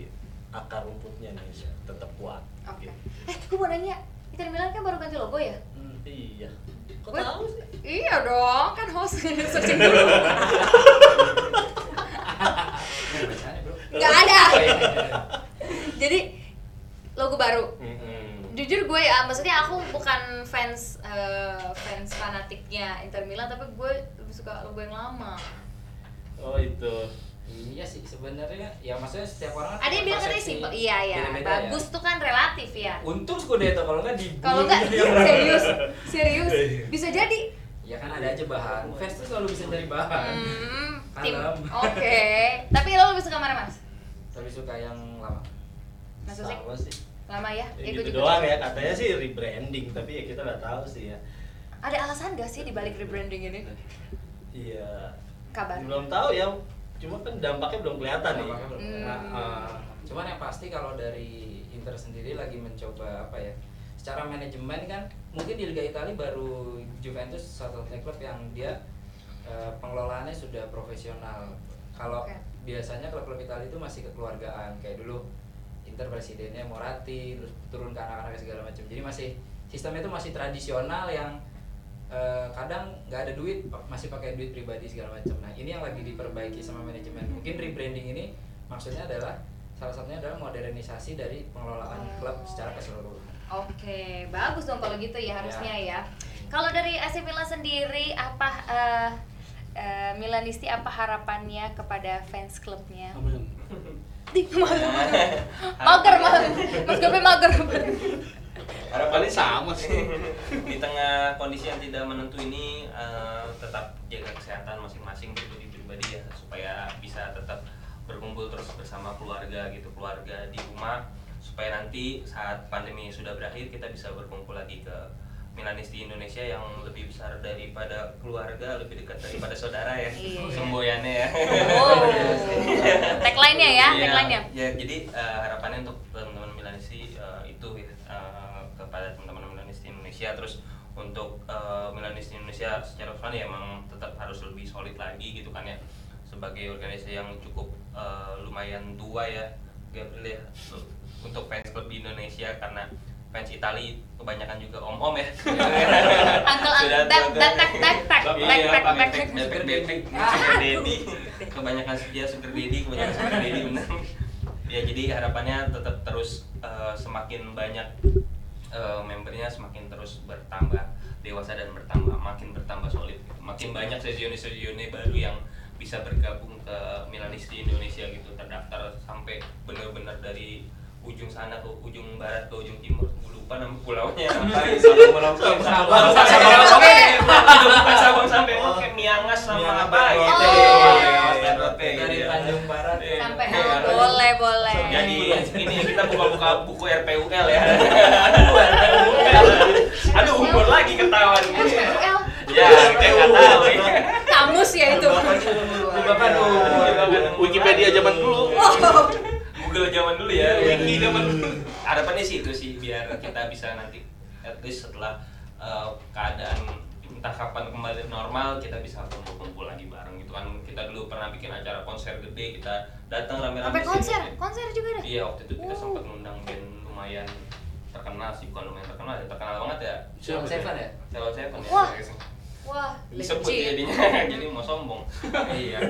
akar 0.51 0.83
rumputnya 0.83 1.31
nih 1.33 1.55
tetap 1.83 2.11
kuat 2.15 2.43
Oke. 2.67 2.87
gitu. 2.87 2.93
Eh, 3.25 3.37
gue 3.41 3.57
mau 3.57 3.67
nanya, 3.67 3.97
Inter 4.41 4.57
Milan 4.57 4.73
kan 4.73 4.81
baru 4.81 4.97
ganti 4.97 5.21
logo 5.21 5.37
ya? 5.37 5.53
Hmm, 5.77 6.01
Iya. 6.01 6.49
Kok 7.05 7.13
Gue- 7.13 7.21
tahu 7.21 7.45
sih? 7.45 7.61
Iya 8.01 8.25
dong, 8.25 8.73
kan 8.73 8.89
host 8.89 9.21
searching 9.53 9.77
dulu. 9.77 10.01
Nggak 13.91 14.13
ada. 14.17 14.41
Oh, 14.41 14.57
iya. 14.57 14.77
Jadi 15.99 16.19
logo 17.13 17.37
baru. 17.37 17.69
Jujur 18.51 18.81
gue 18.85 19.01
ya, 19.01 19.29
maksudnya 19.29 19.61
aku 19.61 19.77
bukan 19.93 20.41
fans 20.43 20.97
eh, 21.01 21.69
fans 21.77 22.11
fanatiknya 22.13 23.05
Inter 23.05 23.25
Milan, 23.25 23.45
tapi 23.47 23.69
gue 23.71 23.93
lebih 24.17 24.33
suka 24.33 24.65
logo 24.65 24.81
yang 24.81 24.97
lama. 24.97 25.37
Oh 26.37 26.57
itu. 26.57 27.13
Iya 27.51 27.85
sih 27.89 28.05
sebenarnya 28.05 28.69
ya 28.85 28.95
maksudnya 28.95 29.25
setiap 29.25 29.57
orang 29.57 29.75
kan 29.75 29.89
Ada 29.89 29.95
yang 29.97 30.07
bilang 30.07 30.23
katanya 30.23 30.45
simpel, 30.45 30.71
iya 30.71 30.97
ya. 31.03 31.17
beda-beda 31.25 31.49
Bagus 31.49 31.85
tuh 31.89 32.03
kan 32.05 32.17
relatif 32.21 32.71
ya. 32.77 32.95
Untung 33.03 33.39
Scudetto 33.41 33.83
kalau 33.83 34.01
nggak 34.05 34.17
di 34.21 34.27
Kalau 34.39 34.63
enggak 34.69 34.81
serius, 35.25 35.65
serius 36.07 36.53
bisa 36.93 37.09
jadi. 37.09 37.41
Ya 37.83 37.97
kan 37.99 38.11
ada 38.15 38.27
aja 38.31 38.45
bahan. 38.47 38.85
Fans 38.95 39.15
tuh 39.19 39.27
selalu 39.27 39.47
bisa 39.51 39.65
cari 39.67 39.87
bahan. 39.91 40.33
Hmm, 40.39 40.93
tim. 41.25 41.35
Oke. 41.67 42.21
Tapi 42.71 42.91
lo 42.95 43.05
lebih 43.11 43.25
suka 43.27 43.39
mana 43.43 43.55
mas? 43.67 43.83
Tapi 44.31 44.47
suka 44.47 44.75
yang 44.79 44.95
lama. 45.19 45.43
Sama 46.31 46.75
sih. 46.79 46.95
Lama 47.27 47.51
ya? 47.51 47.67
Ya, 47.79 47.85
Ikut 47.91 48.07
gitu 48.07 48.19
doang 48.23 48.43
ya 48.43 48.59
katanya 48.59 48.93
sih 48.95 49.15
rebranding 49.15 49.91
tapi 49.91 50.11
ya 50.19 50.23
kita 50.29 50.41
nggak 50.47 50.61
tahu 50.63 50.83
sih 50.87 51.11
ya. 51.11 51.19
Ada 51.81 52.07
alasan 52.07 52.37
gak 52.37 52.51
sih 52.51 52.61
dibalik 52.61 52.95
rebranding 53.01 53.43
ini? 53.49 53.61
Iya. 54.53 55.17
Kabar. 55.51 55.81
Belum 55.81 56.07
tahu 56.13 56.37
ya. 56.37 56.47
Cuma 57.01 57.17
kan 57.25 57.35
dampaknya 57.41 57.79
belum 57.81 57.97
kelihatan 57.99 58.33
nih. 58.37 58.47
Belum 58.47 58.81
Hmm. 58.81 59.03
Nah, 59.09 59.19
eh, 59.33 59.71
cuman 60.05 60.25
yang 60.29 60.41
pasti 60.41 60.69
kalau 60.69 60.93
dari 60.95 61.65
Inter 61.73 61.97
sendiri 61.97 62.37
lagi 62.37 62.61
mencoba 62.61 63.25
apa 63.27 63.41
ya? 63.41 63.53
Secara 63.97 64.29
manajemen 64.29 64.85
kan 64.85 65.09
mungkin 65.33 65.57
di 65.57 65.65
Liga 65.73 65.85
Italia 65.85 66.13
baru 66.17 66.81
Juventus 67.01 67.41
satu-satunya 67.41 68.01
klub 68.05 68.21
yang 68.21 68.39
dia 68.53 68.77
eh, 69.49 69.73
pengelolaannya 69.81 70.37
sudah 70.37 70.69
profesional. 70.69 71.57
Kalau 71.97 72.29
Oke. 72.29 72.37
biasanya 72.69 73.09
klub-klub 73.09 73.41
Italia 73.41 73.69
itu 73.69 73.81
masih 73.81 74.05
kekeluargaan 74.09 74.77
kayak 74.85 75.01
dulu 75.01 75.25
Inter 75.89 76.07
presidennya 76.13 76.65
Moratti 76.69 77.41
terus 77.41 77.53
turun 77.73 77.97
ke 77.97 78.01
anak-anak 78.01 78.37
segala 78.37 78.61
macam. 78.69 78.85
Jadi 78.85 79.01
masih 79.01 79.29
sistemnya 79.69 80.05
itu 80.05 80.13
masih 80.13 80.31
tradisional 80.33 81.09
yang 81.09 81.41
eh, 82.11 82.47
kadang 82.51 82.91
nggak 83.07 83.21
ada 83.23 83.33
duit 83.33 83.59
masih 83.87 84.09
pakai 84.09 84.35
duit 84.35 84.51
pribadi 84.51 84.85
segala 84.85 85.15
macam. 85.15 85.39
Nah 85.39 85.53
ini 85.53 85.71
yang 85.71 85.81
lagi 85.81 86.03
diperbaiki 86.03 86.59
sama 86.59 86.83
manajemen. 86.83 87.25
Mungkin 87.31 87.55
rebranding 87.55 88.07
ini 88.11 88.25
maksudnya 88.67 89.07
adalah 89.07 89.39
salah 89.73 89.95
satunya 89.95 90.19
adalah 90.19 90.37
modernisasi 90.39 91.15
dari 91.15 91.47
pengelolaan 91.51 92.05
Oh. 92.05 92.15
klub 92.19 92.37
secara 92.45 92.75
keseluruhan. 92.75 93.23
Oke, 93.51 94.29
bagus 94.29 94.63
dong 94.63 94.79
kalau 94.79 94.95
gitu 94.95 95.17
ya 95.17 95.35
harusnya 95.35 95.75
Ya. 95.75 95.99
ya. 95.99 96.01
Kalau 96.47 96.71
dari 96.71 96.95
AC 96.95 97.19
Milan 97.21 97.43
sendiri 97.43 98.13
apa 98.13 98.49
eh, 98.69 99.11
eh, 99.75 100.13
Milanisti 100.15 100.67
apa 100.67 100.87
harapannya 100.87 101.75
kepada 101.75 102.23
fans 102.27 102.59
klubnya? 102.59 103.11
Mager, 104.31 104.47
mager, 105.83 106.15
mager, 106.23 106.43
mas 106.87 106.99
Gope 106.99 107.19
mager. 107.19 107.51
Harapannya 108.91 109.31
sama 109.31 109.73
sih. 109.73 110.07
di 110.69 110.77
tengah 110.77 111.35
kondisi 111.37 111.67
yang 111.67 111.79
tidak 111.79 112.03
menentu 112.05 112.37
ini 112.39 112.87
eh, 112.87 113.47
tetap 113.57 113.95
jaga 114.07 114.31
kesehatan 114.35 114.77
masing-masing 114.81 115.31
pribadi-pribadi 115.31 116.07
ya 116.13 116.23
supaya 116.33 116.73
bisa 116.99 117.31
tetap 117.33 117.63
berkumpul 118.05 118.51
terus 118.51 118.67
bersama 118.75 119.15
keluarga 119.15 119.71
gitu 119.71 119.87
keluarga 119.91 120.51
di 120.51 120.59
rumah 120.67 121.07
supaya 121.39 121.73
nanti 121.73 122.21
saat 122.23 122.67
pandemi 122.67 123.09
sudah 123.09 123.33
berakhir 123.33 123.71
kita 123.71 123.87
bisa 123.87 124.11
berkumpul 124.11 124.53
lagi 124.53 124.83
ke 124.83 124.97
Milanisti 125.51 126.05
Indonesia 126.05 126.43
yang 126.43 126.63
lebih 126.81 127.07
besar 127.07 127.39
daripada 127.39 128.15
keluarga 128.19 128.79
lebih 128.79 129.03
dekat 129.03 129.19
daripada 129.21 129.51
saudara 129.53 129.93
ya 129.95 130.11
Iya. 130.11 130.47
semboyannya 130.49 131.15
ya 131.17 131.29
Oh, 131.75 132.07
tagline-nya 133.25 133.71
ya, 133.73 133.89
Iya, 133.93 134.05
tagline-nya. 134.05 134.41
ya 134.51 134.69
jadi 134.75 134.97
eh, 135.07 135.35
harapannya 135.41 135.79
untuk 135.83 135.99
teman-teman 136.11 136.51
Milanisti 136.55 137.15
eh, 137.15 137.43
itu 137.47 137.69
ya, 137.77 137.90
kepada 138.91 139.15
teman-teman 139.15 139.55
Milanisti 139.55 139.87
Indonesia 139.87 140.35
terus 140.35 140.59
untuk 140.99 141.39
eh, 141.47 141.89
Milanisti 141.95 142.35
Indonesia 142.35 142.83
secara 142.83 143.15
keseluruhan 143.15 143.39
ya 143.39 143.45
emang 143.47 143.65
tetap 143.87 144.19
harus 144.19 144.43
lebih 144.43 144.67
solid 144.67 144.99
lagi 144.99 145.39
gitu 145.39 145.55
kan 145.55 145.63
ya 145.63 145.79
sebagai 146.27 146.75
organisasi 146.75 147.15
yang 147.15 147.31
cukup 147.39 147.71
eh, 147.95 148.35
lumayan 148.43 148.99
tua 148.99 149.31
ya 149.31 149.47
Gabriel 149.95 150.39
ya 150.39 150.43
untuk 151.23 151.47
fans 151.47 151.71
klub 151.71 151.87
di 151.87 152.03
Indonesia 152.03 152.51
karena 152.59 152.91
fans 153.31 153.51
Itali 153.55 154.03
kebanyakan 154.19 154.59
juga 154.59 154.79
om-om 154.83 155.15
ya. 155.15 155.29
Sudah. 155.39 157.07
Kebanyakan 161.39 161.95
dia 162.11 162.27
sugar 162.27 162.53
daddy, 162.53 162.79
kebanyakan 162.83 163.15
sugar 163.15 163.39
daddy 163.39 163.61
benar. 163.71 163.87
Ya 164.71 164.87
jadi 164.87 165.19
harapannya 165.19 165.67
tetap 165.75 166.07
terus 166.07 166.47
eh, 166.63 166.95
semakin 166.95 167.59
banyak 167.59 167.91
eh, 168.71 169.01
membernya 169.05 169.51
semakin 169.51 169.91
terus 169.91 170.23
bertambah 170.25 170.83
dewasa 171.21 171.53
dan 171.59 171.71
bertambah 171.77 172.17
makin 172.17 172.57
bertambah 172.57 172.89
solid 172.89 173.19
gitu. 173.21 173.41
makin 173.43 173.77
banyak 173.77 174.01
sesione-sesione 174.01 174.89
baru 174.89 175.15
yang 175.15 175.37
bisa 175.77 176.05
bergabung 176.05 176.61
ke 176.61 176.77
Milanisti 177.09 177.65
Indonesia 177.65 178.05
gitu 178.09 178.37
terdaftar 178.37 178.93
sampai 179.05 179.41
benar-benar 179.65 180.21
dari 180.21 180.69
ujung 181.03 181.29
sana 181.29 181.59
ke 181.59 181.69
ujung 181.81 182.07
barat 182.17 182.47
ke 182.47 182.55
ujung 182.57 182.79
timur 182.79 183.09
Gua 183.11 183.33
lupa 183.33 183.55
nama 183.57 183.77
pulaunya 183.83 184.29
Merauke 184.31 184.79
Sabang, 184.79 185.35
Sabang 185.35 185.59
Sabang 185.59 186.41
Merauke 186.47 186.97
Merauke. 187.19 187.67
bukan 187.67 187.97
Sabang 187.97 188.27
sampai 188.27 188.53
Merauke 188.55 188.89
Miangas 188.93 189.41
sama 189.41 189.71
apa 189.85 190.03
gitu 190.13 190.31
Oh. 190.31 190.95
Iya, 191.35 191.53
Merauke, 191.53 191.89
Dari. 191.97 192.17
Tanjung 192.23 192.65
Barat 192.65 192.99
Iya. 193.01 193.17
Sampai 193.19 193.47
Iya. 193.49 193.77
boleh, 193.83 194.31
boleh. 194.37 194.77
Jadi 194.89 195.17
ini 195.57 195.75
kita 195.85 196.03
buka-buka 196.07 196.49
buku 196.65 196.85
RPUL 196.87 197.27
ya. 197.49 197.61
Aduh, 198.27 198.55
RPUL. 198.55 199.47
Aduh, 200.15 200.35
umur 200.39 200.67
lagi 200.67 200.93
ketahuan. 200.95 201.43
RPUL. 201.43 202.19
Ya, 202.51 202.67
kita 202.93 203.25
tahu. 203.27 203.63
Kamus 204.27 204.71
ya 204.73 204.87
itu. 204.95 205.09
Bapak 205.91 206.29
dulu. 206.31 206.57
Wikipedia 207.41 207.89
zaman 207.91 208.15
dulu. 208.17 208.43
Google 209.71 209.87
zaman 209.89 210.15
dulu 210.19 210.33
ya, 210.33 210.51
Iya. 210.59 210.75
Wiki 210.77 210.99
zaman 210.99 211.23
dulu. 211.25 211.49
Harapannya 211.81 212.21
sih 212.21 212.43
itu 212.43 212.51
sih 212.51 212.71
biar 212.77 213.07
kita 213.17 213.47
bisa 213.47 213.71
nanti 213.73 214.03
at 214.43 214.59
least 214.59 214.83
setelah 214.85 215.15
eh, 215.57 215.87
keadaan 216.11 216.59
entah 217.09 217.31
kapan 217.31 217.69
kembali 217.69 218.03
normal 218.07 218.59
kita 218.59 218.81
bisa 218.81 219.05
kumpul-kumpul 219.07 219.65
lagi 219.65 219.87
bareng 219.87 220.17
gitu 220.17 220.33
kan 220.33 220.43
kita 220.65 220.89
dulu 220.89 221.07
pernah 221.07 221.29
bikin 221.29 221.53
acara 221.53 221.85
konser 221.85 222.19
gede 222.19 222.57
kita 222.57 222.75
datang 223.07 223.39
rame-rame 223.39 223.71
Sampai 223.71 223.83
sini. 223.83 223.93
konser, 223.93 224.21
konser 224.35 224.67
juga 224.73 224.89
ada. 224.91 225.01
Iya 225.05 225.21
waktu 225.25 225.43
itu 225.45 225.55
kita 225.57 225.71
Oh. 225.71 225.79
sempat 225.79 226.03
ngundang 226.03 226.39
band 226.43 226.65
lumayan 226.83 227.27
terkenal 227.91 228.31
sih 228.33 228.49
bukan 228.49 228.63
lumayan 228.67 228.89
terkenal 228.89 229.15
ya 229.15 229.25
terkenal 229.29 229.55
banget 229.61 229.79
ya 229.81 229.97
Siapa 230.19 230.43
Seven 230.45 230.75
ya? 230.75 230.89
Celon 231.11 231.33
Seven 231.33 231.59
ya 231.61 231.71
Wah. 231.71 231.89
Wah, 232.69 232.93
disebut 233.11 233.47
legit. 233.49 233.65
jadinya. 233.73 233.97
Jadi 234.33 234.45
mau 234.53 234.65
sombong. 234.65 235.03
Iya. 235.53 235.81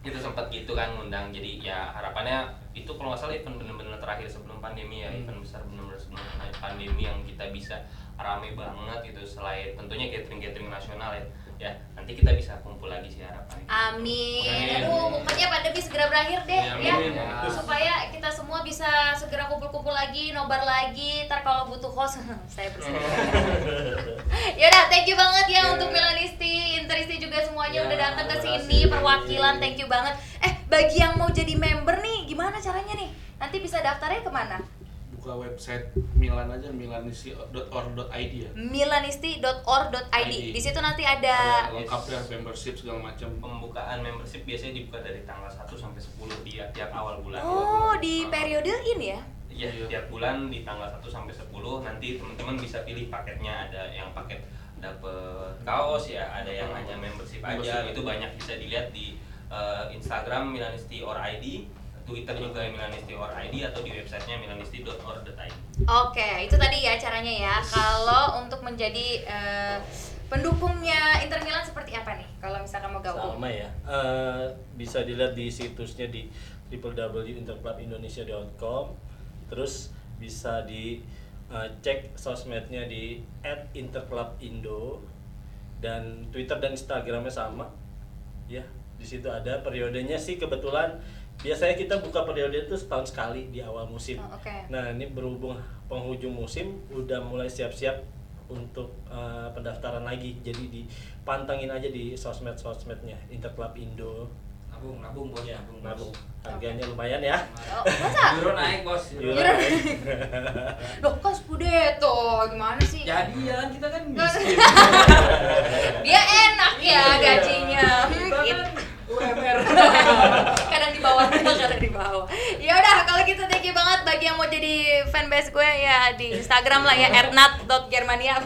Kita 0.00 0.18
sempat 0.18 0.48
gitu 0.48 0.72
kan 0.72 0.94
ngundang. 0.94 1.34
Jadi 1.34 1.60
ya 1.60 1.90
harapannya 1.92 2.50
itu 2.72 2.88
kalau 2.94 3.12
nggak 3.12 3.20
salah 3.20 3.34
event 3.34 3.58
bener-bener 3.58 3.98
terakhir 3.98 4.30
sebelum 4.30 4.62
pandemi 4.62 5.02
ya. 5.02 5.10
Hmm. 5.10 5.26
event 5.26 5.38
besar 5.42 5.60
bener-bener 5.66 5.98
sebelum 5.98 6.22
pandemi 6.62 7.02
yang 7.04 7.18
kita 7.26 7.50
bisa 7.50 7.76
rame 8.16 8.54
banget 8.54 8.98
gitu. 9.12 9.20
Selain 9.26 9.74
tentunya 9.74 10.08
catering-catering 10.14 10.70
nasional 10.70 11.10
ya 11.16 11.24
ya 11.60 11.72
nanti 11.92 12.16
kita 12.16 12.32
bisa 12.32 12.56
kumpul 12.64 12.88
lagi 12.88 13.06
sih 13.06 13.20
harapannya 13.20 13.68
Amin. 13.68 14.42
Amin. 14.42 14.82
Aduh, 14.82 15.20
pokoknya 15.20 15.46
pandemi 15.46 15.78
segera 15.78 16.08
berakhir 16.08 16.42
deh 16.42 16.58
Iya, 16.58 16.74
ya. 16.80 16.94
amin. 16.96 17.12
Supaya 17.46 17.92
kita 18.08 18.26
semua 18.26 18.64
bisa 18.64 18.88
segera 19.14 19.46
kumpul-kumpul 19.46 19.92
lagi, 19.92 20.32
nobar 20.32 20.64
lagi. 20.64 21.28
Ntar 21.28 21.44
kalau 21.44 21.68
butuh 21.68 21.86
host, 21.86 22.18
saya 22.50 22.72
bersedia. 22.72 22.98
Yaudah, 24.60 24.84
thank 24.88 25.06
you 25.06 25.14
banget 25.14 25.46
ya 25.46 25.62
Iya. 25.62 25.72
untuk 25.76 25.92
Milanisti, 25.92 26.82
Interisti 26.82 27.20
juga 27.20 27.38
semuanya 27.40 27.70
Ya, 27.76 27.86
udah 27.86 27.98
datang 28.00 28.26
ke 28.26 28.36
sini, 28.40 28.90
perwakilan, 28.90 29.62
thank 29.62 29.78
you 29.78 29.86
banget. 29.86 30.18
Eh, 30.40 30.52
bagi 30.66 30.98
yang 30.98 31.14
mau 31.14 31.30
jadi 31.30 31.54
member 31.54 32.00
nih, 32.00 32.26
gimana 32.26 32.58
caranya 32.58 32.96
nih? 32.96 33.10
Nanti 33.38 33.56
bisa 33.60 33.78
daftarnya 33.78 34.24
ke 34.24 34.32
mana? 34.32 34.58
Buka 35.20 35.36
website 35.36 35.84
Milan 36.16 36.48
aja 36.48 36.72
milanisi.or.id 36.72 38.32
ya. 38.32 38.48
milanisti.or.id. 38.56 39.94
ID. 40.10 40.32
Di 40.48 40.56
situ 40.56 40.80
nanti 40.80 41.04
Ada 41.04 41.68
ada 41.68 41.76
lengkapnya 41.76 42.24
membership 42.32 42.72
segala 42.72 43.12
macam. 43.12 43.28
pembukaan 43.36 44.00
membership 44.00 44.48
biasanya 44.48 44.80
dibuka 44.80 45.04
dari 45.04 45.20
tanggal 45.22 45.44
1 45.44 45.68
sampai 45.70 46.00
10 46.00 46.40
tiap 46.40 46.68
tiap 46.72 46.88
awal 46.90 47.20
bulan 47.20 47.44
Oh, 47.44 47.92
di 48.00 48.24
periode 48.26 48.72
ini 48.88 49.12
ya. 49.12 49.20
Iya, 49.52 49.68
Iya. 49.70 49.84
tiap 49.92 50.04
bulan 50.08 50.48
di 50.48 50.64
tanggal 50.64 50.88
1 50.88 51.04
sampai 51.04 51.36
10 51.36 51.52
nanti 51.84 52.16
teman-teman 52.16 52.56
bisa 52.56 52.80
pilih 52.80 53.12
paketnya 53.12 53.68
ada 53.68 53.92
yang 53.92 54.08
paket 54.16 54.40
dapet 54.80 55.52
kaos 55.60 56.08
ya, 56.08 56.32
ada 56.32 56.48
yang 56.48 56.72
hanya 56.72 56.96
membership 56.96 57.44
aja. 57.44 57.84
Itu 57.84 58.00
banyak 58.00 58.40
bisa 58.40 58.56
dilihat 58.56 58.88
di 58.88 59.20
eh, 59.52 59.84
Instagram 59.92 60.48
Milanisti 60.48 61.04
or 62.10 62.18
ID 62.18 62.18
Twitter 62.26 62.34
juga 62.42 62.66
Milanisti 62.66 63.14
or 63.14 63.30
ID 63.30 63.70
atau 63.70 63.86
di 63.86 63.94
websitenya 63.94 64.42
milanisti.or.id. 64.42 65.54
Oke, 65.86 66.42
itu 66.44 66.58
tadi 66.58 66.82
ya 66.82 66.98
caranya 66.98 67.30
ya. 67.30 67.62
Kalau 67.62 68.42
untuk 68.42 68.66
menjadi 68.66 69.22
eh, 69.24 69.78
pendukungnya 70.26 71.22
Inter 71.22 71.38
Milan 71.46 71.62
seperti 71.62 71.94
apa 71.94 72.18
nih? 72.18 72.26
Kalau 72.42 72.58
misalkan 72.62 72.92
mau 72.94 73.02
gabung? 73.02 73.34
sama 73.38 73.48
ya 73.50 73.68
Eh, 73.86 74.54
bisa 74.74 75.02
dilihat 75.06 75.34
di 75.38 75.50
situsnya 75.50 76.06
di 76.10 76.28
www.interclubindonesia.com 76.70 78.94
terus 79.50 79.90
bisa 80.22 80.62
di 80.62 81.02
eh, 81.50 81.68
cek 81.82 82.14
sosmednya 82.14 82.86
di 82.86 83.18
@interclubindo 83.74 85.02
dan 85.82 86.30
Twitter 86.30 86.62
dan 86.62 86.70
Instagramnya 86.76 87.32
sama 87.32 87.66
ya 88.46 88.62
di 89.00 89.08
situ 89.08 89.32
ada 89.32 89.64
periodenya 89.64 90.20
sih 90.20 90.36
kebetulan 90.36 91.00
biasanya 91.40 91.74
kita 91.74 91.94
buka 91.98 92.20
periode 92.22 92.58
itu 92.60 92.74
setahun 92.74 93.08
sekali 93.08 93.48
di 93.48 93.60
awal 93.60 93.84
musim 93.84 94.18
Oh, 94.18 94.28
oke. 94.30 94.54
nah 94.68 94.88
ini 94.88 95.08
berhubung 95.08 95.56
penghujung 95.86 96.32
musim 96.32 96.66
udah 96.88 97.20
mulai 97.20 97.46
siap-siap 97.46 98.04
untuk 98.46 98.90
eh, 99.06 99.48
pendaftaran 99.50 100.02
lagi 100.02 100.36
jadi 100.38 100.60
dipantengin 100.66 101.68
aja 101.68 101.86
di 101.86 102.12
sosmed 102.12 102.54
sosmednya 102.54 103.16
Interclub 103.28 103.72
Indo 103.74 104.28
nabung 104.70 104.96
nabung 104.98 105.28
bos 105.28 105.44
ya 105.44 105.60
nabung 105.60 105.80
nabung 105.82 106.08
bos. 106.08 106.24
harganya 106.42 106.84
lumayan 106.84 107.20
ya 107.20 107.36
Oh, 107.70 107.84
masa? 107.84 108.22
euro 108.34 108.52
naik 108.52 108.80
bos 108.80 109.04
euro 109.12 109.28
Euro 109.30 109.52
naik. 109.52 109.98
Loh, 111.02 111.14
kan 111.20 112.48
gimana 112.48 112.80
sih? 112.80 113.04
jadian 113.04 113.68
kita 113.70 113.86
kan 113.86 114.02
Nggak- 114.08 114.34
miskin 114.40 114.56
Dia 116.00 116.20
enak 116.22 116.74
ya 116.80 117.02
gajinya. 117.18 117.86
Hmm, 118.08 118.30
kita 118.40 118.40
gitu. 118.46 118.62
UMR 119.10 119.58
kadang 120.72 120.92
di 120.94 121.00
bawah 121.02 121.26
kadang 121.26 121.82
di 121.82 121.90
bawah. 121.90 122.26
Ya 122.62 122.78
udah 122.78 123.02
kalau 123.02 123.26
gitu 123.26 123.42
thank 123.50 123.66
you 123.66 123.74
banget 123.74 124.06
bagi 124.06 124.30
yang 124.30 124.38
mau 124.38 124.46
jadi 124.46 125.02
fanbase 125.10 125.50
gue 125.50 125.66
ya 125.66 126.14
di 126.14 126.38
Instagram 126.38 126.86
lah 126.86 126.94
ya 126.94 127.10
ernat.germania 127.10 128.38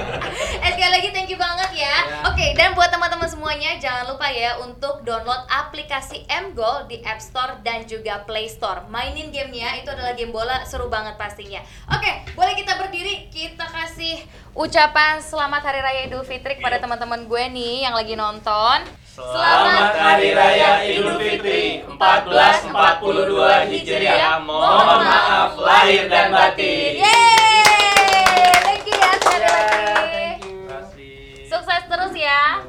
eh 0.64 0.70
sekali 0.76 0.92
lagi 0.92 1.08
thank 1.16 1.32
you 1.32 1.40
banget 1.40 1.70
ya. 1.72 1.80
Ya. 1.82 2.28
oke 2.28 2.46
dan 2.54 2.76
buat 2.76 2.92
teman-teman 2.92 3.24
semuanya 3.24 3.80
jangan 3.80 4.12
lupa 4.12 4.28
ya 4.28 4.60
untuk 4.60 5.00
download 5.08 5.48
aplikasi 5.48 6.28
Mgoal 6.28 6.84
di 6.92 7.00
App 7.08 7.24
Store 7.24 7.56
dan 7.64 7.88
juga 7.88 8.20
Play 8.28 8.52
Store. 8.52 8.84
Mainin 8.92 9.32
gamenya 9.32 9.80
itu 9.80 9.88
adalah 9.88 10.12
game 10.12 10.30
bola 10.30 10.68
seru 10.68 10.92
banget 10.92 11.16
pastinya. 11.16 11.64
Oke 11.88 12.28
boleh 12.36 12.52
kita 12.52 12.76
berdiri. 12.76 13.32
Kita 13.32 13.64
kasih 13.64 14.20
ucapan 14.52 15.24
selamat 15.24 15.72
hari 15.72 15.80
raya 15.80 16.00
Idul 16.04 16.28
Fitri 16.28 16.60
kepada 16.60 16.76
teman-teman 16.76 17.24
gue 17.24 17.44
nih 17.48 17.88
yang 17.88 17.96
lagi 17.96 18.12
nonton 18.12 19.01
Selamat 19.12 19.92
Hari 19.92 20.32
Raya 20.32 20.80
Idul 20.88 21.20
Fitri 21.20 21.84
1442 22.00 23.68
Hijriah. 23.68 24.40
Mohon 24.40 25.04
maaf 25.04 25.52
lahir 25.60 26.08
dan 26.08 26.32
batin. 26.32 26.96
Yeay! 26.96 28.56
Thank 28.64 28.88
you 28.88 28.96
ya 28.96 29.12
sekali 29.20 29.48
lagi. 29.52 30.28
Sukses 31.44 31.82
terus 31.92 32.14
ya. 32.16 32.64